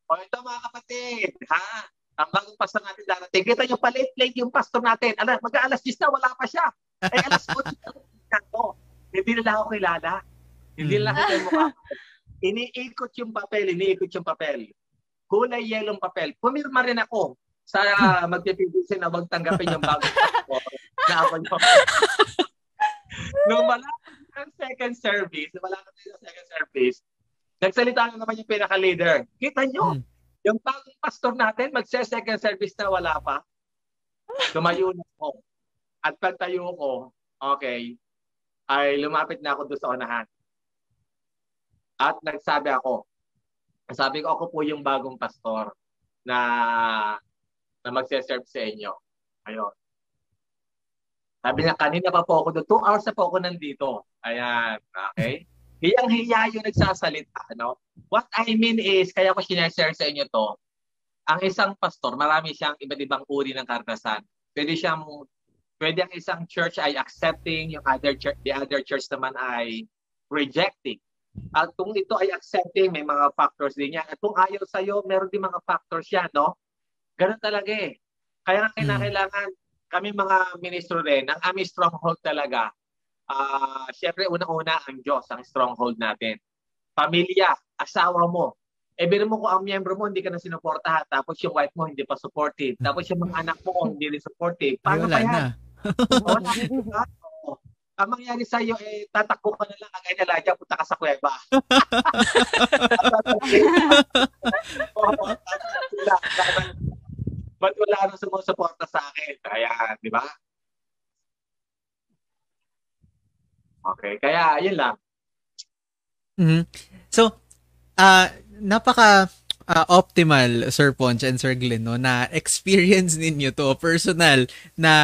o 0.08 0.16
ito 0.16 0.40
mga 0.40 0.60
kapatid, 0.72 1.30
ha? 1.52 1.86
Ang 2.18 2.28
bagong 2.32 2.58
pastor 2.58 2.82
natin 2.82 3.04
darating. 3.06 3.44
Kita 3.44 3.62
niyo 3.68 3.76
palit-late 3.76 4.36
yung 4.40 4.50
pastor 4.50 4.80
natin. 4.80 5.14
Ala, 5.20 5.38
mag-aalas 5.38 5.84
10 5.84 6.00
na, 6.00 6.08
wala 6.08 6.28
pa 6.34 6.44
siya. 6.48 6.66
Eh, 7.04 7.20
alas 7.20 7.44
8 7.46 7.68
na 7.68 8.38
ako. 8.48 8.74
Hindi 9.12 9.30
nila 9.40 9.60
ako 9.60 9.64
kilala. 9.76 10.12
Hindi 10.76 10.96
nila 10.98 11.10
kita 11.14 11.32
yung 11.34 11.44
mukha. 11.46 11.66
ko. 11.70 11.78
Iniikot 12.40 13.12
yung 13.20 13.32
papel, 13.36 13.64
iniikot 13.76 14.10
yung 14.10 14.24
papel. 14.24 14.58
Kulay 15.28 15.62
yelong 15.62 16.00
papel. 16.00 16.34
Pumirma 16.40 16.82
rin 16.82 16.98
ako 16.98 17.36
sa 17.62 17.80
magpipigil 18.32 18.82
na 18.98 19.12
wag 19.12 19.30
tanggapin 19.30 19.70
yung 19.70 19.84
bagong 19.84 20.10
pastor 20.10 20.62
na 21.06 21.16
ako 21.22 21.32
yung 21.38 21.48
Nung 23.50 23.66
malapit 23.66 24.16
ng 24.30 24.50
second 24.56 24.94
service, 24.96 25.50
nung 25.54 25.64
malapit 25.66 25.92
ng 25.94 26.20
second 26.22 26.46
service, 26.48 26.96
nagsalita 27.60 28.00
na 28.10 28.16
naman 28.18 28.40
yung 28.40 28.50
pinaka-leader. 28.50 29.16
Kita 29.36 29.62
nyo, 29.68 30.00
Hmm. 30.00 30.02
yung 30.46 30.58
bagong 30.62 30.98
pastor 30.98 31.32
natin, 31.36 31.74
magse-second 31.74 32.40
service 32.40 32.74
na 32.80 32.88
wala 32.88 33.14
pa. 33.20 33.44
Tumayo 34.54 34.94
na 34.94 35.04
ako. 35.18 35.28
At 36.00 36.14
pagtayo 36.16 36.72
ko, 36.78 36.90
okay, 37.38 37.98
ay 38.70 38.96
lumapit 39.02 39.42
na 39.44 39.52
ako 39.52 39.68
doon 39.68 39.80
sa 39.82 39.92
unahan. 39.92 40.26
At 42.00 42.16
nagsabi 42.24 42.72
ako, 42.72 43.04
sabi 43.92 44.24
ko, 44.24 44.32
ako 44.32 44.48
po 44.48 44.64
yung 44.64 44.80
bagong 44.80 45.20
pastor 45.20 45.76
na 46.24 46.38
na 47.84 47.90
magse-serve 47.92 48.44
sa 48.44 48.60
inyo. 48.64 48.92
Ayun. 49.48 49.72
Sabi 51.40 51.58
niya, 51.64 51.76
kanina 51.76 52.12
pa 52.12 52.24
po 52.24 52.44
ako 52.44 52.48
doon. 52.60 52.66
Two 52.68 52.82
hours 52.84 53.04
na 53.08 53.16
po 53.16 53.32
ako 53.32 53.36
nandito. 53.40 54.04
Ayan. 54.20 54.76
Okay? 55.12 55.48
Hiyang-hiya 55.84 56.52
yung 56.52 56.64
nagsasalita. 56.68 57.56
Ano? 57.56 57.80
What 58.12 58.28
I 58.36 58.52
mean 58.52 58.76
is, 58.76 59.16
kaya 59.16 59.32
ko 59.32 59.40
sinashare 59.40 59.96
sa 59.96 60.04
inyo 60.04 60.28
to, 60.28 60.60
ang 61.24 61.40
isang 61.40 61.72
pastor, 61.80 62.20
marami 62.20 62.52
siyang 62.52 62.76
iba't 62.76 63.00
ibang 63.00 63.24
uri 63.32 63.56
ng 63.56 63.64
karanasan. 63.64 64.20
Pwede 64.52 64.76
siyang, 64.76 65.00
pwede 65.80 66.04
ang 66.04 66.12
isang 66.12 66.44
church 66.44 66.76
ay 66.76 67.00
accepting, 67.00 67.72
yung 67.72 67.84
other 67.88 68.12
church, 68.12 68.36
the 68.44 68.52
other 68.52 68.84
church 68.84 69.08
naman 69.08 69.32
ay 69.40 69.88
rejecting. 70.28 71.00
At 71.50 71.74
kung 71.74 71.90
ito 71.96 72.14
ay 72.20 72.30
accepting, 72.30 72.94
may 72.94 73.02
mga 73.02 73.34
factors 73.34 73.74
din 73.74 73.98
yan. 73.98 74.06
At 74.06 74.18
kung 74.22 74.36
ayaw 74.38 74.62
sa'yo, 74.68 75.02
meron 75.08 75.32
din 75.32 75.42
mga 75.42 75.60
factors 75.66 76.06
yan, 76.12 76.30
no? 76.30 76.54
Ganun 77.18 77.40
talaga 77.42 77.72
eh. 77.74 77.98
Kaya 78.46 78.70
nga 78.70 78.96
kailangan 78.98 79.48
kami 79.90 80.14
mga 80.14 80.62
ministro 80.62 81.02
rin, 81.02 81.26
ang 81.26 81.42
aming 81.50 81.66
stronghold 81.66 82.22
talaga, 82.22 82.70
ah 83.26 83.90
syempre 83.90 84.30
unang-una 84.30 84.78
ang 84.86 85.02
Diyos, 85.02 85.26
ang 85.34 85.42
stronghold 85.42 85.98
natin. 85.98 86.38
Pamilya, 86.94 87.50
asawa 87.74 88.30
mo. 88.30 88.54
E 88.94 89.08
biro 89.10 89.26
mo 89.26 89.42
kung 89.42 89.50
ang 89.50 89.62
miyembro 89.66 89.98
mo 89.98 90.06
hindi 90.06 90.22
ka 90.22 90.30
na 90.30 90.38
sinuportahan, 90.38 91.10
tapos 91.10 91.42
yung 91.42 91.56
wife 91.58 91.74
mo 91.74 91.90
hindi 91.90 92.06
pa 92.06 92.14
supportive, 92.14 92.78
tapos 92.78 93.08
yung 93.10 93.26
mga 93.26 93.34
anak 93.42 93.58
mo 93.66 93.90
hindi 93.90 94.14
rin 94.14 94.22
supportive. 94.22 94.78
Ay, 94.78 94.84
Paano 94.86 95.02
wala 95.08 95.16
pa 95.16 95.20
yan? 95.20 95.32
na. 95.32 95.44
Wala. 96.22 97.02
Ang 98.00 98.16
mangyari 98.16 98.48
sa 98.48 98.64
iyo 98.64 98.80
eh 98.80 99.04
tatakbo 99.12 99.52
ka 99.60 99.68
na 99.68 99.76
lang 99.76 99.92
na 99.92 100.16
Elijah, 100.16 100.56
punta 100.56 100.72
ka 100.72 100.88
sa 100.88 100.96
kuweba. 100.96 101.28
Ba't 107.60 107.76
wala 107.76 108.08
nang 108.08 108.16
sumusuporta 108.16 108.88
sa 108.88 109.04
akin? 109.12 109.36
Ayan, 109.52 110.00
di 110.00 110.08
ba? 110.08 110.24
Okay, 113.84 114.16
kaya 114.16 114.56
yun 114.64 114.80
lang. 114.80 114.96
Mhm. 116.40 116.64
So, 117.12 117.36
ah 118.00 118.32
napaka 118.56 119.28
ah, 119.70 119.86
optimal 119.86 120.66
Sir 120.74 120.90
Ponch 120.90 121.22
and 121.22 121.38
Sir 121.38 121.54
Glenn 121.54 121.86
no 121.86 121.94
na 121.94 122.26
experience 122.34 123.14
ninyo 123.14 123.54
to 123.54 123.70
personal 123.78 124.50
na 124.74 124.94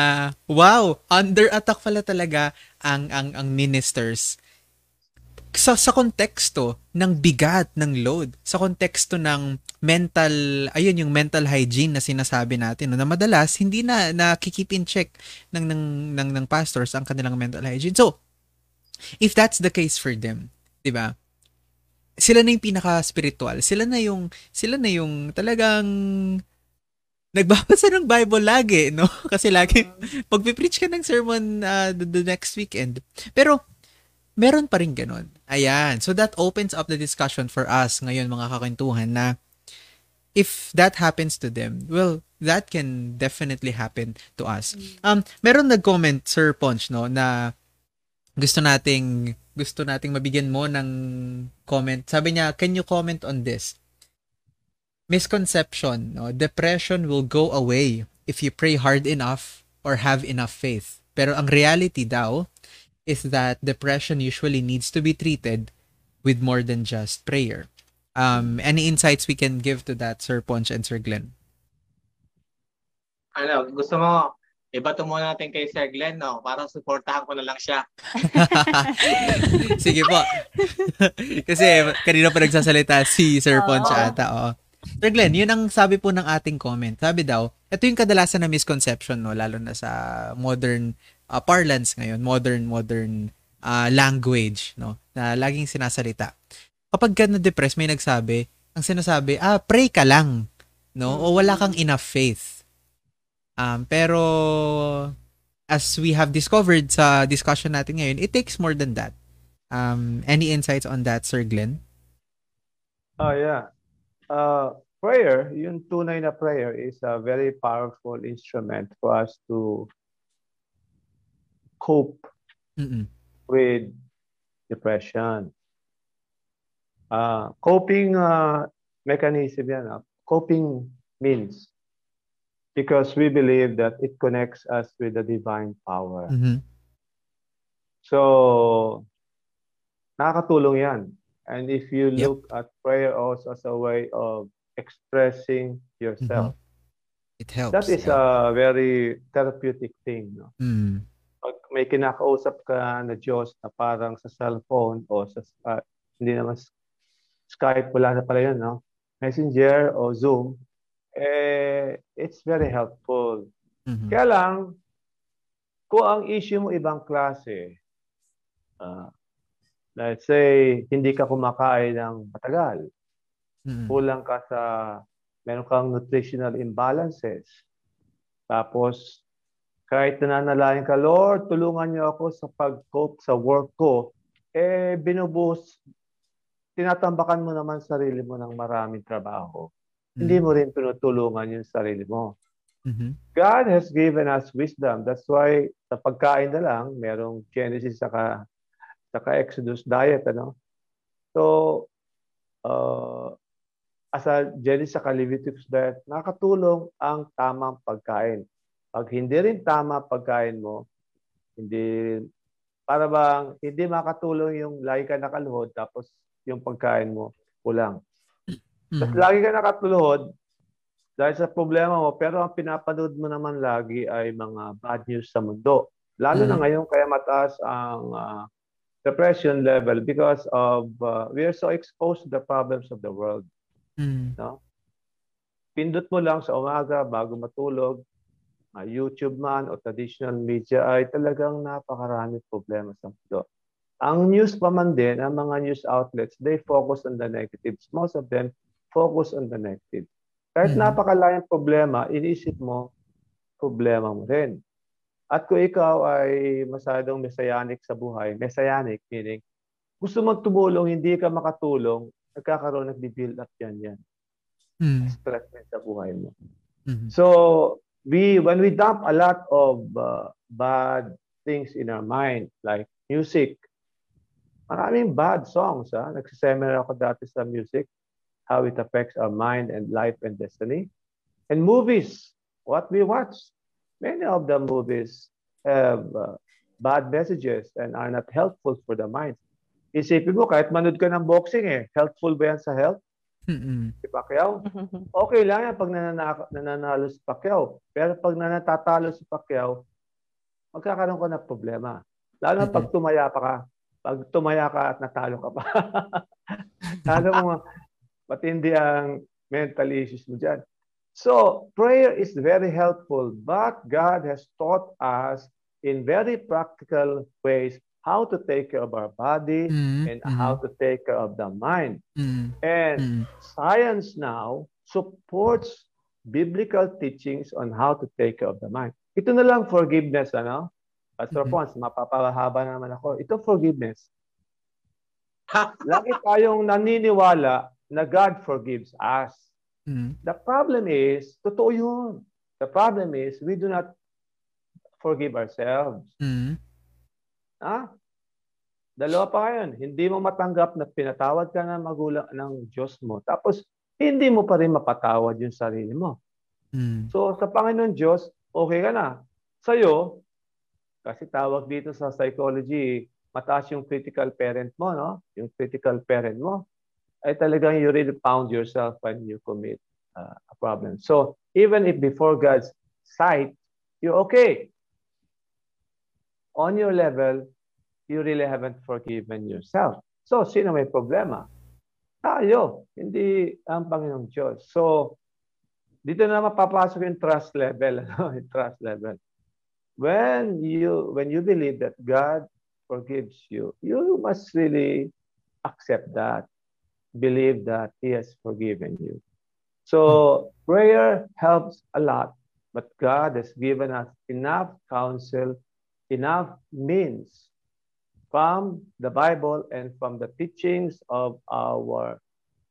wow, 0.50 0.98
under 1.06 1.46
attack 1.54 1.78
pala 1.86 2.02
talaga 2.02 2.50
ang 2.82 3.06
ang 3.14 3.30
ang 3.38 3.46
ministers 3.54 4.42
sa 5.56 5.72
sa 5.72 5.90
konteksto 5.90 6.76
ng 6.92 7.16
bigat 7.16 7.72
ng 7.80 8.04
load, 8.04 8.36
sa 8.44 8.60
konteksto 8.60 9.16
ng 9.16 9.56
mental, 9.80 10.32
ayun 10.76 11.00
yung 11.00 11.12
mental 11.12 11.48
hygiene 11.48 11.96
na 11.96 12.04
sinasabi 12.04 12.60
natin 12.60 12.92
no, 12.92 13.00
na 13.00 13.08
madalas 13.08 13.56
hindi 13.56 13.80
na 13.80 14.12
nakikip 14.12 14.68
in 14.76 14.84
check 14.84 15.16
ng 15.56 15.64
ng 15.64 15.82
ng, 16.12 16.28
ng 16.36 16.46
pastors 16.46 16.92
ang 16.92 17.08
kanilang 17.08 17.40
mental 17.40 17.64
hygiene. 17.64 17.96
So, 17.96 18.20
if 19.16 19.32
that's 19.32 19.56
the 19.56 19.72
case 19.72 19.96
for 19.96 20.12
them, 20.12 20.52
'di 20.84 20.92
ba? 20.92 21.16
Sila 22.16 22.40
na 22.40 22.52
yung 22.52 22.64
pinaka-spiritual. 22.64 23.60
Sila 23.60 23.84
na 23.84 24.00
yung 24.00 24.32
sila 24.48 24.80
na 24.80 24.88
yung 24.88 25.36
talagang 25.36 25.86
nagbabasa 27.36 27.92
ng 27.92 28.08
Bible 28.08 28.44
lagi, 28.44 28.88
no? 28.88 29.04
Kasi 29.32 29.52
lagi 29.52 29.84
pag-preach 30.32 30.80
ka 30.80 30.88
ng 30.88 31.04
sermon 31.04 31.60
uh, 31.60 31.92
the, 31.92 32.08
the 32.08 32.24
next 32.24 32.56
weekend. 32.56 33.04
Pero 33.36 33.60
meron 34.36 34.68
pa 34.68 34.80
rin 34.80 34.96
ganun. 34.96 35.28
Ayan. 35.48 36.00
So 36.00 36.16
that 36.16 36.32
opens 36.40 36.72
up 36.72 36.88
the 36.88 36.96
discussion 36.96 37.52
for 37.52 37.68
us 37.68 38.00
ngayon 38.00 38.32
mga 38.32 38.48
kakwentuhan 38.48 39.12
na 39.12 39.26
if 40.36 40.72
that 40.76 41.00
happens 41.00 41.40
to 41.40 41.48
them, 41.48 41.88
well, 41.88 42.20
that 42.40 42.68
can 42.68 43.16
definitely 43.16 43.72
happen 43.72 44.16
to 44.36 44.44
us. 44.44 44.76
Um, 45.00 45.24
meron 45.40 45.72
nag-comment, 45.72 46.28
Sir 46.28 46.52
Ponch, 46.52 46.92
no, 46.92 47.08
na 47.08 47.56
gusto 48.36 48.60
nating 48.60 49.32
gusto 49.56 49.82
nating 49.88 50.12
mabigyan 50.12 50.52
mo 50.52 50.68
ng 50.68 50.88
comment. 51.64 52.04
Sabi 52.04 52.36
niya, 52.36 52.52
can 52.52 52.76
you 52.76 52.84
comment 52.84 53.24
on 53.24 53.48
this? 53.48 53.80
Misconception, 55.08 56.12
no? 56.12 56.28
Depression 56.30 57.08
will 57.08 57.24
go 57.24 57.48
away 57.50 58.04
if 58.28 58.44
you 58.44 58.52
pray 58.52 58.76
hard 58.76 59.08
enough 59.08 59.64
or 59.80 60.04
have 60.04 60.20
enough 60.20 60.52
faith. 60.52 61.00
Pero 61.16 61.32
ang 61.32 61.48
reality 61.48 62.04
daw 62.04 62.44
is 63.08 63.32
that 63.32 63.56
depression 63.64 64.20
usually 64.20 64.60
needs 64.60 64.92
to 64.92 65.00
be 65.00 65.16
treated 65.16 65.72
with 66.20 66.44
more 66.44 66.60
than 66.60 66.84
just 66.84 67.24
prayer. 67.24 67.72
Um, 68.12 68.60
any 68.60 68.88
insights 68.88 69.24
we 69.24 69.38
can 69.38 69.64
give 69.64 69.86
to 69.88 69.94
that, 69.96 70.20
Sir 70.20 70.44
Ponch 70.44 70.68
and 70.68 70.84
Sir 70.84 70.98
Glenn? 70.98 71.32
Ano, 73.36 73.64
gusto 73.72 73.96
mo, 73.96 74.35
ibato 74.76 75.02
muna 75.08 75.32
natin 75.32 75.48
kay 75.48 75.66
Sir 75.72 75.88
Glenn, 75.88 76.20
no? 76.20 76.44
Para 76.44 76.68
supportahan 76.68 77.24
ko 77.24 77.32
na 77.32 77.44
lang 77.44 77.58
siya. 77.58 77.82
Sige 79.84 80.04
po. 80.04 80.20
Kasi 81.48 81.90
kanina 82.04 82.28
pa 82.28 82.44
nagsasalita 82.44 83.02
si 83.08 83.40
Sir 83.40 83.64
Oo. 83.64 83.66
Ponch 83.66 83.88
ata. 83.90 84.24
Oo. 84.36 84.50
Sir 85.00 85.10
Glenn, 85.10 85.34
yun 85.34 85.50
ang 85.50 85.66
sabi 85.66 85.98
po 85.98 86.14
ng 86.14 86.22
ating 86.22 86.60
comment. 86.60 86.94
Sabi 86.94 87.26
daw, 87.26 87.50
ito 87.72 87.82
yung 87.88 87.98
kadalasan 87.98 88.46
na 88.46 88.52
misconception, 88.52 89.18
no? 89.18 89.34
lalo 89.34 89.58
na 89.58 89.74
sa 89.74 89.90
modern 90.38 90.94
uh, 91.26 91.42
parlance 91.42 91.98
ngayon, 91.98 92.22
modern, 92.22 92.70
modern 92.70 93.34
uh, 93.66 93.90
language, 93.90 94.78
no? 94.78 95.00
na 95.16 95.34
laging 95.34 95.66
sinasalita. 95.66 96.38
Kapag 96.94 97.12
ka 97.18 97.26
na-depress, 97.26 97.74
may 97.74 97.90
nagsabi, 97.90 98.46
ang 98.76 98.84
sinasabi, 98.84 99.40
ah, 99.42 99.58
pray 99.58 99.88
ka 99.88 100.04
lang, 100.04 100.52
no? 100.92 101.16
O 101.16 101.36
wala 101.36 101.56
kang 101.56 101.72
enough 101.76 102.04
faith. 102.04 102.55
Um, 103.56 103.88
pero, 103.88 105.16
as 105.68 105.98
we 105.98 106.12
have 106.12 106.30
discovered 106.30 106.92
sa 106.92 107.24
discussion 107.24 107.72
natin 107.72 107.98
ngayon, 107.98 108.18
it 108.20 108.32
takes 108.32 108.60
more 108.60 108.76
than 108.76 108.94
that. 108.94 109.16
Um, 109.72 110.22
any 110.28 110.52
insights 110.52 110.86
on 110.86 111.02
that, 111.04 111.26
Sir 111.26 111.42
Glenn? 111.42 111.80
Oh, 113.18 113.32
yeah. 113.32 113.72
Uh, 114.28 114.76
prayer, 115.00 115.50
yung 115.56 115.80
tunay 115.88 116.20
na 116.20 116.30
prayer 116.30 116.76
is 116.76 117.00
a 117.02 117.18
very 117.18 117.52
powerful 117.52 118.20
instrument 118.22 118.92
for 119.00 119.16
us 119.16 119.38
to 119.48 119.88
cope 121.80 122.20
Mm-mm. 122.78 123.06
with 123.48 123.88
depression. 124.68 125.52
Uh, 127.10 127.54
coping 127.62 128.16
uh, 128.16 128.66
mechanism 129.06 129.70
yan. 129.70 129.86
ah. 129.86 130.02
Coping 130.26 130.90
means 131.22 131.70
because 132.76 133.16
we 133.16 133.32
believe 133.32 133.80
that 133.80 133.96
it 134.04 134.12
connects 134.20 134.68
us 134.68 134.92
with 135.00 135.16
the 135.16 135.24
divine 135.24 135.72
power. 135.88 136.28
Mhm. 136.28 136.60
So, 138.04 138.20
nakakatulong 140.20 140.78
yan. 140.78 141.00
And 141.48 141.72
if 141.72 141.88
you 141.90 142.12
Yep. 142.12 142.20
look 142.28 142.42
at 142.52 142.68
prayer 142.84 143.16
also 143.16 143.56
as 143.56 143.64
a 143.64 143.72
way 143.74 144.12
of 144.12 144.52
expressing 144.76 145.80
yourself, 145.98 146.54
It 147.40 147.50
helps. 147.50 147.72
that 147.72 147.88
is 147.88 148.04
yeah. 148.06 148.50
a 148.50 148.52
very 148.52 149.24
therapeutic 149.32 149.96
thing. 150.04 150.36
No? 150.36 150.52
Mm. 150.60 151.00
Pag 151.40 151.56
may 151.72 151.88
kinakausap 151.88 152.60
ka 152.68 153.00
na 153.02 153.16
Diyos 153.16 153.56
na 153.64 153.72
parang 153.72 154.20
sa 154.20 154.28
cellphone 154.28 155.06
o 155.08 155.24
sa, 155.24 155.40
ah, 155.64 155.80
hindi 156.20 156.36
naman 156.36 156.60
Skype, 157.46 157.94
wala 157.94 158.18
na 158.18 158.26
pala 158.26 158.42
yun, 158.42 158.58
no? 158.58 158.82
Messenger 159.22 159.94
o 159.94 160.10
Zoom, 160.10 160.58
eh, 161.16 161.96
it's 162.14 162.44
very 162.44 162.68
helpful. 162.68 163.48
Mhm. 163.88 164.12
Kaya 164.12 164.24
lang, 164.28 164.54
kung 165.88 166.04
ang 166.04 166.22
issue 166.28 166.60
mo 166.60 166.68
ibang 166.70 167.00
klase, 167.08 167.80
ah, 168.78 169.08
let's 169.96 170.28
say, 170.28 170.84
hindi 170.92 171.16
ka 171.16 171.24
kumakain 171.24 171.96
ng 171.96 172.28
matagal, 172.30 172.92
Mm. 173.66 173.90
kulang 173.90 174.22
ka 174.22 174.38
sa, 174.46 174.60
meron 175.42 175.66
kang 175.66 175.90
nutritional 175.90 176.54
imbalances, 176.54 177.66
tapos, 178.46 179.26
kahit 179.86 180.18
nananalain 180.18 180.86
ka, 180.86 180.98
Lord, 180.98 181.46
tulungan 181.50 181.94
niyo 181.94 182.14
ako 182.14 182.24
sa 182.34 182.46
pag-cope 182.50 183.22
sa 183.22 183.34
work 183.34 183.70
ko, 183.78 184.10
eh, 184.54 184.98
binubuhos, 184.98 185.78
tinatambakan 186.74 187.42
mo 187.42 187.50
naman 187.54 187.78
sarili 187.82 188.22
mo 188.22 188.34
ng 188.38 188.54
maraming 188.54 189.02
trabaho. 189.06 189.70
Hindi 190.16 190.36
mo 190.40 190.50
rin 190.56 190.72
pinutulungan 190.72 191.60
yung 191.60 191.66
sarili 191.66 192.04
mo. 192.08 192.40
Mhm. 192.86 193.34
God 193.34 193.66
has 193.66 193.90
given 193.90 194.30
us 194.30 194.54
wisdom. 194.54 195.02
That's 195.02 195.26
why 195.26 195.68
sa 195.90 195.98
pagkain 195.98 196.54
na 196.54 196.62
lang, 196.62 196.96
merong 196.96 197.42
Genesis 197.50 197.98
saka, 197.98 198.46
saka 199.10 199.28
Exodus 199.36 199.82
diet. 199.82 200.22
Ano? 200.30 200.54
So, 201.34 201.42
uh, 202.62 203.34
as 204.14 204.24
a 204.30 204.54
Genesis 204.62 204.96
saka 204.96 205.10
Leviticus 205.10 205.66
diet, 205.66 206.00
nakatulong 206.06 206.88
ang 206.96 207.26
tamang 207.34 207.82
pagkain. 207.82 208.46
Pag 208.94 209.06
hindi 209.12 209.36
rin 209.36 209.60
tama 209.60 210.00
pagkain 210.00 210.56
mo, 210.62 210.86
hindi, 211.58 212.22
para 212.86 213.10
bang 213.10 213.58
hindi 213.60 213.84
makatulong 213.84 214.62
yung 214.62 214.74
lagi 214.80 215.10
ka 215.10 215.18
nakaluhod 215.18 215.74
tapos 215.74 216.08
yung 216.46 216.62
pagkain 216.62 217.10
mo 217.10 217.34
kulang. 217.66 217.98
Tapos 218.92 219.12
Mhm. 219.12 219.18
lagi 219.18 219.38
ka 219.42 219.50
nakatuluhod 219.50 220.22
dahil 221.16 221.34
sa 221.34 221.48
problema 221.50 221.96
mo, 221.96 222.14
pero 222.14 222.44
ang 222.44 222.52
pinapanood 222.52 223.16
mo 223.16 223.26
naman 223.26 223.58
lagi 223.58 224.04
ay 224.06 224.30
mga 224.36 224.78
bad 224.78 225.00
news 225.08 225.32
sa 225.32 225.40
mundo. 225.40 225.90
Lalo 226.20 226.44
na 226.44 226.56
Mhm. 226.56 226.60
ngayon 226.60 226.84
kaya 226.88 227.06
mataas 227.08 227.56
ang 227.64 228.04
ah, 228.14 228.44
depression 229.02 229.62
level 229.62 230.02
because 230.02 230.44
of 230.52 230.92
ah, 231.02 231.26
we 231.32 231.42
are 231.42 231.56
so 231.56 231.72
exposed 231.72 232.24
to 232.24 232.30
the 232.30 232.42
problems 232.42 232.88
of 232.92 233.00
the 233.02 233.10
world. 233.10 233.44
Mm. 233.96 234.36
Pindot 235.76 236.08
mo 236.08 236.20
lang 236.24 236.40
sa 236.40 236.56
umaga 236.56 237.04
bago 237.04 237.36
matulog, 237.36 238.00
ah, 238.76 238.84
YouTube 238.84 239.36
man 239.36 239.68
o 239.68 239.76
traditional 239.80 240.36
media 240.36 240.84
ay 240.88 241.08
talagang 241.12 241.60
napakarami 241.60 242.40
problema 242.48 242.96
sa 243.00 243.12
mundo. 243.12 243.44
Ang 244.04 244.28
news 244.28 244.52
pa 244.56 244.68
man 244.68 244.92
din, 244.92 245.20
ang 245.20 245.32
mga 245.32 245.64
news 245.64 245.82
outlets, 245.88 246.36
they 246.36 246.60
focus 246.68 247.08
on 247.08 247.16
the 247.16 247.24
negatives. 247.24 247.88
Most 247.96 248.12
of 248.12 248.28
them 248.28 248.52
focus 248.96 249.36
on 249.36 249.52
the 249.52 249.60
negative. 249.60 250.08
Kahit 250.56 250.72
Mhm. 250.72 250.80
napakalayang 250.80 251.44
problema, 251.44 252.08
inisip 252.08 252.56
mo, 252.56 252.96
problema 253.60 254.08
mo 254.08 254.24
rin. 254.24 254.56
At 255.28 255.44
kung 255.44 255.60
ikaw 255.60 256.08
ay 256.08 256.64
masyadong 256.64 257.20
messianic 257.20 257.84
sa 257.84 257.92
buhay, 257.92 258.40
messianic 258.40 259.04
meaning, 259.12 259.44
gusto 260.00 260.24
mong 260.24 260.40
tumulong, 260.40 260.88
hindi 260.96 261.12
ka 261.20 261.28
makatulong, 261.28 262.08
nagkakaroon, 262.32 262.88
nagbi-build 262.88 263.36
up 263.36 263.52
yan 263.60 263.76
yan. 263.84 263.98
Mm. 264.80 265.08
Stress 265.12 265.44
din 265.52 265.66
sa 265.68 265.80
buhay 265.80 266.16
mo. 266.16 266.32
Mhm. 266.88 267.08
So 267.12 267.24
we 268.06 268.38
when 268.40 268.62
we 268.62 268.72
dump 268.72 269.04
a 269.04 269.12
lot 269.12 269.44
of 269.50 269.88
uh, 269.96 270.30
bad 270.48 271.12
things 271.48 271.74
in 271.74 271.88
our 271.90 272.04
mind 272.04 272.52
like 272.60 272.86
music, 273.08 273.56
maraming 274.68 275.16
bad 275.16 275.48
songs. 275.48 275.90
Ha? 275.96 276.12
Nagsiseminar 276.12 276.84
ako 276.84 276.92
dati 276.94 277.24
sa 277.26 277.42
music, 277.42 277.88
how 278.46 278.64
it 278.64 278.78
affects 278.78 279.18
our 279.18 279.30
mind 279.30 279.70
and 279.70 279.90
life 279.90 280.14
and 280.22 280.38
destiny. 280.38 280.88
And 281.50 281.62
movies, 281.62 282.32
what 282.64 282.90
we 282.90 283.02
watch, 283.02 283.34
many 284.00 284.24
of 284.24 284.46
the 284.46 284.58
movies 284.58 285.28
have 285.66 286.06
uh, 286.14 286.38
bad 286.80 287.10
messages 287.10 287.70
and 287.76 287.94
are 287.94 288.10
not 288.10 288.30
helpful 288.30 288.78
for 288.86 288.94
the 288.94 289.06
mind. 289.06 289.34
Isipin 289.94 290.34
mo, 290.34 290.46
kahit 290.46 290.70
manood 290.70 290.98
ka 290.98 291.10
ng 291.10 291.26
boxing 291.26 291.66
eh, 291.66 291.82
helpful 291.94 292.38
ba 292.38 292.54
yan 292.54 292.60
sa 292.62 292.74
health? 292.74 293.02
Mm-mm. 293.46 293.94
Si 294.02 294.06
Pacquiao? 294.10 294.62
okay 295.22 295.46
lang 295.46 295.70
yan 295.70 295.74
pag 295.78 295.90
nananalo, 295.90 296.42
nananalo 296.50 297.06
si 297.10 297.18
Pacquiao. 297.22 297.82
Pero 297.94 298.18
pag 298.18 298.34
nananatalo 298.34 299.14
si 299.14 299.22
Pacquiao, 299.26 299.86
magkakaroon 300.74 301.18
ka 301.18 301.28
ng 301.30 301.46
problema. 301.46 302.02
Lalo 302.42 302.66
na 302.66 302.70
pag 302.70 302.90
tumaya 302.92 303.30
pa 303.32 303.40
ka. 303.40 303.54
Pag 304.04 304.18
tumaya 304.34 304.66
ka 304.68 304.82
at 304.94 304.98
natalo 305.00 305.36
ka 305.40 305.50
pa. 305.50 305.62
Lalo 307.08 307.28
mo 307.40 307.50
matindi 308.26 308.74
ang 308.74 309.22
mental 309.50 309.88
issues 309.94 310.26
mo 310.26 310.34
dyan. 310.38 310.62
So, 311.16 311.66
prayer 311.72 312.12
is 312.12 312.36
very 312.36 312.68
helpful, 312.68 313.32
but 313.32 313.80
God 313.88 314.28
has 314.28 314.44
taught 314.60 314.92
us 315.00 315.48
in 315.80 316.04
very 316.04 316.36
practical 316.36 317.24
ways 317.40 317.80
how 318.04 318.28
to 318.28 318.36
take 318.44 318.70
care 318.70 318.84
of 318.84 318.92
our 318.92 319.10
body 319.16 319.66
Mm. 319.66 320.04
and 320.06 320.18
how 320.38 320.60
to 320.60 320.68
take 320.78 321.08
care 321.08 321.18
of 321.18 321.34
the 321.40 321.48
mind. 321.50 322.04
Mm. 322.14 322.54
And 322.62 322.98
Mm. 323.00 323.22
science 323.40 324.14
now 324.14 324.70
supports 324.86 325.88
biblical 326.22 326.86
teachings 327.02 327.50
on 327.54 327.74
how 327.74 327.94
to 327.98 328.06
take 328.18 328.38
care 328.42 328.50
of 328.50 328.62
the 328.62 328.70
mind. 328.70 328.94
Ito 329.18 329.34
na 329.34 329.42
lang 329.42 329.66
forgiveness, 329.66 330.36
ano? 330.36 330.70
Pastor 331.16 331.48
Mhm. 331.48 331.50
Pons, 331.50 331.72
mapapahaba 331.80 332.60
naman 332.62 332.92
ako. 332.92 333.16
Ito 333.16 333.40
forgiveness. 333.40 334.12
Lagi 335.86 336.12
tayong 336.20 336.66
naniniwala 336.66 337.72
na 337.90 338.04
God 338.04 338.42
forgives 338.42 338.94
us. 338.98 339.34
Mm. 339.86 340.18
The 340.26 340.34
problem 340.34 340.90
is, 340.90 341.38
totoo 341.42 341.70
yun. 341.70 342.26
The 342.58 342.66
problem 342.66 343.14
is, 343.14 343.38
we 343.38 343.54
do 343.54 343.70
not 343.70 343.94
forgive 344.98 345.38
ourselves. 345.38 346.02
Mm. 346.18 346.58
Ha? 347.62 347.90
Dalawa 348.96 349.24
pa 349.30 349.38
ngayon. 349.46 349.70
Hindi 349.78 350.04
mo 350.10 350.18
matanggap 350.18 350.74
na 350.74 350.88
pinatawad 350.88 351.52
ka 351.52 351.62
ng 351.62 351.84
magulang 351.84 352.26
ng 352.32 352.66
Diyos 352.72 352.98
mo. 353.04 353.22
Tapos, 353.22 353.62
hindi 353.96 354.28
mo 354.28 354.42
pa 354.42 354.58
rin 354.58 354.74
mapatawad 354.74 355.38
yung 355.38 355.54
sarili 355.54 355.94
mo. 355.94 356.18
Mm. 356.74 357.08
So, 357.12 357.36
sa 357.38 357.46
Panginoon 357.46 357.94
Diyos, 357.94 358.26
okay 358.50 358.82
ka 358.82 358.90
na. 358.90 359.22
Sa'yo, 359.62 360.24
kasi 361.06 361.30
tawag 361.30 361.70
dito 361.70 361.94
sa 361.94 362.10
psychology, 362.10 363.06
mataas 363.30 363.70
yung 363.70 363.86
critical 363.86 364.32
parent 364.34 364.74
mo, 364.74 364.90
no? 364.90 365.10
Yung 365.38 365.52
critical 365.54 366.02
parent 366.02 366.40
mo. 366.40 366.66
Ay 367.24 367.38
talagang 367.38 367.80
you 367.80 367.88
really 367.94 368.16
found 368.20 368.50
yourself 368.50 368.98
when 369.00 369.24
you 369.24 369.40
commit 369.46 369.80
uh, 370.18 370.34
a 370.34 370.54
problem. 370.60 371.00
So 371.00 371.36
even 371.54 371.86
if 371.86 372.00
before 372.00 372.36
God's 372.36 372.68
sight, 373.04 373.54
you're 374.00 374.18
okay. 374.28 374.68
On 376.56 376.76
your 376.76 376.92
level, 376.92 377.46
you 378.08 378.22
really 378.22 378.46
haven't 378.46 378.76
forgiven 378.84 379.48
yourself. 379.48 380.02
So 380.26 380.44
sino 380.44 380.74
may 380.74 380.88
problema? 380.88 381.46
Tayo, 382.20 382.90
hindi 382.98 383.54
ang 383.70 383.86
Panginoong 383.86 384.28
Diyos. 384.32 384.66
So 384.68 385.14
dito 386.06 386.22
na 386.26 386.38
mapapasok 386.38 387.02
yung 387.02 387.18
trust 387.18 387.50
level, 387.58 387.98
ano? 388.02 388.34
yung 388.34 388.48
trust 388.50 388.78
level. 388.78 389.18
When 389.98 390.62
you 390.62 391.10
when 391.16 391.32
you 391.32 391.40
believe 391.42 391.80
that 391.82 391.98
God 391.98 392.46
forgives 392.86 393.34
you, 393.50 393.74
you 393.82 394.20
must 394.20 394.54
really 394.54 395.10
accept 395.66 396.14
that, 396.14 396.46
believe 397.18 397.64
that 397.66 397.92
He 398.00 398.10
has 398.10 398.36
forgiven 398.42 398.96
you. 399.00 399.20
So 399.86 400.50
prayer 400.66 401.30
helps 401.36 401.82
a 401.94 402.00
lot, 402.00 402.34
but 402.74 402.90
God 402.98 403.36
has 403.36 403.52
given 403.54 403.90
us 403.90 404.08
enough 404.28 404.74
counsel, 404.90 405.54
enough 406.10 406.58
means 406.72 407.46
from 408.30 408.82
the 408.98 409.10
Bible 409.10 409.64
and 409.70 409.94
from 409.98 410.18
the 410.18 410.28
teachings 410.38 410.98
of 411.08 411.38
our, 411.46 412.18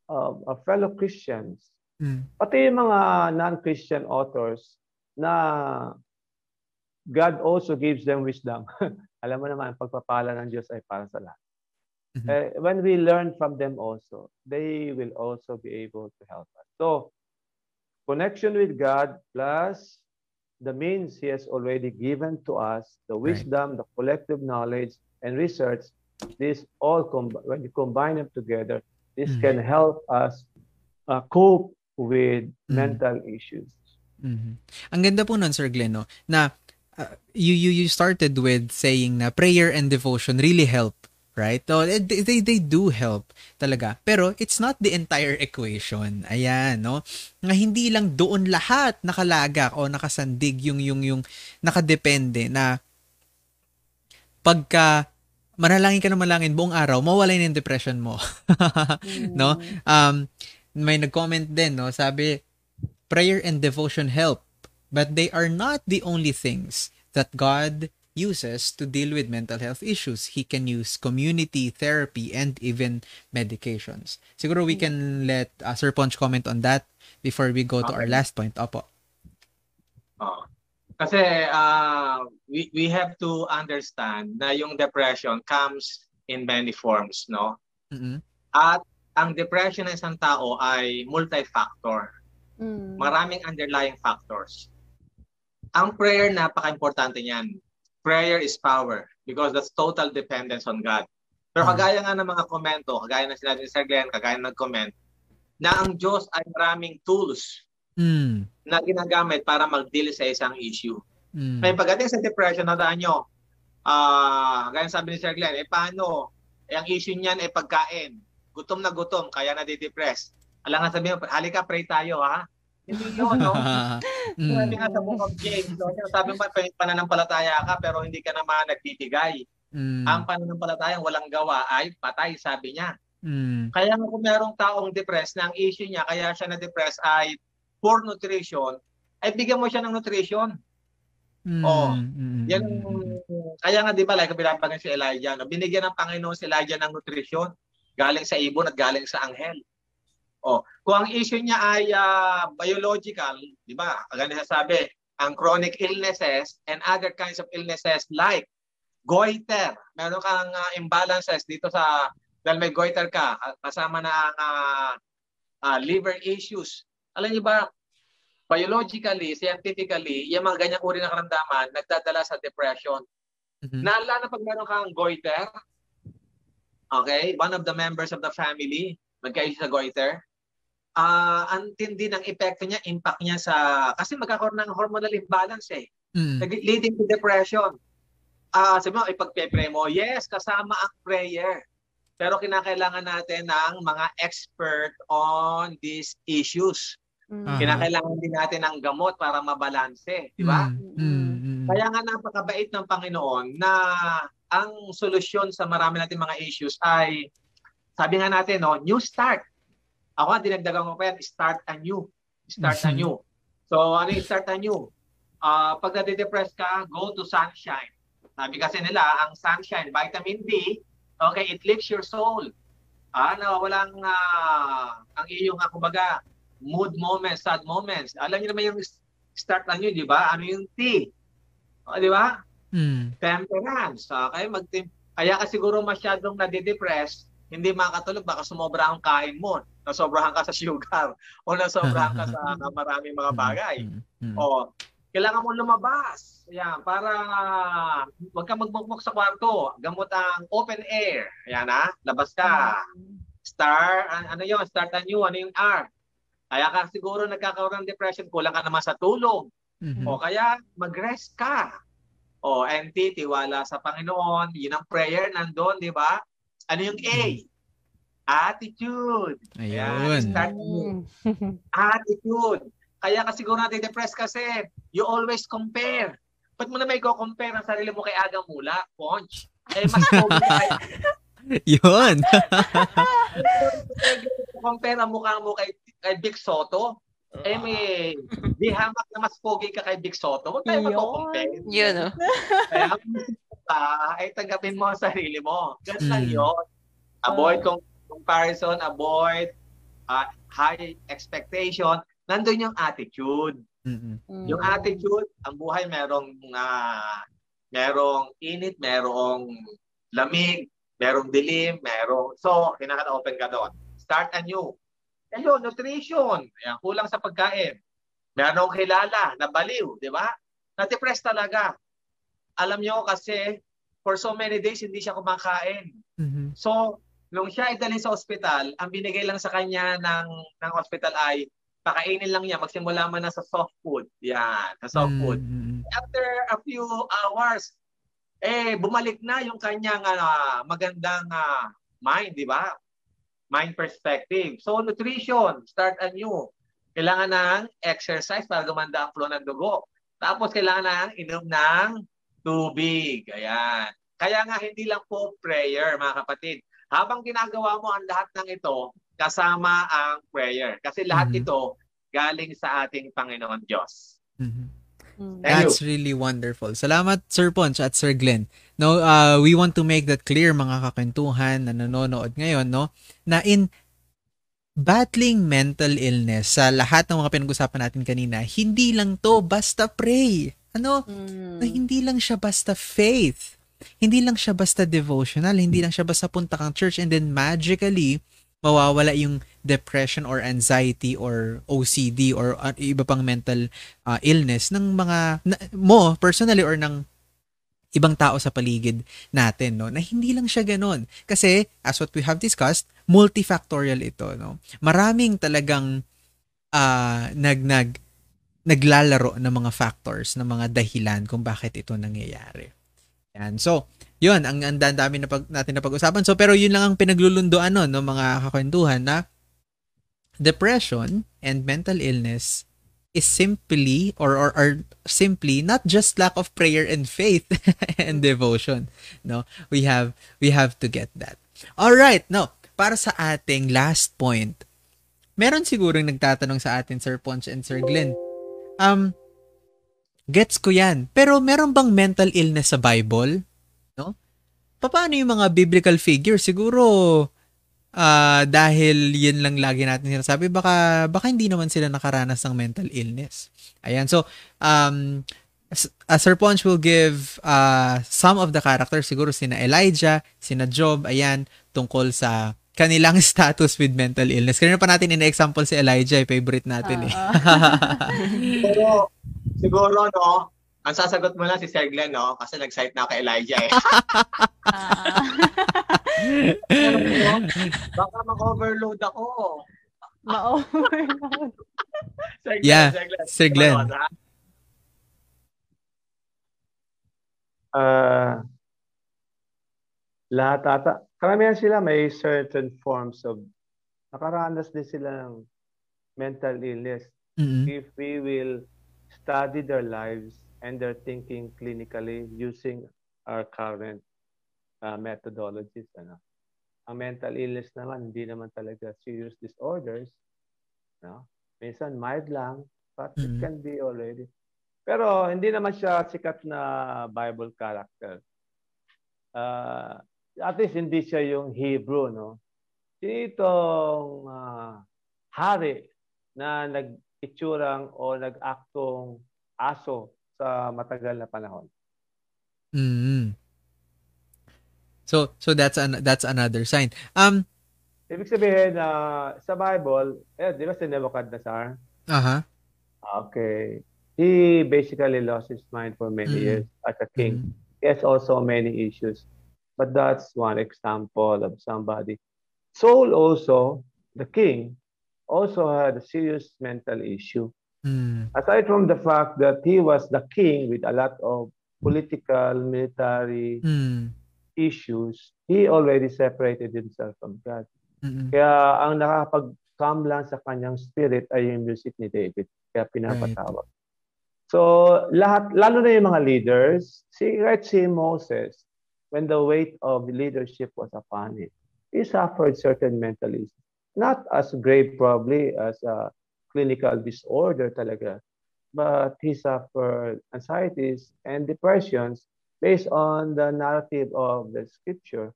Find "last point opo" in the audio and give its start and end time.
78.15-78.87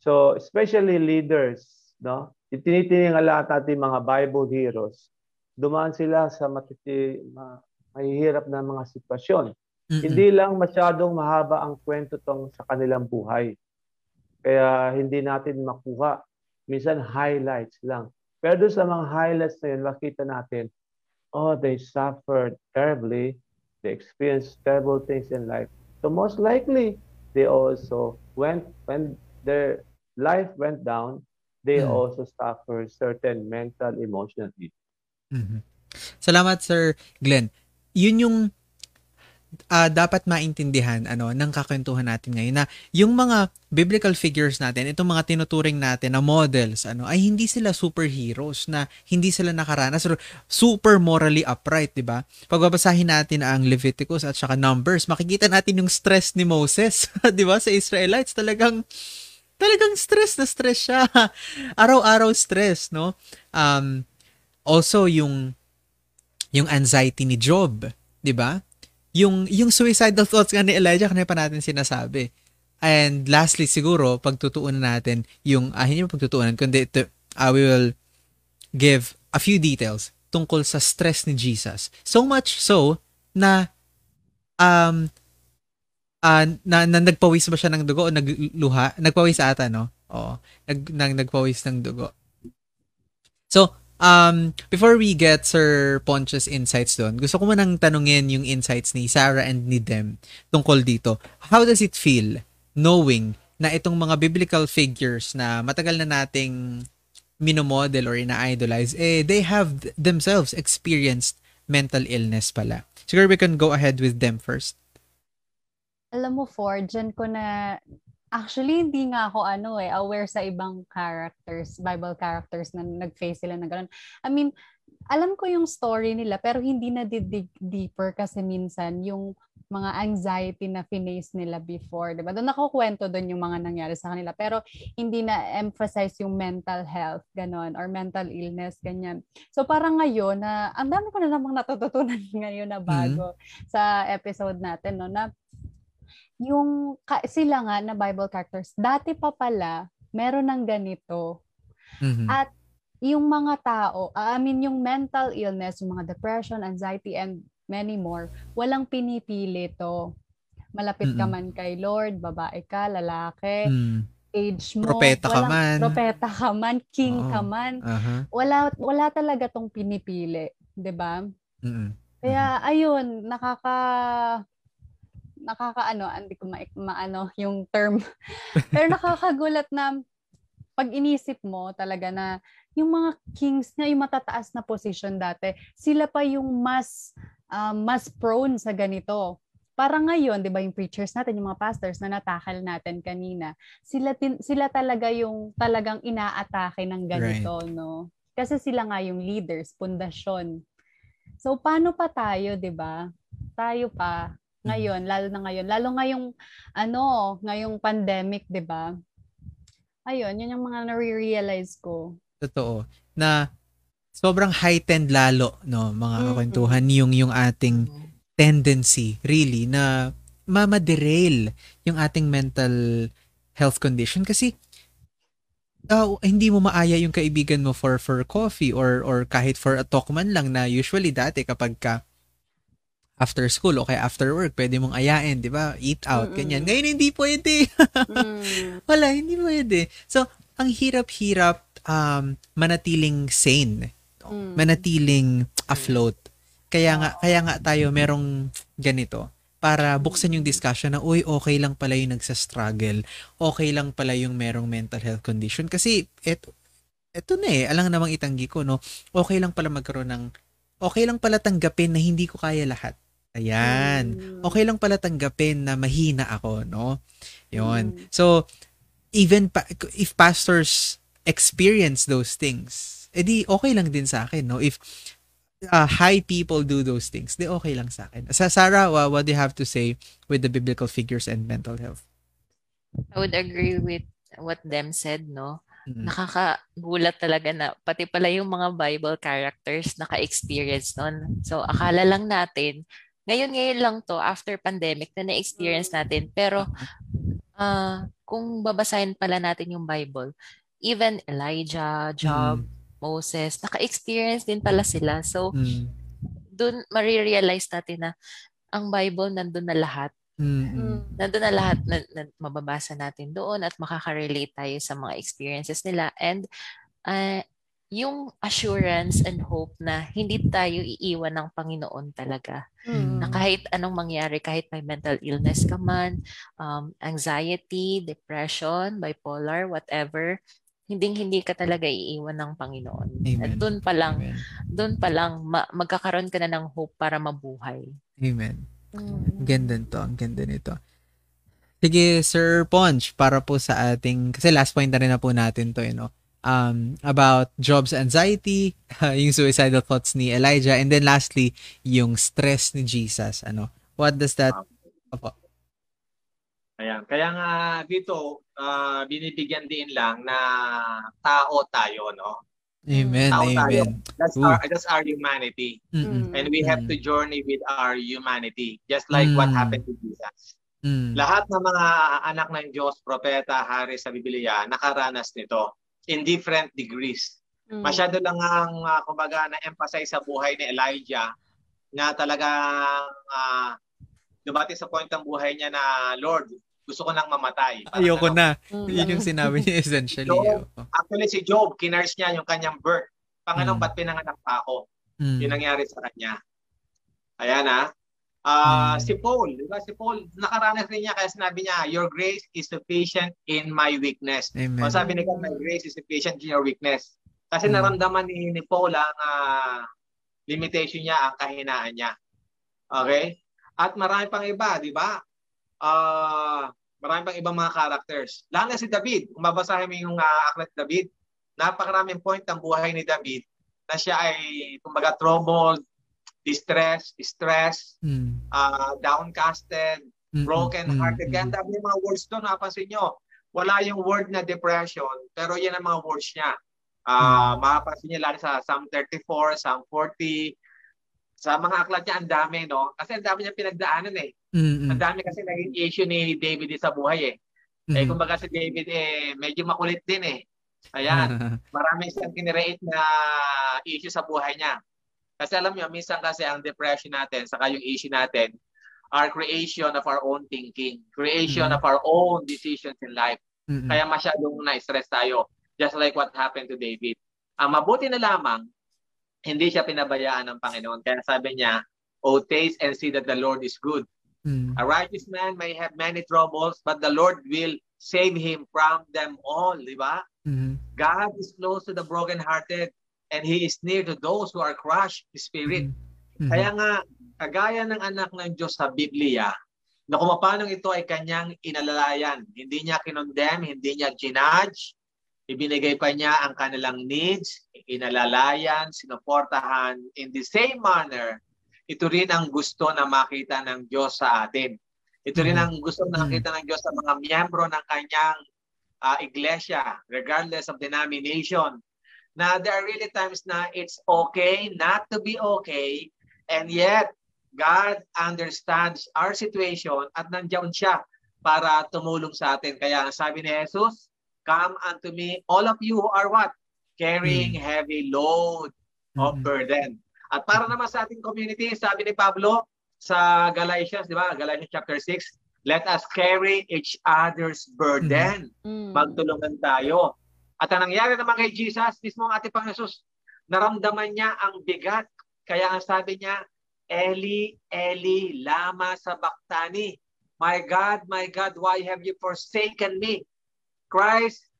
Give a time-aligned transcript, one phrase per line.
[0.00, 1.68] So, especially leaders,
[2.00, 2.32] no?
[2.48, 5.12] Itinitingnan lahat natin mga Bible heroes.
[5.52, 7.60] Dumaan sila sa matiti, ma,
[7.92, 9.52] mahihirap na mga sitwasyon.
[9.92, 10.08] Mm-mm.
[10.08, 13.52] Hindi lang masyadong mahaba ang kwento tong sa kanilang buhay.
[14.40, 16.24] Kaya hindi natin makuha.
[16.64, 18.08] Minsan highlights lang.
[18.40, 20.72] Pero doon sa mga highlights na yun, makita natin,
[21.36, 23.36] oh, they suffered terribly.
[23.84, 25.68] They experienced terrible things in life.
[26.00, 26.96] So most likely,
[27.36, 29.84] they also went, when their
[30.16, 31.22] life went down,
[31.62, 31.92] they Mm.
[31.92, 34.74] also suffered certain mental, emotional issues.
[35.30, 35.60] Mhm.
[36.18, 37.52] Salamat Sir Glenn.
[37.92, 38.36] Yun yung
[39.68, 45.08] ah, dapat maintindihan ano ng kakwentuhan natin ngayon na yung mga biblical figures natin, itong
[45.08, 50.16] mga tinuturing natin na models ano ay hindi sila superheroes na hindi sila nakaranas or
[50.48, 52.24] super morally upright, 'di ba?
[52.48, 57.60] Pagbabasahin natin ang Leviticus at saka Numbers, makikita natin yung stress ni Moses, 'di ba?
[57.60, 58.84] Sa Israelites talagang
[59.60, 61.06] talagang stress na stress siya.
[61.82, 63.14] Araw-araw stress, no?
[63.52, 64.08] Um
[64.64, 65.52] also yung
[66.52, 67.88] yung anxiety ni Job,
[68.24, 68.64] 'di ba?
[69.12, 72.32] Yung yung suicidal thoughts nga ni Elijah kanina pa natin sinasabi.
[72.82, 77.06] And lastly siguro pagtutuunan natin yung ah, hindi mo pagtutuunan kundi ito,
[77.54, 77.94] we will
[78.74, 81.92] give a few details tungkol sa stress ni Jesus.
[82.02, 82.98] So much so
[83.36, 83.70] na
[84.56, 85.12] um
[86.24, 88.96] ah, na, na nagpawis ba siya ng dugo o nagluha?
[88.96, 89.90] Nagpawis ata, no?
[90.14, 90.38] Oo.
[90.70, 92.14] Nag, nag, nagpawis ng dugo.
[93.50, 98.92] So, um, before we get Sir Ponch's insights doon, gusto ko munang tanungin yung insights
[98.92, 100.18] ni Sarah and ni Dem
[100.50, 101.22] tungkol dito.
[101.48, 102.42] How does it feel
[102.74, 106.84] knowing na itong mga biblical figures na matagal na nating
[107.42, 112.86] minomodel or ina-idolize, eh, they have themselves experienced mental illness pala.
[113.06, 114.78] Siguro we can go ahead with them first.
[116.14, 117.78] Alam mo, Ford, dyan ko na,
[118.32, 123.60] actually, hindi nga ako ano eh, aware sa ibang characters, Bible characters na nag-face sila
[123.60, 123.92] na gano'n.
[124.24, 124.50] I mean,
[125.12, 129.36] alam ko yung story nila, pero hindi na dig deeper kasi minsan yung
[129.72, 132.36] mga anxiety na finace nila before, di ba?
[132.36, 134.60] Doon nakukwento doon yung mga nangyari sa kanila, pero
[135.00, 139.24] hindi na emphasize yung mental health, ganon, or mental illness, ganyan.
[139.48, 143.32] So parang ngayon, na ang dami ko na namang natututunan ngayon na bago
[143.72, 145.32] sa episode natin, no, na
[146.40, 151.44] yung ka, sila nga na Bible characters, dati pa pala, meron ng ganito.
[152.00, 152.26] Mhm.
[152.28, 152.48] At
[153.02, 158.30] yung mga tao, I mean yung mental illness, yung mga depression, anxiety, and many more,
[158.54, 160.14] walang pinipili to.
[160.72, 161.32] Malapit ka Mm-mm.
[161.32, 164.00] man kay Lord, babae ka, lalaki, Mm.
[164.32, 164.96] age mo.
[164.96, 165.78] Propeta ka man.
[165.82, 167.28] Propeta ka man, king Oo.
[167.28, 167.84] ka man.
[167.84, 168.24] Aha.
[168.32, 170.48] Wala, wala talaga tong pinipili.
[170.72, 171.20] 'di ba?
[171.60, 171.92] Mm-mm.
[172.22, 173.76] Kaya ayun, nakaka
[175.42, 177.98] nakakaano, hindi ko ma, maano yung term.
[178.74, 180.00] Pero nakakagulat na
[180.72, 182.40] pag inisip mo talaga na
[182.72, 187.12] yung mga kings na yung matataas na position dati, sila pa yung mas
[187.52, 189.36] ah, mas prone sa ganito.
[189.76, 193.52] Para ngayon, 'di ba, yung preachers natin, yung mga pastors na natakal natin kanina,
[193.84, 198.08] sila tin, sila talaga yung talagang inaatake ng ganito, no?
[198.32, 200.64] Kasi sila nga yung leaders, pundasyon.
[201.36, 203.12] So paano pa tayo, 'di ba?
[203.52, 204.32] Tayo pa
[204.62, 206.26] ngayon, lalo na ngayon, lalo ngayong
[206.74, 207.02] ano,
[207.42, 208.94] ngayong pandemic, 'di ba?
[210.02, 212.18] Ayun, yun yung mga na-realize ko.
[212.42, 212.82] Totoo.
[213.14, 213.54] Na
[214.10, 217.86] sobrang heightened lalo, no, mga kakwentuhan, yung, yung ating
[218.34, 220.10] tendency, really, na
[220.42, 221.54] mamaderail
[221.86, 223.06] yung ating mental
[223.54, 224.26] health condition.
[224.26, 224.58] Kasi,
[225.86, 229.86] ah, hindi mo maaya yung kaibigan mo for for coffee or or kahit for a
[229.86, 232.02] talk man lang na usually dati kapag ka
[233.22, 235.78] after school o kaya after work, pwede mong ayain, di ba?
[235.78, 236.38] Eat out, Mm-mm.
[236.42, 236.62] ganyan.
[236.66, 237.70] Ngayon, hindi pwede.
[238.10, 238.42] Mm.
[238.90, 239.86] Wala, hindi pwede.
[240.10, 240.26] So,
[240.58, 243.94] ang hirap-hirap um, manatiling sane.
[244.26, 244.58] Mm.
[244.58, 245.28] Manatiling
[245.70, 246.18] afloat.
[246.72, 248.50] Kaya nga, kaya nga tayo merong
[248.80, 249.30] ganito
[249.62, 253.06] para buksan yung discussion na, uy, okay lang pala yung nagsa-struggle.
[253.38, 255.70] Okay lang pala yung merong mental health condition.
[255.70, 256.42] Kasi, et,
[257.14, 258.82] eto na eh, alang namang itanggi ko, no?
[259.14, 260.24] Okay lang pala magkaroon ng,
[260.82, 262.98] okay lang pala tanggapin na hindi ko kaya lahat.
[263.32, 264.04] Ayan.
[264.16, 264.40] Mm.
[264.44, 267.00] Okay lang pala tanggapin na mahina ako, no?
[267.48, 267.96] Yun.
[267.96, 268.12] Mm.
[268.12, 268.44] So,
[269.12, 269.64] even pa,
[269.96, 274.60] if pastors experience those things, edi okay lang din sa akin, no?
[274.60, 274.76] If
[275.68, 278.28] uh, high people do those things, di okay lang sa akin.
[278.32, 279.96] Sa Sarah, wa- what do you have to say
[280.28, 282.04] with the biblical figures and mental health?
[283.12, 284.04] I would agree with
[284.36, 285.64] what them said, no?
[285.88, 286.06] Mm.
[286.06, 291.42] Nakakagulat talaga na pati pala yung mga Bible characters naka-experience nun.
[291.42, 292.86] So, akala lang natin,
[293.28, 296.30] ngayon-ngayon lang to, after pandemic, na na-experience natin.
[296.34, 296.66] Pero,
[297.56, 300.32] ah kung babasahin pala natin yung Bible,
[300.80, 302.64] even Elijah, Job,
[302.96, 305.20] Moses, naka-experience din pala sila.
[305.20, 305.84] So, Mm.
[306.48, 308.10] dun marirealize natin na
[308.72, 310.16] ang Bible nandun na lahat.
[310.40, 310.64] Mm.
[310.72, 310.98] Mm.
[311.20, 316.08] Nandun na lahat na, na mababasa natin doon at makaka-relate tayo sa mga experiences nila.
[316.16, 316.48] And
[317.04, 317.44] uh,
[317.92, 322.64] yung assurance and hope na hindi tayo iiwan ng Panginoon talaga.
[322.88, 323.20] Mm.
[323.20, 326.24] Na kahit anong mangyari, kahit may mental illness ka man,
[326.56, 330.40] um, anxiety, depression, bipolar, whatever,
[330.88, 333.08] hindi hindi ka talaga iiwan ng Panginoon.
[333.28, 333.44] Amen.
[333.44, 334.24] At doon pa lang,
[334.64, 337.92] doon pa lang ma- magkakaroon ka na ng hope para mabuhay.
[338.16, 338.64] Amen.
[338.96, 339.36] Mm.
[339.36, 339.98] Ang ganda nito.
[340.00, 340.72] Ang ganda nito.
[341.76, 345.76] Sige, Sir Ponch, para po sa ating, kasi last point na rin na po natin
[345.76, 346.08] to, you know,
[346.44, 352.82] um, about Job's anxiety, yung suicidal thoughts ni Elijah, and then lastly, yung stress ni
[352.84, 353.42] Jesus.
[353.42, 353.70] Ano?
[353.96, 354.54] What does that,
[355.10, 355.34] opo.
[356.78, 357.06] Ayan.
[357.06, 357.48] Kaya nga
[357.86, 360.38] dito, ah, binibigyan din lang na
[361.22, 362.42] tao tayo, no?
[362.82, 363.86] Amen, Tao tayo.
[363.86, 364.02] amen.
[364.18, 364.42] That's Ooh.
[364.42, 365.78] our, that's our humanity.
[365.94, 366.34] Mm-mm.
[366.34, 369.54] And we have to journey with our humanity, just like what Mm.
[369.54, 370.58] happened to Jesus.
[370.82, 371.14] Mm.
[371.14, 371.86] Lahat ng mga
[372.26, 375.78] anak ng Diyos, propeta, hari sa Biblia, nakaranas nito
[376.10, 377.38] in different degrees.
[377.70, 377.82] Mm.
[377.84, 381.32] Masyado lang ang, uh, kumbaga, na-emphasize sa buhay ni Elijah
[381.92, 383.72] na talagang uh,
[384.42, 386.50] dumating sa point ng buhay niya na, Lord,
[386.82, 387.86] gusto ko nang mamatay.
[387.86, 388.48] Parang Ayoko ano, na.
[388.68, 388.86] Mm.
[388.90, 390.28] Yun yung sinabi niya essentially.
[390.28, 390.66] Job.
[390.90, 393.06] Actually, si Job, kinurse niya yung kanyang birth.
[393.46, 393.82] Panginoon, Mm.
[393.82, 394.90] ba't pinanganak pa ako?
[395.22, 395.38] Mm.
[395.38, 396.42] Yun nangyari sa kanya.
[397.38, 397.86] Ayan ah.
[398.42, 398.98] Mm.
[398.98, 399.78] si Paul, di ba?
[399.78, 404.50] Si Paul, nakaranas rin niya kaya sinabi niya, your grace is sufficient in my weakness.
[404.58, 404.82] Amen.
[404.82, 407.14] O sabi ni God, my grace is sufficient in your weakness.
[407.54, 407.78] Kasi Mm.
[407.78, 409.86] naramdaman ni, ni Paul ang ah,
[410.50, 412.10] limitation niya, ang kahinaan niya.
[412.90, 413.38] Okay?
[413.78, 415.22] At marami pang iba, di ba?
[415.78, 418.46] Ah, marami pang ibang mga characters.
[418.50, 419.30] Lalo na si David.
[419.34, 421.10] Kung babasahin mo yung uh, aklat David,
[421.58, 423.42] napakaraming point ng buhay ni David
[423.90, 424.38] na siya ay,
[424.82, 425.82] kumbaga, troubled,
[426.42, 428.42] distressed, stressed, Mm.
[428.50, 430.02] ah, downcasted,
[430.32, 431.28] Mm, broken mm, hearted.
[431.28, 433.20] mm, Kaya dami mga words doon, napansin nyo.
[433.52, 436.56] Wala yung word na depression, pero yan ang mga words niya.
[437.04, 440.56] Ah, Mapapansin niyo lalo sa Psalm 34, Psalm 40,
[441.36, 442.94] sa mga aklat niya, ang dami, no?
[442.96, 444.30] Kasi ang dami niya pinagdaanan eh.
[444.56, 447.36] mm, mm, Ang dami kasi naging issue ni David sa buhay eh.
[447.92, 448.08] Eh, mm.
[448.08, 450.40] kumbaga si David eh, medyo makulit din eh.
[450.96, 451.28] Ayan,
[451.76, 453.02] marami siyang kinirate na
[453.84, 454.80] issue sa buhay niya.
[455.38, 458.54] Kasi alam niyo, minsan kasi ang depression natin, saka yung issue natin,
[459.12, 461.76] are creation of our own thinking, creation Mhm.
[461.76, 463.38] of our own decisions in life.
[463.68, 463.88] Mm, mm.
[463.92, 467.16] Kaya masyadong na-stress tayo, just like what happened to David.
[467.60, 468.64] Ang mabuti na lamang,
[469.44, 471.04] hindi siya pinabayaan ng Panginoon.
[471.04, 471.84] Kaya sabi niya,
[472.22, 474.06] O taste and see that the Lord is good.
[474.46, 474.78] Mm.
[474.78, 479.36] A righteous man may have many troubles, but the Lord will save him from them
[479.42, 479.74] all.
[479.74, 480.22] Di ba?
[480.46, 480.78] Mhm.
[480.94, 482.90] God is close to the brokenhearted
[483.32, 485.88] and He is near to those who are crushed in spirit.
[486.38, 486.52] Mhm.
[486.52, 486.90] Kaya nga,
[487.40, 489.50] kagaya ng anak ng Diyos sa Biblia,
[490.06, 492.44] na kung paano ito ay kanyang inalalayan.
[492.52, 494.92] Hindi niya kinondemn, hindi niya ginudge,
[495.48, 499.96] ibinigay pa niya ang kanilang needs, inalalayan, sinuportahan.
[500.20, 501.40] In the same manner,
[501.88, 504.76] ito rin ang gusto na makita ng Diyos sa atin.
[505.22, 505.64] Ito rin Mhm.
[505.64, 508.38] ang gusto na makita ng Diyos sa mga miyembro ng kanyang
[509.02, 511.82] ah, iglesia, regardless of denomination.
[512.32, 516.08] Na there are really times na it's okay not to be okay,
[516.48, 517.12] and yet
[517.52, 521.04] God understands our situation at nandiyan siya
[521.44, 522.80] para tumulong sa atin.
[522.80, 524.08] Kaya ang sabi ni Jesus,
[524.42, 526.50] Come unto me, all of you who are what?
[526.98, 528.74] Carrying heavy load
[529.14, 529.42] of Mhm.
[529.46, 529.88] burden.
[530.34, 532.66] At para naman sa ating community, sabi ni Pablo
[532.98, 534.34] sa Galatians, di ba?
[534.34, 538.50] Galatians chapter 6, let us carry each other's burden.
[538.66, 538.96] Mm.
[538.96, 540.18] Magtulungan tayo.
[540.62, 543.02] At ang nangyari naman kay Jesus, mismo ang ating Panginoon Jesus,
[543.50, 545.10] naramdaman niya ang bigat.
[545.42, 546.46] Kaya ang sabi niya,
[546.86, 549.98] Eli, Eli, lama sabaktani.
[550.38, 553.26] My God, my God, why have you forsaken me?
[553.90, 554.52] Christ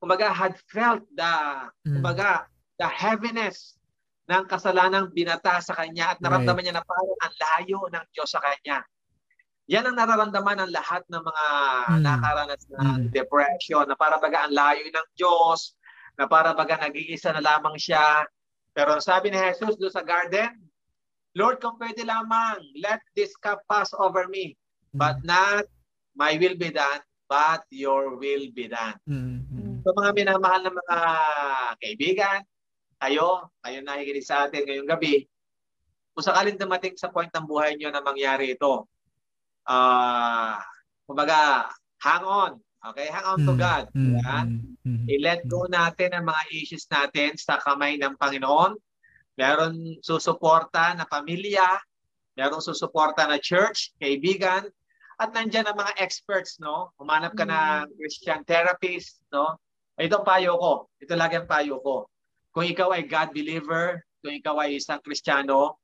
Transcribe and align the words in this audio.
kumbaga, 0.00 0.30
had 0.32 0.54
felt 0.70 1.02
the, 1.14 1.32
Mm. 1.82 1.98
kumbaga, 1.98 2.46
the 2.78 2.86
heaviness 2.86 3.80
ng 4.28 4.44
kasalanang 4.46 5.10
binata 5.14 5.62
sa 5.62 5.72
kanya 5.74 6.14
at 6.14 6.18
naramdaman 6.20 6.62
niya 6.66 6.74
na 6.76 6.84
parang 6.84 7.18
ang 7.22 7.34
layo 7.34 7.80
ng 7.88 8.04
Diyos 8.12 8.30
sa 8.30 8.42
kanya. 8.42 8.84
Yan 9.66 9.82
ang 9.82 9.98
nararamdaman 9.98 10.62
ng 10.62 10.70
lahat 10.70 11.02
ng 11.10 11.22
mga 11.26 11.46
Mm. 11.90 12.02
nakaranas 12.06 12.62
ng 12.70 12.98
Mm. 13.02 13.10
depression, 13.10 13.82
na 13.90 13.98
para 13.98 14.14
baga 14.22 14.46
ang 14.46 14.54
layo 14.54 14.86
ng 14.86 15.08
Diyos, 15.18 15.74
na 16.14 16.30
para 16.30 16.54
baga 16.54 16.78
nag-iisa 16.78 17.34
na 17.34 17.42
lamang 17.42 17.74
siya. 17.74 18.22
Pero 18.70 18.94
ang 18.94 19.02
sabi 19.02 19.34
ni 19.34 19.38
Jesus 19.38 19.74
doon 19.74 19.90
sa 19.90 20.06
garden, 20.06 20.54
Lord, 21.34 21.58
kung 21.60 21.76
pwede 21.76 22.06
lamang, 22.06 22.62
let 22.80 23.02
this 23.12 23.34
cup 23.36 23.60
pass 23.66 23.90
over 23.92 24.30
me. 24.30 24.54
But 24.96 25.20
not 25.26 25.68
my 26.16 26.40
will 26.40 26.56
be 26.56 26.72
done, 26.72 27.04
but 27.28 27.66
your 27.68 28.16
will 28.16 28.48
be 28.56 28.64
done. 28.70 28.96
Mm, 29.04 29.44
mm, 29.52 29.76
So 29.84 29.92
mga 29.92 30.16
minamahal 30.16 30.64
na 30.64 30.72
mga 30.72 30.98
kaibigan, 31.82 32.40
kayo, 32.96 33.52
kayo 33.60 33.78
nakikinig 33.84 34.24
sa 34.24 34.48
atin 34.48 34.64
ngayong 34.64 34.88
gabi, 34.88 35.28
kung 36.16 36.24
sakaling 36.24 36.56
dumating 36.56 36.96
sa 36.96 37.12
point 37.12 37.28
ng 37.28 37.44
buhay 37.44 37.76
nyo 37.76 37.92
na 37.92 38.00
mangyari 38.00 38.56
ito, 38.56 38.88
ah, 39.66 40.58
kumbaga, 41.04 41.70
hang 42.02 42.24
on. 42.24 42.52
Okay? 42.86 43.10
Hang 43.10 43.26
on 43.26 43.38
to 43.42 43.54
Mm, 43.54 43.58
God. 43.58 43.84
mm, 43.90 44.02
Diba? 44.14 44.38
mm, 44.46 44.60
mm. 44.86 45.04
I-let 45.10 45.40
go 45.50 45.66
natin 45.66 46.14
ang 46.14 46.24
mga 46.26 46.42
issues 46.54 46.86
natin 46.86 47.34
sa 47.34 47.58
kamay 47.58 47.98
ng 47.98 48.14
Panginoon. 48.14 48.78
Meron 49.36 50.00
susuporta 50.00 50.94
na 50.96 51.04
pamilya, 51.04 51.66
meron 52.38 52.62
susuporta 52.62 53.26
na 53.28 53.36
church, 53.36 53.92
kaibigan, 54.00 54.64
at 55.16 55.32
nandiyan 55.32 55.66
ang 55.68 55.76
mga 55.76 55.96
experts, 55.98 56.60
no? 56.60 56.92
Humanap 57.00 57.32
ka 57.36 57.44
ng 57.48 57.88
Christian 57.96 58.44
therapist, 58.44 59.20
no? 59.32 59.56
Ito 59.96 60.20
ang 60.20 60.26
payo 60.28 60.60
ko. 60.60 60.72
Ito 61.00 61.16
lagi 61.16 61.40
ang 61.40 61.48
payo 61.48 61.80
ko. 61.80 62.04
Kung 62.52 62.64
ikaw 62.68 62.92
ay 62.92 63.08
God 63.08 63.32
believer, 63.32 64.04
kung 64.20 64.36
ikaw 64.36 64.60
ay 64.60 64.76
isang 64.76 65.00
Kristiyano, 65.00 65.80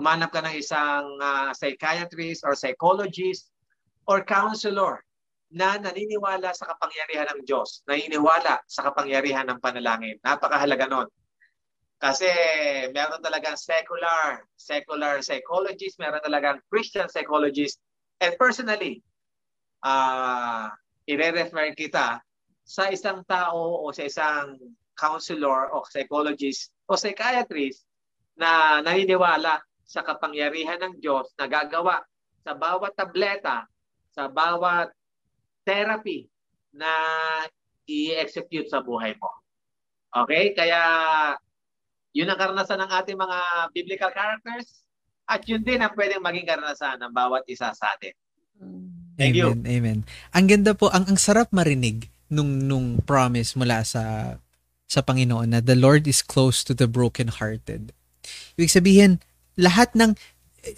humanap 0.00 0.32
ka 0.32 0.40
ng 0.40 0.56
isang 0.56 1.04
ah, 1.20 1.52
psychiatrist 1.52 2.40
or 2.48 2.56
psychologist 2.56 3.52
or 4.08 4.24
counselor 4.24 5.04
na 5.52 5.76
naniniwala 5.76 6.56
sa 6.56 6.72
kapangyarihan 6.72 7.28
ng 7.36 7.44
Diyos, 7.44 7.84
naniniwala 7.84 8.64
sa 8.64 8.88
kapangyarihan 8.88 9.44
ng 9.52 9.60
panalangin. 9.60 10.16
Napakahalaga 10.24 10.88
nun. 10.88 11.04
Kasi 12.00 12.32
meron 12.96 13.20
talagang 13.20 13.60
secular, 13.60 14.48
secular 14.56 15.20
psychologist, 15.20 16.00
meron 16.00 16.24
talagang 16.24 16.64
Christian 16.72 17.12
psychologist. 17.12 17.76
And 18.24 18.32
personally, 18.40 19.04
uh, 19.84 20.72
ire-refer 21.04 21.76
kita 21.76 22.24
sa 22.64 22.88
isang 22.88 23.20
tao 23.28 23.84
o 23.84 23.92
sa 23.92 24.08
isang 24.08 24.56
counselor 24.96 25.76
o 25.76 25.84
psychologist 25.92 26.72
o 26.88 26.96
psychiatrist 26.96 27.84
na 28.38 28.80
naniniwala 28.80 29.60
sa 29.90 30.06
kapangyarihan 30.06 30.78
ng 30.78 30.94
Diyos 31.02 31.34
na 31.34 31.50
gagawa 31.50 31.98
sa 32.46 32.54
bawat 32.54 32.94
tableta, 32.94 33.66
sa 34.14 34.30
bawat 34.30 34.94
therapy 35.66 36.30
na 36.70 36.90
i-execute 37.90 38.70
sa 38.70 38.78
buhay 38.78 39.18
mo. 39.18 39.30
Okay? 40.14 40.54
Kaya 40.54 40.80
yun 42.14 42.30
ang 42.30 42.38
karanasan 42.38 42.78
ng 42.86 42.90
ating 43.02 43.18
mga 43.18 43.38
biblical 43.74 44.14
characters 44.14 44.86
at 45.26 45.42
yun 45.50 45.66
din 45.66 45.82
ang 45.82 45.90
pwedeng 45.98 46.22
maging 46.22 46.46
karanasan 46.46 47.02
ng 47.02 47.10
bawat 47.10 47.42
isa 47.50 47.74
sa 47.74 47.98
atin. 47.98 48.14
Thank 49.18 49.34
you. 49.34 49.50
amen, 49.52 49.66
amen. 49.66 49.98
Ang 50.30 50.46
ganda 50.46 50.72
po, 50.72 50.86
ang, 50.94 51.10
ang 51.10 51.18
sarap 51.18 51.50
marinig 51.50 52.06
nung, 52.30 52.62
nung 52.62 53.02
promise 53.02 53.58
mula 53.58 53.82
sa 53.82 54.38
sa 54.90 55.06
Panginoon 55.06 55.54
na 55.54 55.62
the 55.62 55.78
Lord 55.78 56.10
is 56.10 56.18
close 56.18 56.66
to 56.66 56.74
the 56.74 56.90
brokenhearted. 56.90 57.94
Ibig 58.58 58.74
sabihin, 58.74 59.22
lahat 59.60 59.92
ng 59.92 60.16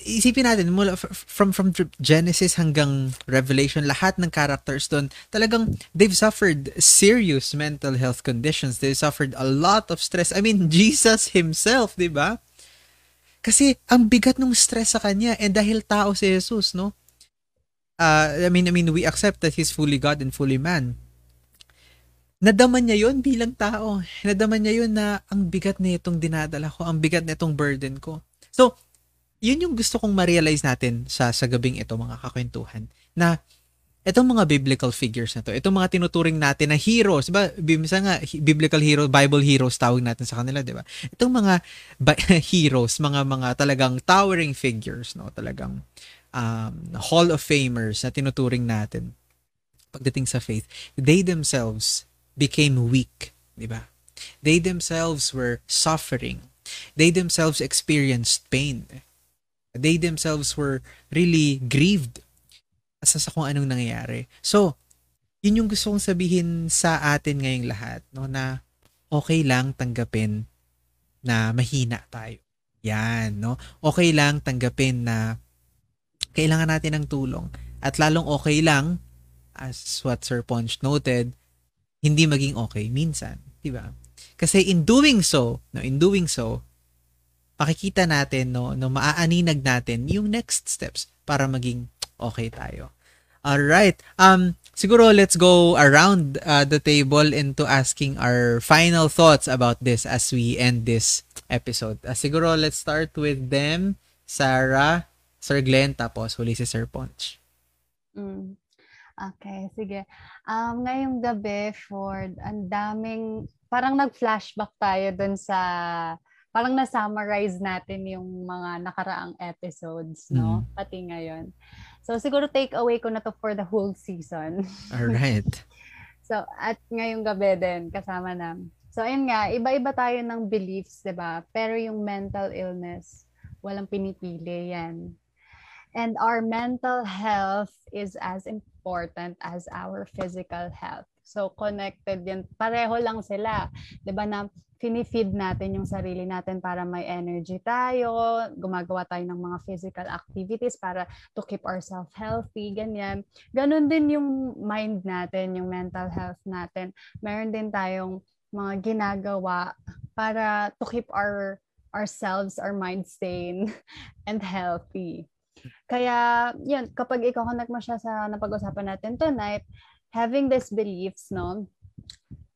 isipin 0.06 0.46
natin 0.46 0.70
mula 0.70 0.94
from 1.10 1.50
from 1.50 1.74
Genesis 1.98 2.54
hanggang 2.54 3.18
Revelation 3.26 3.82
lahat 3.82 4.14
ng 4.18 4.30
characters 4.30 4.86
doon 4.86 5.10
talagang 5.34 5.74
they've 5.90 6.14
suffered 6.14 6.70
serious 6.78 7.50
mental 7.52 7.98
health 7.98 8.22
conditions. 8.22 8.78
They've 8.78 8.98
suffered 8.98 9.34
a 9.34 9.46
lot 9.46 9.90
of 9.90 9.98
stress. 9.98 10.30
I 10.30 10.40
mean 10.40 10.70
Jesus 10.70 11.34
himself 11.34 11.98
'di 11.98 12.14
ba? 12.14 12.38
Kasi 13.42 13.74
ang 13.90 14.06
bigat 14.06 14.38
ng 14.38 14.54
stress 14.54 14.94
sa 14.94 15.02
kanya 15.02 15.34
and 15.42 15.50
dahil 15.50 15.82
tao 15.82 16.14
si 16.14 16.30
Jesus 16.30 16.78
no? 16.78 16.94
Uh, 17.98 18.46
I 18.46 18.50
mean 18.54 18.70
I 18.70 18.72
mean 18.74 18.94
we 18.94 19.02
accept 19.02 19.42
that 19.42 19.58
he's 19.58 19.74
fully 19.74 19.98
God 19.98 20.22
and 20.22 20.30
fully 20.30 20.62
man. 20.62 20.94
Nadama 22.42 22.82
niya 22.82 23.06
yon 23.06 23.22
bilang 23.22 23.54
tao. 23.54 24.02
Nadama 24.26 24.58
niya 24.58 24.82
yon 24.82 24.94
na 24.94 25.22
ang 25.30 25.46
bigat 25.50 25.78
na 25.82 25.94
itong 25.94 26.22
dinadala 26.22 26.70
ko 26.70 26.86
ang 26.86 27.02
bigat 27.02 27.26
na 27.26 27.34
itong 27.34 27.54
burden 27.58 27.98
ko 27.98 28.22
so 28.54 28.76
yun 29.42 29.58
yung 29.58 29.74
gusto 29.74 29.98
kong 29.98 30.14
ma-realize 30.14 30.62
natin 30.62 31.08
sa 31.10 31.34
sa 31.34 31.50
gabing 31.50 31.82
ito 31.82 31.96
mga 31.98 32.22
kakwentuhan 32.22 32.86
na 33.18 33.42
itong 34.02 34.34
mga 34.34 34.44
biblical 34.50 34.90
figures 34.90 35.38
na 35.38 35.46
to, 35.46 35.54
itong 35.54 35.78
mga 35.78 35.94
tinuturing 35.94 36.34
natin 36.34 36.74
na 36.74 36.78
heroes, 36.78 37.30
ba? 37.30 37.54
Bimisa 37.54 38.02
nga 38.02 38.18
biblical 38.42 38.82
hero, 38.82 39.06
Bible 39.06 39.42
heroes 39.42 39.78
tawag 39.78 40.02
natin 40.02 40.26
sa 40.26 40.42
kanila, 40.42 40.62
'di 40.62 40.74
ba? 40.74 40.82
Itong 41.14 41.30
mga 41.30 41.62
heroes, 42.50 42.98
mga 42.98 43.22
mga 43.22 43.48
talagang 43.54 44.02
towering 44.02 44.58
figures, 44.58 45.14
no, 45.14 45.30
talagang 45.30 45.86
um, 46.34 46.74
Hall 46.98 47.30
of 47.30 47.38
Famers 47.38 48.02
na 48.02 48.10
tinuturing 48.10 48.66
natin 48.66 49.14
pagdating 49.94 50.26
sa 50.26 50.40
faith, 50.42 50.64
they 50.98 51.22
themselves 51.22 52.08
became 52.34 52.90
weak, 52.90 53.30
'di 53.54 53.70
ba? 53.70 53.86
They 54.42 54.58
themselves 54.58 55.30
were 55.30 55.62
suffering. 55.70 56.51
They 56.94 57.10
themselves 57.10 57.60
experienced 57.60 58.48
pain 58.50 59.02
they 59.72 59.96
themselves 59.96 60.56
were 60.56 60.84
really 61.08 61.60
grieved 61.64 62.20
sa, 63.02 63.18
sa 63.18 63.32
kung 63.32 63.48
anong 63.48 63.72
nangyayari. 63.72 64.28
So, 64.44 64.76
yun 65.42 65.64
yung 65.64 65.68
gusto 65.68 65.90
kong 65.92 66.04
sabihin 66.04 66.68
sa 66.68 67.16
atin 67.16 67.42
ngayong 67.42 67.66
lahat, 67.66 68.00
no, 68.14 68.28
na 68.28 68.62
okay 69.08 69.42
lang 69.42 69.74
tanggapin 69.74 70.46
na 71.24 71.50
mahina 71.50 72.04
tayo. 72.12 72.38
Yan, 72.84 73.40
no? 73.40 73.58
Okay 73.82 74.14
lang 74.14 74.42
tanggapin 74.44 75.06
na 75.06 75.38
kailangan 76.36 76.70
natin 76.70 77.02
ng 77.02 77.06
tulong. 77.08 77.46
At 77.82 77.98
lalong 77.98 78.26
okay 78.38 78.62
lang, 78.62 79.02
as 79.56 80.02
what 80.06 80.22
Sir 80.22 80.42
Ponch 80.46 80.78
noted, 80.82 81.34
hindi 82.02 82.26
maging 82.26 82.58
okay 82.58 82.90
minsan. 82.90 83.38
di 83.62 83.70
ba? 83.70 83.90
Kasi 84.42 84.66
in 84.66 84.82
doing 84.82 85.22
so, 85.22 85.62
no, 85.70 85.78
in 85.78 86.02
doing 86.02 86.26
so, 86.26 86.66
makikita 87.62 88.10
natin 88.10 88.50
no 88.50 88.74
no 88.74 88.90
maaaninag 88.90 89.62
natin 89.62 90.10
yung 90.10 90.34
next 90.34 90.66
steps 90.66 91.06
para 91.22 91.46
maging 91.46 91.86
okay 92.18 92.50
tayo. 92.50 92.90
All 93.46 93.62
right. 93.62 93.94
Um 94.18 94.58
siguro 94.74 95.14
let's 95.14 95.38
go 95.38 95.78
around 95.78 96.42
uh, 96.42 96.66
the 96.66 96.82
table 96.82 97.30
into 97.30 97.62
asking 97.62 98.18
our 98.18 98.58
final 98.58 99.06
thoughts 99.06 99.46
about 99.46 99.78
this 99.78 100.02
as 100.02 100.34
we 100.34 100.58
end 100.58 100.90
this 100.90 101.22
episode. 101.46 102.02
Uh, 102.02 102.18
siguro 102.18 102.58
let's 102.58 102.82
start 102.82 103.14
with 103.14 103.54
them, 103.54 103.94
Sarah, 104.26 105.06
Sir 105.38 105.62
Glenn, 105.62 105.94
tapos 105.94 106.34
huli 106.42 106.58
si 106.58 106.66
Sir 106.66 106.90
Ponch. 106.90 107.38
Mm. 108.18 108.58
Okay, 109.12 109.70
sige. 109.76 110.00
Um, 110.48 110.82
ngayong 110.82 111.22
gabi, 111.22 111.70
Ford, 111.76 112.32
ang 112.42 112.66
daming, 112.66 113.46
parang 113.72 113.96
nag-flashback 113.96 114.68
tayo 114.76 115.08
dun 115.16 115.32
sa 115.40 115.56
parang 116.52 116.76
na-summarize 116.76 117.56
natin 117.56 118.04
yung 118.04 118.44
mga 118.44 118.84
nakaraang 118.84 119.32
episodes, 119.40 120.28
no? 120.28 120.60
Mm. 120.60 120.76
Pati 120.76 120.98
ngayon. 121.08 121.44
So, 122.04 122.20
siguro 122.20 122.44
take 122.44 122.76
away 122.76 123.00
ko 123.00 123.08
na 123.08 123.24
to 123.24 123.32
for 123.40 123.56
the 123.56 123.64
whole 123.64 123.96
season. 123.96 124.68
All 124.94 125.08
right. 125.08 125.48
so, 126.20 126.44
at 126.60 126.76
ngayong 126.92 127.24
gabi 127.24 127.56
din, 127.56 127.88
kasama 127.88 128.36
na. 128.36 128.60
So, 128.92 129.00
ayun 129.00 129.32
nga, 129.32 129.48
iba-iba 129.48 129.96
tayo 129.96 130.20
ng 130.20 130.52
beliefs, 130.52 131.00
di 131.00 131.16
ba? 131.16 131.40
Pero 131.56 131.72
yung 131.80 132.04
mental 132.04 132.52
illness, 132.52 133.24
walang 133.64 133.88
pinipili 133.88 134.76
yan. 134.76 135.16
And 135.96 136.20
our 136.20 136.44
mental 136.44 137.08
health 137.08 137.72
is 137.96 138.12
as 138.20 138.44
important 138.44 139.40
as 139.40 139.64
our 139.72 140.04
physical 140.04 140.68
health. 140.68 141.08
So, 141.22 141.54
connected 141.54 142.26
yan. 142.26 142.44
Pareho 142.58 142.98
lang 142.98 143.22
sila. 143.22 143.70
Di 144.02 144.10
ba 144.10 144.26
na 144.26 144.50
finifeed 144.82 145.30
natin 145.30 145.78
yung 145.78 145.86
sarili 145.86 146.26
natin 146.26 146.58
para 146.58 146.82
may 146.82 147.06
energy 147.06 147.62
tayo, 147.62 148.42
gumagawa 148.58 149.06
tayo 149.06 149.22
ng 149.22 149.38
mga 149.38 149.58
physical 149.62 150.10
activities 150.10 150.74
para 150.74 151.06
to 151.38 151.46
keep 151.46 151.62
ourselves 151.62 152.10
healthy, 152.18 152.74
ganyan. 152.74 153.22
Ganon 153.54 153.86
din 153.86 154.18
yung 154.18 154.58
mind 154.58 155.06
natin, 155.06 155.54
yung 155.54 155.70
mental 155.70 156.10
health 156.10 156.42
natin. 156.42 156.90
Meron 157.22 157.54
din 157.54 157.70
tayong 157.70 158.18
mga 158.50 158.82
ginagawa 158.82 159.78
para 160.18 160.74
to 160.82 160.84
keep 160.90 161.06
our 161.14 161.62
ourselves, 161.94 162.58
our 162.58 162.74
mind 162.74 163.06
sane 163.06 163.70
and 164.28 164.42
healthy. 164.42 165.30
Kaya, 165.86 166.50
yun, 166.58 166.90
kapag 166.90 167.22
i-connect 167.22 167.70
mo 167.70 167.78
siya 167.78 168.00
sa 168.00 168.26
napag-usapan 168.26 168.96
natin 168.96 169.14
tonight, 169.14 169.62
having 170.12 170.52
these 170.52 170.68
beliefs, 170.68 171.32
no, 171.32 171.66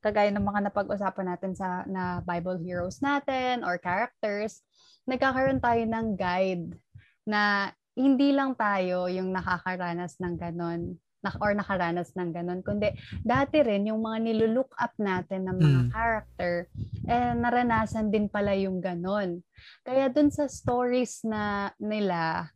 kagaya 0.04 0.30
ng 0.30 0.44
mga 0.44 0.70
napag-usapan 0.70 1.26
natin 1.34 1.52
sa 1.56 1.82
na 1.88 2.22
Bible 2.22 2.62
heroes 2.62 3.02
natin 3.02 3.66
or 3.66 3.80
characters, 3.80 4.62
nagkakaroon 5.08 5.58
tayo 5.58 5.82
ng 5.82 6.14
guide 6.14 6.78
na 7.26 7.72
hindi 7.96 8.30
lang 8.30 8.54
tayo 8.54 9.08
yung 9.10 9.32
nakakaranas 9.32 10.20
ng 10.22 10.36
ganon 10.36 11.00
or 11.42 11.50
nakaranas 11.58 12.14
ng 12.14 12.30
ganon, 12.30 12.62
kundi 12.62 12.94
dati 13.26 13.58
rin 13.66 13.90
yung 13.90 13.98
mga 13.98 14.30
nilulook 14.30 14.70
up 14.78 14.94
natin 15.00 15.48
ng 15.48 15.58
mga 15.58 15.82
mm. 15.82 15.90
character, 15.90 16.52
eh, 17.08 17.34
naranasan 17.34 18.14
din 18.14 18.30
pala 18.30 18.54
yung 18.54 18.78
ganon. 18.78 19.42
Kaya 19.82 20.06
dun 20.06 20.30
sa 20.30 20.46
stories 20.46 21.26
na 21.26 21.74
nila, 21.82 22.46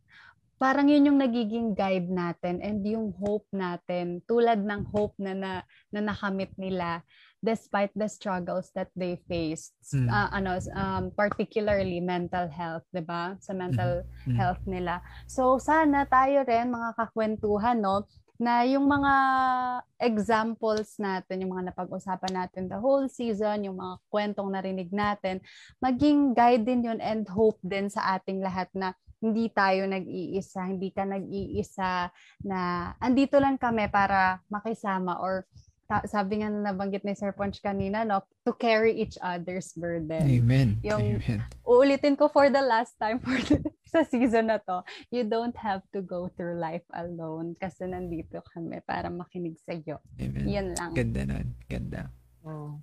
parang 0.61 0.85
yun 0.85 1.09
yung 1.09 1.17
nagiging 1.17 1.73
guide 1.73 2.05
natin 2.05 2.61
and 2.61 2.85
yung 2.85 3.09
hope 3.17 3.49
natin 3.49 4.21
tulad 4.29 4.61
ng 4.61 4.85
hope 4.93 5.17
na 5.17 5.33
na, 5.33 5.51
na 5.89 6.13
nakamit 6.13 6.53
nila 6.53 7.01
despite 7.41 7.89
the 7.97 8.05
struggles 8.05 8.69
that 8.77 8.93
they 8.93 9.17
faced 9.25 9.73
mm. 9.89 10.05
uh, 10.05 10.29
ano 10.29 10.61
um, 10.77 11.09
particularly 11.17 11.97
mental 11.97 12.45
health 12.45 12.85
'di 12.93 13.01
ba 13.01 13.33
sa 13.41 13.57
mental 13.57 14.05
mm. 14.29 14.37
health 14.37 14.61
nila 14.69 15.01
so 15.25 15.57
sana 15.57 16.05
tayo 16.05 16.45
rin 16.45 16.69
mga 16.69 16.93
kakwentuhan 16.93 17.81
no 17.81 18.05
na 18.41 18.65
yung 18.65 18.89
mga 18.89 19.13
examples 20.01 20.97
natin, 20.97 21.45
yung 21.45 21.53
mga 21.53 21.69
napag-usapan 21.69 22.41
natin 22.41 22.65
the 22.65 22.81
whole 22.81 23.05
season, 23.05 23.69
yung 23.69 23.77
mga 23.77 24.01
kwentong 24.09 24.49
narinig 24.49 24.89
natin, 24.89 25.37
maging 25.77 26.33
guide 26.33 26.65
din 26.65 26.89
yun 26.89 26.97
and 26.97 27.29
hope 27.29 27.61
din 27.61 27.85
sa 27.85 28.17
ating 28.17 28.41
lahat 28.41 28.65
na 28.73 28.97
hindi 29.21 29.53
tayo 29.53 29.85
nag-iisa, 29.85 30.65
hindi 30.65 30.89
ka 30.89 31.05
nag-iisa 31.05 32.09
na 32.41 32.91
andito 32.97 33.37
lang 33.37 33.61
kami 33.61 33.85
para 33.87 34.41
makisama 34.49 35.21
or 35.21 35.45
sabi 36.07 36.39
nga 36.39 36.47
na 36.47 36.71
nabanggit 36.71 37.03
ni 37.03 37.11
Sir 37.11 37.35
Ponch 37.35 37.59
kanina, 37.59 38.07
no, 38.07 38.23
to 38.47 38.55
carry 38.55 38.95
each 38.95 39.19
other's 39.19 39.75
burden. 39.75 40.23
Amen. 40.23 40.79
Yung, 40.87 41.19
Amen. 41.19 41.43
uulitin 41.67 42.15
ko 42.15 42.31
for 42.31 42.47
the 42.47 42.63
last 42.63 42.95
time 42.95 43.19
for 43.25 43.35
the, 43.35 43.59
sa 43.91 44.07
season 44.07 44.47
na 44.47 44.63
to, 44.63 44.79
you 45.11 45.27
don't 45.27 45.55
have 45.59 45.83
to 45.91 45.99
go 45.99 46.31
through 46.39 46.55
life 46.55 46.85
alone 46.95 47.59
kasi 47.59 47.83
nandito 47.83 48.39
kami 48.55 48.79
para 48.87 49.11
makinig 49.11 49.59
sa 49.59 49.75
iyo. 49.75 49.99
Amen. 50.15 50.47
Yan 50.47 50.67
lang. 50.79 50.91
Ganda 50.95 51.21
nun. 51.27 51.47
Ganda. 51.67 52.07
Oh. 52.47 52.79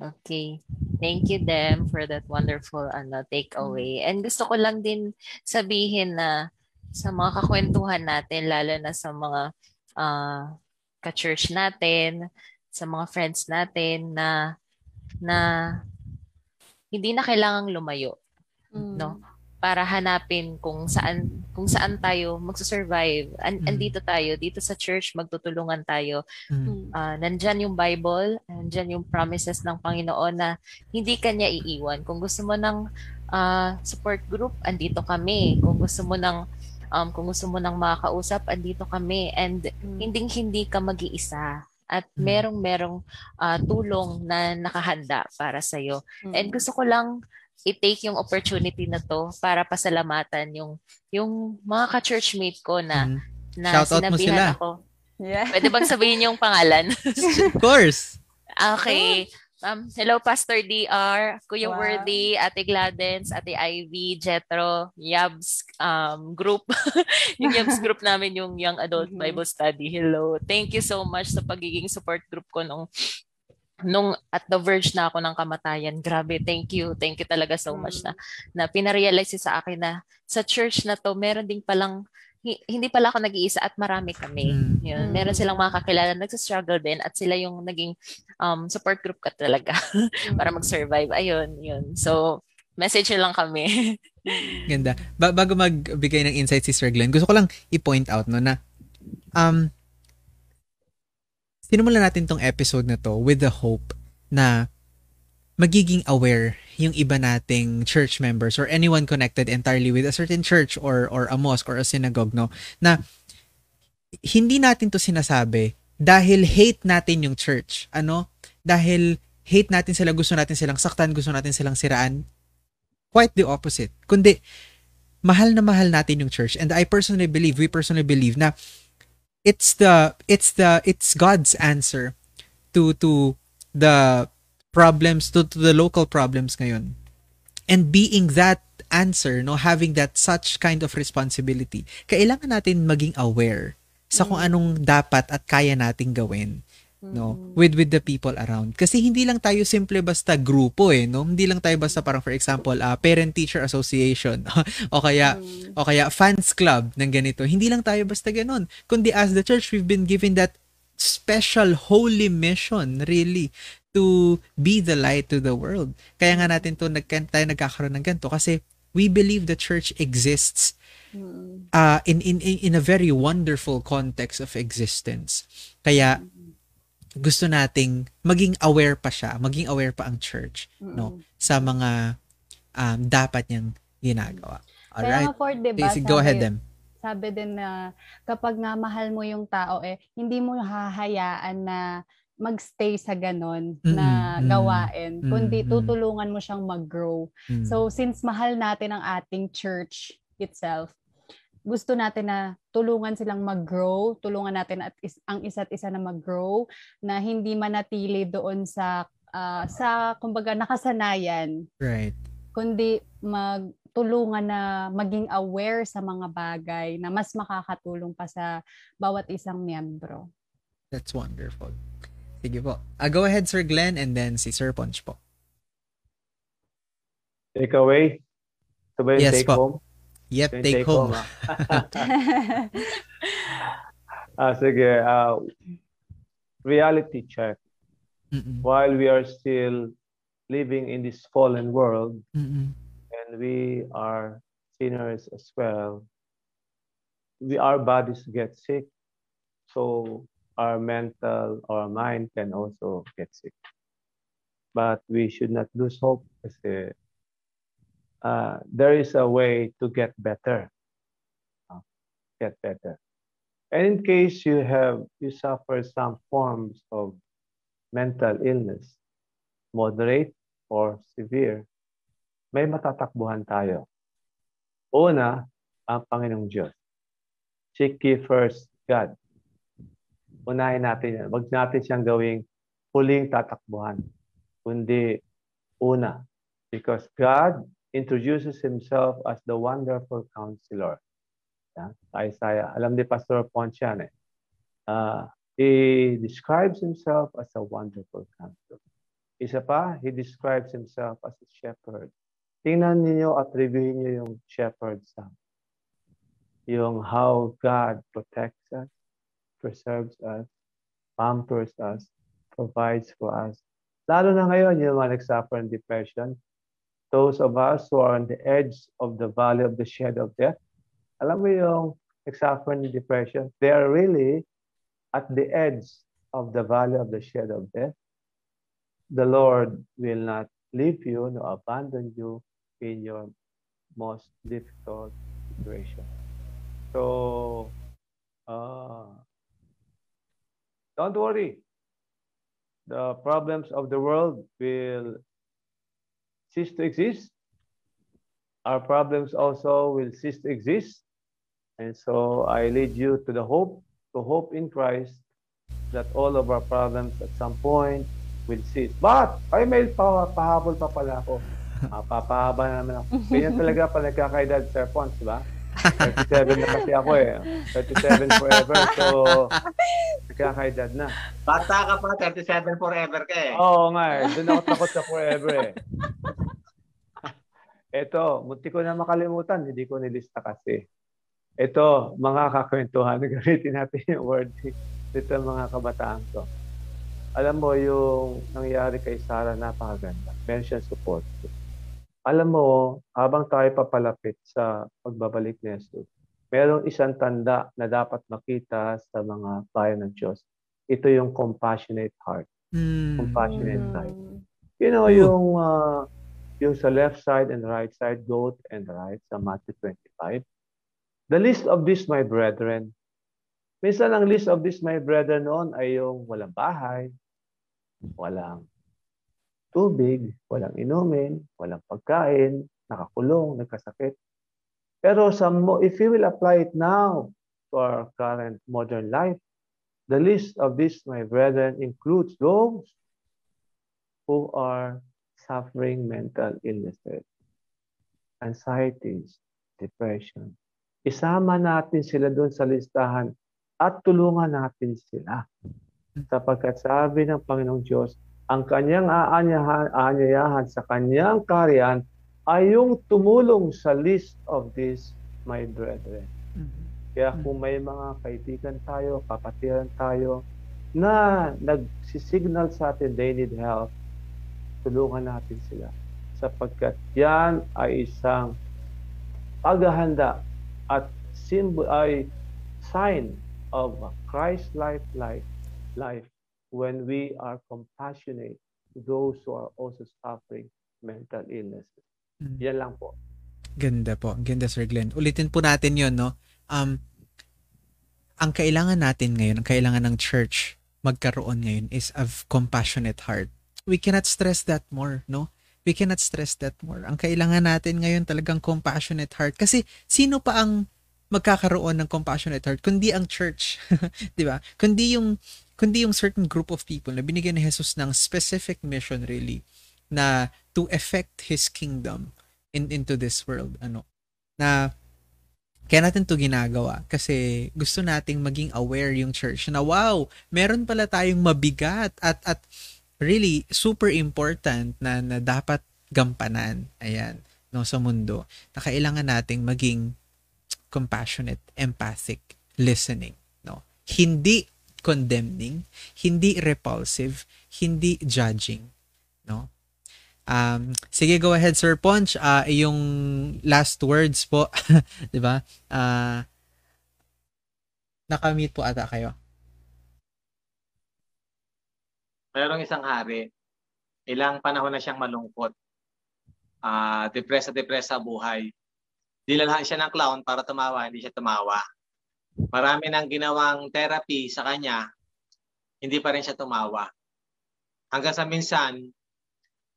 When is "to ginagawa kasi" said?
516.22-517.66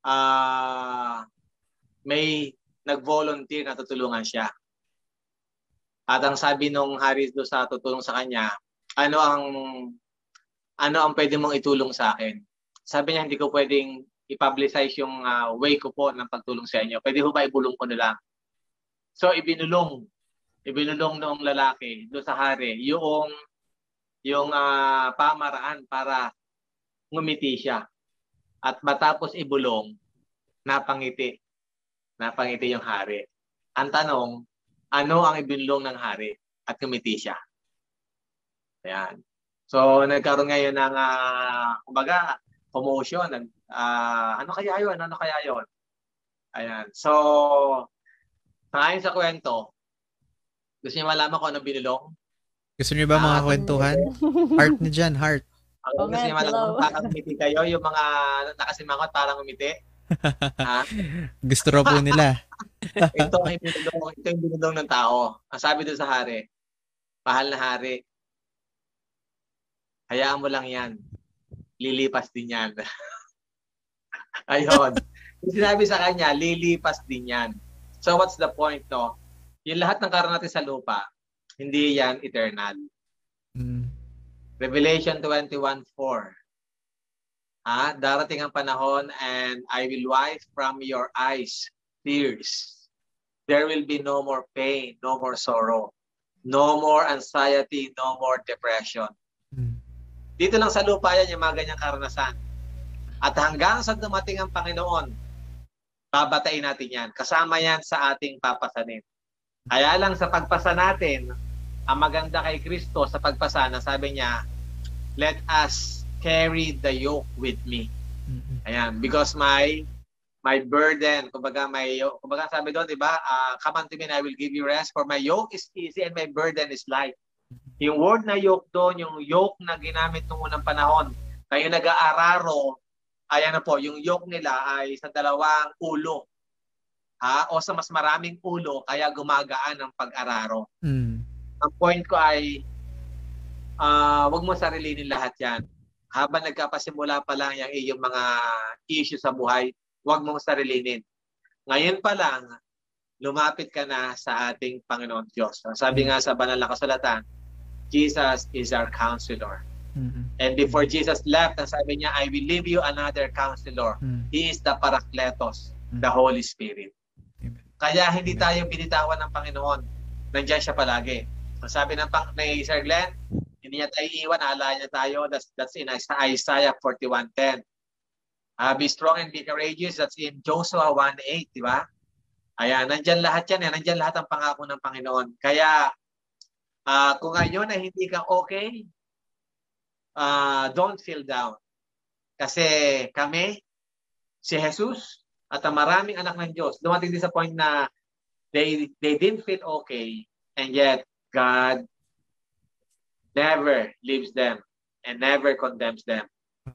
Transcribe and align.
uh, 0.08 1.20
may 2.08 2.56
nag-volunteer 2.88 3.68
na 3.68 3.76
tutulungan 3.76 4.24
siya. 4.24 4.48
At 6.08 6.24
ang 6.24 6.40
sabi 6.40 6.72
nung 6.72 6.96
Haris 6.96 7.36
do 7.36 7.44
sa 7.44 7.68
tutulong 7.68 8.00
sa 8.00 8.16
kanya, 8.16 8.56
ano 8.96 9.20
ang 9.20 9.44
ano 10.80 10.98
ang 11.04 11.12
pwede 11.12 11.36
mong 11.36 11.60
itulong 11.60 11.92
sa 11.92 12.16
akin? 12.16 12.53
Sabi 12.84 13.16
niya 13.16 13.26
hindi 13.26 13.40
ko 13.40 13.48
pwedeng 13.52 14.04
i-publicize 14.28 14.96
yung 15.00 15.24
uh, 15.24 15.56
way 15.56 15.76
ko 15.80 15.92
po 15.92 16.12
ng 16.12 16.28
pagtulong 16.28 16.68
sa 16.68 16.84
inyo. 16.84 17.00
Pwede 17.00 17.20
ho 17.24 17.32
ba 17.32 17.48
ibulong 17.48 17.76
ko 17.76 17.88
na 17.88 17.98
lang? 18.00 18.16
So 19.16 19.32
ibinulong 19.32 20.08
ibinulong 20.64 21.20
noong 21.20 21.44
lalaki 21.44 22.08
do 22.08 22.24
sa 22.24 22.40
hari 22.40 22.80
yung 22.88 23.28
yung 24.24 24.50
uh, 24.56 25.12
pamaraan 25.20 25.84
para 25.92 26.32
ngumiti 27.12 27.60
siya. 27.60 27.84
At 28.64 28.80
matapos 28.80 29.36
ibulong, 29.36 29.94
napangiti. 30.64 31.36
Napangiti 32.16 32.72
yung 32.72 32.82
hari. 32.82 33.28
Ang 33.76 33.92
tanong, 33.92 34.30
ano 34.96 35.18
ang 35.28 35.36
ibinulong 35.44 35.92
ng 35.92 35.98
hari? 36.00 36.32
At 36.64 36.80
kumiti 36.80 37.20
siya. 37.20 37.36
Ayan. 38.88 39.20
So, 39.68 40.08
nagkaroon 40.08 40.48
ngayon 40.48 40.80
ng, 40.80 40.96
uh, 40.96 41.84
kumbaga, 41.84 42.40
promotion. 42.74 43.30
Uh, 43.70 44.34
ano 44.42 44.52
kaya 44.52 44.82
yun? 44.82 44.98
Ano 44.98 45.14
kaya 45.14 45.38
yun? 45.46 45.62
Ayan. 46.58 46.90
So, 46.98 47.14
ayon 48.74 49.06
sa 49.06 49.14
kwento, 49.14 49.74
gusto 50.82 50.96
niyo 50.98 51.06
malaman 51.06 51.38
kung 51.38 51.50
ano 51.54 51.62
binulong? 51.62 52.04
Gusto 52.74 52.98
niyo 52.98 53.06
ba 53.06 53.22
mga 53.22 53.42
uh, 53.42 53.46
kwentuhan? 53.46 53.98
heart 54.58 54.78
ni 54.82 54.90
dyan, 54.90 55.14
heart. 55.14 55.46
Ang 55.84 55.96
oh, 56.00 56.08
kasi 56.10 56.34
malaman 56.34 56.80
parang 56.82 57.06
umiti 57.06 57.34
kayo, 57.38 57.62
yung 57.70 57.84
mga 57.84 58.04
nakasimangot 58.58 59.12
parang 59.14 59.38
umiti. 59.38 59.72
ha? 60.68 60.82
Gusto 61.40 61.68
raw 61.70 61.84
po 61.86 62.02
nila. 62.02 62.42
ito 63.22 63.36
ang 63.38 63.56
binulong, 63.62 64.12
ito 64.18 64.26
yung 64.34 64.42
binulong 64.42 64.76
ng 64.82 64.90
tao. 64.90 65.38
Ang 65.54 65.62
sabi 65.62 65.86
doon 65.86 66.00
sa 66.00 66.10
hari, 66.10 66.50
mahal 67.24 67.48
na 67.54 67.60
hari, 67.60 68.04
hayaan 70.10 70.42
mo 70.42 70.48
lang 70.50 70.66
yan. 70.68 70.92
Lilipas 71.84 72.32
din 72.32 72.56
yan. 72.56 72.72
Ayun. 74.54 74.96
Sinabi 75.44 75.84
sa 75.84 76.00
kanya, 76.00 76.32
lilipas 76.32 77.04
din 77.04 77.28
yan. 77.28 77.52
So 78.00 78.16
what's 78.16 78.40
the 78.40 78.52
point, 78.56 78.88
no? 78.88 79.20
Yung 79.68 79.84
lahat 79.84 80.00
ng 80.00 80.12
karoon 80.12 80.32
natin 80.36 80.52
sa 80.52 80.64
lupa, 80.64 81.04
hindi 81.60 82.00
yan 82.00 82.24
eternal. 82.24 82.76
Mm. 83.56 83.88
Revelation 84.60 85.20
21:4. 85.20 85.84
Ah, 87.64 87.96
darating 87.96 88.44
ang 88.44 88.52
panahon 88.52 89.08
and 89.24 89.64
I 89.72 89.88
will 89.88 90.12
wipe 90.12 90.44
from 90.52 90.84
your 90.84 91.12
eyes 91.16 91.64
tears. 92.04 92.76
There 93.48 93.68
will 93.68 93.88
be 93.88 94.04
no 94.04 94.20
more 94.20 94.48
pain, 94.52 95.00
no 95.00 95.16
more 95.20 95.40
sorrow, 95.40 95.96
no 96.44 96.80
more 96.80 97.08
anxiety, 97.08 97.96
no 97.96 98.20
more 98.20 98.44
depression. 98.44 99.08
Dito 100.34 100.58
lang 100.58 100.74
sa 100.74 100.82
lupa 100.82 101.14
yan 101.14 101.34
yung 101.34 101.44
mga 101.44 101.64
ganyang 101.64 101.82
karanasan. 101.82 102.34
At 103.24 103.38
hanggang 103.38 103.86
sa 103.86 103.96
dumating 103.96 104.42
ang 104.42 104.52
Panginoon, 104.52 105.14
babatayin 106.12 106.66
natin 106.66 106.90
yan. 106.90 107.10
Kasama 107.14 107.62
yan 107.62 107.80
sa 107.86 108.14
ating 108.14 108.42
papasanin. 108.42 109.02
Kaya 109.70 109.96
lang 109.96 110.18
sa 110.20 110.28
pagpasa 110.28 110.76
natin, 110.76 111.32
ang 111.88 111.98
maganda 112.00 112.44
kay 112.44 112.60
Kristo 112.60 113.08
sa 113.08 113.20
pagpasa 113.20 113.72
na 113.72 113.80
sabi 113.80 114.20
niya, 114.20 114.44
let 115.16 115.40
us 115.48 116.04
carry 116.20 116.76
the 116.84 116.92
yoke 116.92 117.28
with 117.40 117.60
me. 117.64 117.88
Ayan, 118.68 119.04
because 119.04 119.36
my 119.36 119.84
my 120.44 120.60
burden, 120.60 121.32
kumbaga 121.32 121.68
may 121.68 122.00
kumbaga 122.24 122.52
sabi 122.52 122.72
doon, 122.72 122.88
'di 122.88 123.00
ba? 123.00 123.16
Uh, 123.20 123.54
come 123.64 123.84
unto 123.84 123.96
me 123.96 124.08
and 124.08 124.16
I 124.16 124.24
will 124.24 124.36
give 124.36 124.52
you 124.52 124.68
rest 124.68 124.92
for 124.96 125.08
my 125.08 125.20
yoke 125.20 125.52
is 125.56 125.72
easy 125.76 126.04
and 126.04 126.16
my 126.16 126.28
burden 126.28 126.72
is 126.72 126.84
light. 126.88 127.16
Yung 127.82 127.98
word 127.98 128.26
na 128.28 128.38
yoke 128.38 128.70
doon, 128.70 129.02
yung 129.02 129.16
yoke 129.24 129.58
na 129.64 129.80
ginamit 129.82 130.26
nung 130.30 130.46
unang 130.46 130.62
panahon, 130.62 131.10
kayo 131.50 131.66
nag-aararo, 131.70 132.78
ayan 133.34 133.54
na 133.58 133.62
po, 133.66 133.82
yung 133.82 133.98
yoke 133.98 134.30
nila 134.30 134.78
ay 134.78 134.98
sa 134.98 135.10
dalawang 135.10 135.74
ulo. 135.82 136.30
Ha? 137.24 137.50
O 137.56 137.64
sa 137.64 137.74
mas 137.74 137.90
maraming 137.90 138.38
ulo, 138.44 138.86
kaya 138.86 139.10
gumagaan 139.10 139.80
ang 139.80 139.92
pag-araro. 139.98 140.70
Mm. 140.86 141.24
Ang 141.64 141.72
point 141.80 142.04
ko 142.06 142.20
ay 142.20 142.62
uh, 143.80 144.28
wag 144.30 144.44
mo 144.44 144.54
sarilinin 144.54 145.10
lahat 145.10 145.34
yan. 145.40 145.62
Habang 146.14 146.46
nagkapasimula 146.46 147.26
pa 147.26 147.34
lang 147.34 147.58
yung 147.58 147.74
iyong 147.74 148.02
mga 148.02 148.24
issue 148.86 149.18
sa 149.18 149.34
buhay, 149.34 149.74
wag 150.06 150.22
mong 150.22 150.38
sarilinin. 150.38 151.02
Ngayon 151.66 152.04
pa 152.04 152.14
lang, 152.14 152.46
lumapit 153.24 153.72
ka 153.72 153.88
na 153.88 154.14
sa 154.20 154.52
ating 154.52 154.84
Panginoon 154.84 155.32
Diyos. 155.32 155.64
Sabi 155.74 156.06
nga 156.06 156.20
sa 156.20 156.36
banal 156.36 156.60
na 156.60 156.70
kasulatan, 156.70 157.24
Jesus 157.94 158.50
is 158.58 158.74
our 158.74 158.90
counselor. 158.90 159.62
Mm-hmm. 159.94 160.26
And 160.42 160.58
before 160.58 160.90
Jesus 160.90 161.22
left, 161.30 161.62
ang 161.62 161.70
sabi 161.70 162.02
niya, 162.02 162.10
I 162.10 162.26
will 162.34 162.42
leave 162.50 162.66
you 162.66 162.82
another 162.82 163.30
counselor. 163.30 164.02
Mm-hmm. 164.02 164.34
He 164.34 164.50
is 164.50 164.58
the 164.66 164.82
Parakletos, 164.82 165.78
mm-hmm. 165.94 166.02
the 166.02 166.10
Holy 166.10 166.42
Spirit. 166.42 166.90
Amen. 167.46 167.62
Kaya 167.78 168.10
hindi 168.10 168.34
tayo 168.34 168.66
binitawan 168.66 169.22
ng 169.22 169.30
Panginoon. 169.30 169.86
Nandiyan 170.34 170.62
siya 170.66 170.74
palagi. 170.74 171.30
Sabi 171.70 171.94
ng 171.94 172.10
pang 172.10 172.34
ni 172.34 172.66
Sir 172.66 172.82
Glenn, 172.82 173.14
hindi 173.62 173.80
niya 173.80 173.88
tayo 173.94 174.10
iwan, 174.10 174.42
alala 174.42 174.82
niya 174.82 174.90
tayo. 174.90 175.30
That's, 175.30 175.54
that's 175.54 175.78
in 175.78 175.88
Isaiah 175.94 176.74
41.10. 176.82 177.62
Uh, 178.58 178.74
be 178.74 178.90
strong 178.90 179.22
and 179.22 179.30
be 179.30 179.46
courageous. 179.46 180.02
That's 180.02 180.18
in 180.18 180.42
Joshua 180.42 180.90
1.8, 180.90 181.54
di 181.54 181.62
ba? 181.62 181.86
Ayan, 182.58 182.90
nandyan 182.90 183.22
lahat 183.22 183.46
yan. 183.54 183.70
Eh. 183.70 183.72
Nandyan 183.78 184.02
lahat 184.02 184.20
ang 184.20 184.28
pangako 184.28 184.66
ng 184.66 184.82
Panginoon. 184.82 185.28
Kaya, 185.38 185.94
uh, 186.88 187.14
kung 187.20 187.36
ngayon 187.36 187.68
na 187.68 187.80
hindi 187.80 188.06
ka 188.08 188.28
okay, 188.28 188.84
uh, 190.16 190.70
don't 190.72 191.00
feel 191.00 191.24
down. 191.24 191.56
Kasi 192.38 192.66
kami, 193.14 193.62
si 194.44 194.56
Jesus, 194.60 195.24
at 195.54 195.62
ang 195.64 195.78
maraming 195.78 196.18
anak 196.18 196.36
ng 196.36 196.52
Diyos, 196.52 196.82
dumating 196.82 197.14
din 197.14 197.24
sa 197.24 197.32
point 197.32 197.54
na 197.54 197.88
they, 198.52 198.90
they 199.00 199.16
didn't 199.22 199.46
feel 199.46 199.62
okay, 199.82 200.26
and 200.58 200.74
yet 200.74 201.06
God 201.34 201.86
never 203.34 203.90
leaves 204.06 204.34
them 204.34 204.62
and 205.06 205.22
never 205.22 205.58
condemns 205.58 206.06
them. 206.06 206.26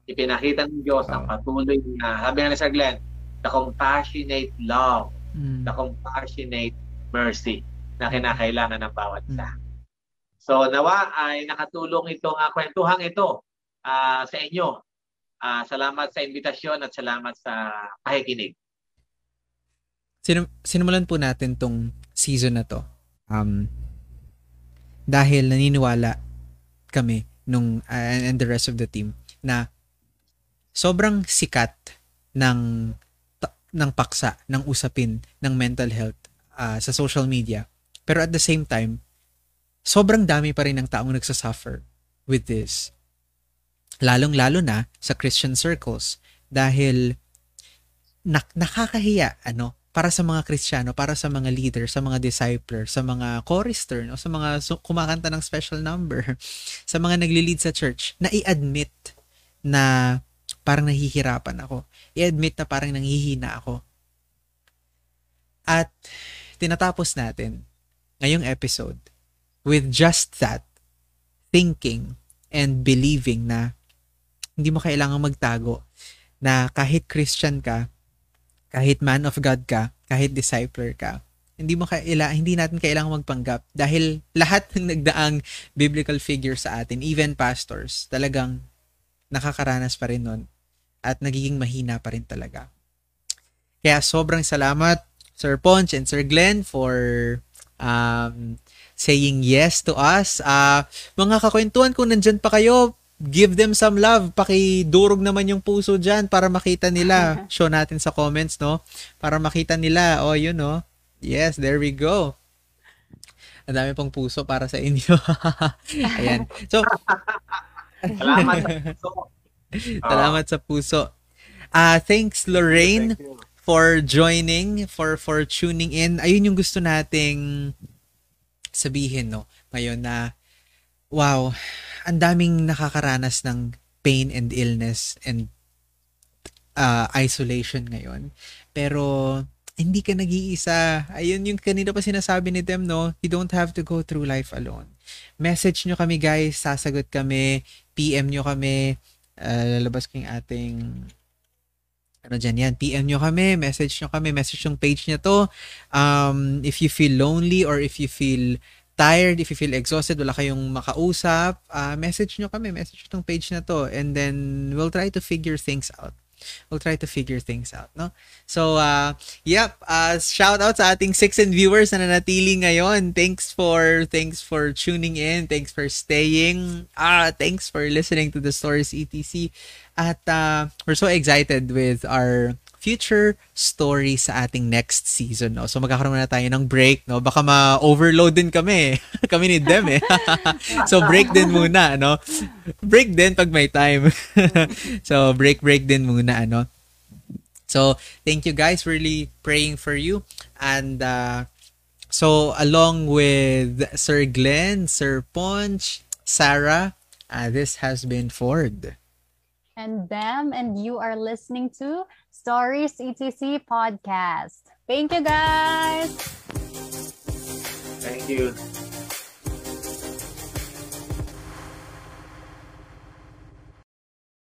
Ipinakita 0.05 0.69
ng 0.69 0.85
Diyos 0.85 1.09
ang 1.09 1.25
patuloy 1.25 1.81
na, 1.97 2.29
sabi 2.29 2.37
nga 2.45 2.51
ni 2.51 2.57
Sir 2.59 2.71
Glenn, 2.71 2.97
the 3.41 3.49
compassionate 3.49 4.51
love, 4.61 5.09
mm. 5.33 5.65
the 5.65 5.73
compassionate 5.73 6.75
mercy 7.09 7.65
na 7.97 8.11
kinakailangan 8.11 8.85
ng 8.85 8.93
bawat 8.93 9.23
isa. 9.27 9.49
Mm. 9.49 9.68
So 10.49 10.65
nawa 10.65 11.13
ay 11.13 11.45
nakatulong 11.45 12.09
itong 12.17 12.33
uh, 12.33 12.49
kwentuhang 12.49 13.05
ito 13.05 13.45
uh, 13.85 14.25
sa 14.25 14.37
inyo. 14.41 14.81
Uh, 15.37 15.61
salamat 15.69 16.09
sa 16.09 16.25
invitasyon 16.25 16.81
at 16.81 16.89
salamat 16.89 17.37
sa 17.37 17.69
pakikinig. 18.01 18.57
Sin- 20.25 20.49
sinimulan 20.65 21.05
po 21.05 21.21
natin 21.21 21.53
tong 21.53 21.93
season 22.17 22.57
na 22.57 22.65
to. 22.65 22.81
Um, 23.29 23.69
dahil 25.05 25.53
naniniwala 25.53 26.17
kami 26.89 27.29
nung 27.45 27.85
uh, 27.85 28.17
and 28.25 28.41
the 28.41 28.49
rest 28.49 28.73
of 28.73 28.81
the 28.81 28.89
team 28.89 29.13
na 29.45 29.69
sobrang 30.73 31.29
sikat 31.29 31.77
ng 32.33 32.89
ng 33.69 33.91
paksa 33.93 34.41
ng 34.49 34.65
usapin 34.65 35.21
ng 35.45 35.53
mental 35.53 35.93
health 35.93 36.17
uh, 36.57 36.81
sa 36.81 36.89
social 36.89 37.29
media 37.29 37.69
pero 38.01 38.25
at 38.25 38.33
the 38.33 38.41
same 38.41 38.65
time 38.65 39.01
sobrang 39.89 40.29
dami 40.29 40.53
pa 40.53 40.69
rin 40.69 40.77
ng 40.77 40.85
taong 40.85 41.09
nagsasuffer 41.17 41.81
with 42.29 42.45
this. 42.45 42.93
Lalong-lalo 43.97 44.61
na 44.61 44.85
sa 45.01 45.17
Christian 45.17 45.57
circles 45.57 46.21
dahil 46.53 47.17
nak- 48.21 48.53
nakakahiya 48.53 49.41
ano 49.41 49.73
para 49.89 50.13
sa 50.13 50.21
mga 50.21 50.45
Kristiyano, 50.45 50.93
para 50.93 51.17
sa 51.17 51.33
mga 51.33 51.49
leader, 51.49 51.89
sa 51.89 52.05
mga 52.05 52.21
discipler, 52.21 52.85
sa 52.85 53.01
mga 53.01 53.41
chorister, 53.49 54.05
no? 54.05 54.13
sa 54.13 54.29
mga 54.29 54.61
su- 54.61 54.77
kumakanta 54.85 55.33
ng 55.33 55.41
special 55.41 55.81
number, 55.81 56.37
sa 56.91 57.01
mga 57.01 57.25
nagli-lead 57.25 57.57
sa 57.57 57.73
church, 57.73 58.13
na 58.21 58.29
i-admit 58.29 58.93
na 59.65 60.21
parang 60.61 60.85
nahihirapan 60.85 61.65
ako. 61.65 61.89
I-admit 62.13 62.53
na 62.61 62.69
parang 62.69 62.93
nanghihina 62.93 63.57
ako. 63.57 63.81
At 65.65 65.89
tinatapos 66.61 67.17
natin 67.17 67.65
ngayong 68.21 68.45
episode 68.45 69.01
with 69.63 69.91
just 69.91 70.39
that, 70.39 70.65
thinking 71.49 72.15
and 72.53 72.85
believing 72.85 73.49
na 73.49 73.73
hindi 74.57 74.69
mo 74.69 74.81
kailangang 74.81 75.23
magtago 75.23 75.85
na 76.39 76.67
kahit 76.71 77.07
Christian 77.07 77.59
ka, 77.63 77.87
kahit 78.69 79.01
man 79.01 79.25
of 79.25 79.39
God 79.39 79.65
ka, 79.65 79.95
kahit 80.07 80.35
discipler 80.35 80.93
ka, 80.95 81.23
hindi 81.59 81.75
mo 81.75 81.83
kaila 81.83 82.31
hindi 82.31 82.55
natin 82.55 82.79
kailangan 82.79 83.19
magpanggap 83.19 83.67
dahil 83.75 84.23
lahat 84.31 84.71
ng 84.79 84.95
nagdaang 84.95 85.43
biblical 85.75 86.15
figure 86.15 86.55
sa 86.55 86.79
atin, 86.79 87.03
even 87.03 87.35
pastors, 87.35 88.07
talagang 88.07 88.63
nakakaranas 89.27 89.99
pa 89.99 90.07
rin 90.07 90.23
nun 90.23 90.41
at 91.03 91.19
nagiging 91.19 91.59
mahina 91.59 91.99
pa 91.99 92.15
rin 92.15 92.23
talaga. 92.23 92.71
Kaya 93.83 93.99
sobrang 93.99 94.43
salamat 94.43 95.03
Sir 95.35 95.59
Ponch 95.59 95.95
and 95.95 96.07
Sir 96.07 96.23
Glenn 96.23 96.63
for 96.63 96.95
um, 97.79 98.59
saying 98.99 99.47
yes 99.47 99.79
to 99.79 99.95
us. 99.95 100.43
Uh, 100.43 100.83
mga 101.15 101.39
kakwentuhan, 101.39 101.95
kung 101.95 102.11
nandyan 102.11 102.35
pa 102.35 102.51
kayo, 102.51 102.99
give 103.23 103.55
them 103.55 103.71
some 103.71 103.95
love. 103.95 104.35
Pakidurog 104.35 105.23
naman 105.23 105.47
yung 105.47 105.63
puso 105.63 105.95
dyan 105.95 106.27
para 106.27 106.51
makita 106.51 106.91
nila. 106.91 107.39
Show 107.53 107.71
natin 107.71 108.03
sa 108.03 108.11
comments, 108.11 108.59
no? 108.59 108.83
Para 109.15 109.39
makita 109.39 109.79
nila. 109.79 110.27
Oh, 110.27 110.35
yun, 110.35 110.59
no? 110.59 110.83
Yes, 111.23 111.55
there 111.55 111.79
we 111.79 111.95
go. 111.95 112.35
Ang 113.63 113.79
dami 113.79 113.91
pong 113.95 114.11
puso 114.11 114.43
para 114.43 114.67
sa 114.67 114.75
inyo. 114.75 115.15
Ayan. 116.19 116.43
So, 116.67 116.83
Salamat 118.03 118.59
sa 118.59 118.67
puso. 118.83 119.11
Salamat 120.03 120.45
sa 120.47 120.57
puso. 120.59 121.01
Uh, 121.69 121.99
thanks, 122.01 122.49
Lorraine, 122.49 123.13
for 123.53 124.01
joining, 124.01 124.89
for 124.89 125.13
for 125.21 125.45
tuning 125.45 125.93
in. 125.93 126.17
Ayun 126.17 126.49
yung 126.49 126.57
gusto 126.57 126.81
nating 126.81 127.71
sabihin, 128.79 129.35
no? 129.35 129.43
Ngayon 129.75 129.99
na, 129.99 130.39
wow, 131.11 131.51
ang 132.07 132.17
daming 132.23 132.63
nakakaranas 132.63 133.43
ng 133.43 133.75
pain 133.99 134.31
and 134.31 134.55
illness 134.55 135.19
and 135.27 135.51
uh, 136.79 137.11
isolation 137.11 137.91
ngayon. 137.91 138.31
Pero, 138.71 139.43
hindi 139.79 140.03
ka 140.03 140.11
nag-iisa. 140.11 141.07
Ayun 141.15 141.47
yung 141.47 141.59
kanina 141.59 141.95
pa 141.95 142.03
sinasabi 142.03 142.51
ni 142.51 142.59
Dem, 142.59 142.83
no? 142.83 143.15
You 143.23 143.31
don't 143.31 143.51
have 143.55 143.71
to 143.75 143.83
go 143.83 144.03
through 144.03 144.27
life 144.27 144.51
alone. 144.51 144.91
Message 145.39 145.87
nyo 145.87 145.95
kami, 145.95 146.19
guys. 146.19 146.59
Sasagot 146.59 147.07
kami. 147.07 147.63
PM 147.95 148.27
nyo 148.27 148.43
kami. 148.43 148.99
Uh, 149.39 149.79
lalabas 149.79 150.07
ko 150.07 150.19
yung 150.19 150.27
ating 150.27 150.75
ano 152.29 152.37
dyan 152.37 152.61
yan, 152.61 152.73
PM 152.77 153.09
nyo 153.09 153.17
kami, 153.17 153.57
message 153.57 153.97
nyo 153.99 154.13
kami, 154.13 154.29
message 154.29 154.61
yung 154.69 154.77
page 154.77 155.09
nyo 155.09 155.17
to. 155.17 155.37
Um, 155.89 156.61
if 156.61 156.77
you 156.77 156.87
feel 156.93 157.17
lonely 157.17 157.65
or 157.65 157.81
if 157.81 157.97
you 157.97 158.05
feel 158.05 158.61
tired, 158.93 159.39
if 159.39 159.49
you 159.49 159.57
feel 159.57 159.73
exhausted, 159.73 160.19
wala 160.21 160.37
kayong 160.37 160.69
makausap, 160.69 161.57
uh, 161.73 161.97
message 161.97 162.37
nyo 162.37 162.51
kami, 162.51 162.69
message 162.69 163.09
yung 163.09 163.25
page 163.25 163.49
na 163.49 163.65
to. 163.65 163.89
And 163.89 164.13
then, 164.13 164.35
we'll 164.77 164.93
try 164.93 165.09
to 165.09 165.21
figure 165.23 165.57
things 165.57 165.89
out. 165.97 166.13
We'll 166.69 166.79
try 166.79 166.95
to 166.95 167.07
figure 167.07 167.39
things 167.39 167.73
out, 167.73 167.89
no? 167.95 168.11
So, 168.45 168.77
uh, 168.77 169.13
yep, 169.43 169.77
uh, 169.87 170.19
shout 170.19 170.61
out 170.61 170.77
sa 170.77 170.93
ating 170.95 171.13
six 171.13 171.39
and 171.39 171.53
viewers 171.53 171.91
na 171.91 171.99
nanatili 171.99 172.61
ngayon. 172.61 173.15
Thanks 173.15 173.51
for, 173.51 174.05
thanks 174.05 174.41
for 174.41 174.71
tuning 174.71 175.17
in. 175.17 175.47
Thanks 175.47 175.71
for 175.71 175.89
staying. 175.89 176.87
Ah, 176.97 177.31
thanks 177.31 177.69
for 177.69 177.87
listening 177.89 178.31
to 178.31 178.39
the 178.39 178.51
stories 178.51 178.91
ETC. 178.91 179.51
At 179.97 180.23
uh, 180.27 180.71
we're 180.87 180.95
so 180.95 181.07
excited 181.07 181.71
with 181.71 182.05
our 182.07 182.55
future 182.79 183.35
story 183.51 184.15
sa 184.15 184.47
ating 184.47 184.71
next 184.71 185.05
season. 185.05 185.59
No? 185.59 185.67
So 185.67 185.83
magkakaroon 185.83 186.15
na 186.15 186.31
tayo 186.31 186.47
ng 186.47 186.65
break. 186.65 187.03
No? 187.05 187.19
Baka 187.19 187.43
ma-overload 187.43 188.33
din 188.33 188.49
kami. 188.49 188.95
kami 189.31 189.45
ni 189.51 189.59
Dem 189.59 189.99
eh. 189.99 190.01
so 190.89 191.03
break 191.03 191.35
din 191.35 191.51
muna. 191.51 191.99
No? 191.99 192.15
Break 192.79 193.13
din 193.13 193.35
pag 193.35 193.51
may 193.51 193.67
time. 193.67 194.09
so 195.07 195.35
break 195.35 195.59
break 195.59 195.85
din 195.85 196.07
muna. 196.07 196.47
Ano? 196.47 196.71
So 197.67 197.99
thank 198.23 198.47
you 198.47 198.55
guys. 198.55 198.87
Really 198.87 199.29
praying 199.43 199.77
for 199.77 199.93
you. 199.93 200.23
And 200.57 201.03
uh, 201.03 201.51
so 202.07 202.55
along 202.55 203.11
with 203.11 203.83
Sir 203.99 204.23
Glenn, 204.23 204.87
Sir 204.87 205.21
Ponch, 205.35 206.01
Sarah, 206.23 206.95
uh, 207.27 207.51
this 207.51 207.83
has 207.83 208.07
been 208.07 208.31
Ford. 208.31 208.95
And 209.79 210.09
them, 210.09 210.51
and 210.51 210.75
you 210.75 210.99
are 210.99 211.15
listening 211.15 211.71
to 211.79 212.03
Stories 212.31 212.99
ETC 212.99 213.63
podcast. 213.63 214.67
Thank 214.85 215.13
you 215.13 215.23
guys. 215.23 216.11
Thank 218.03 218.27
you. 218.27 218.51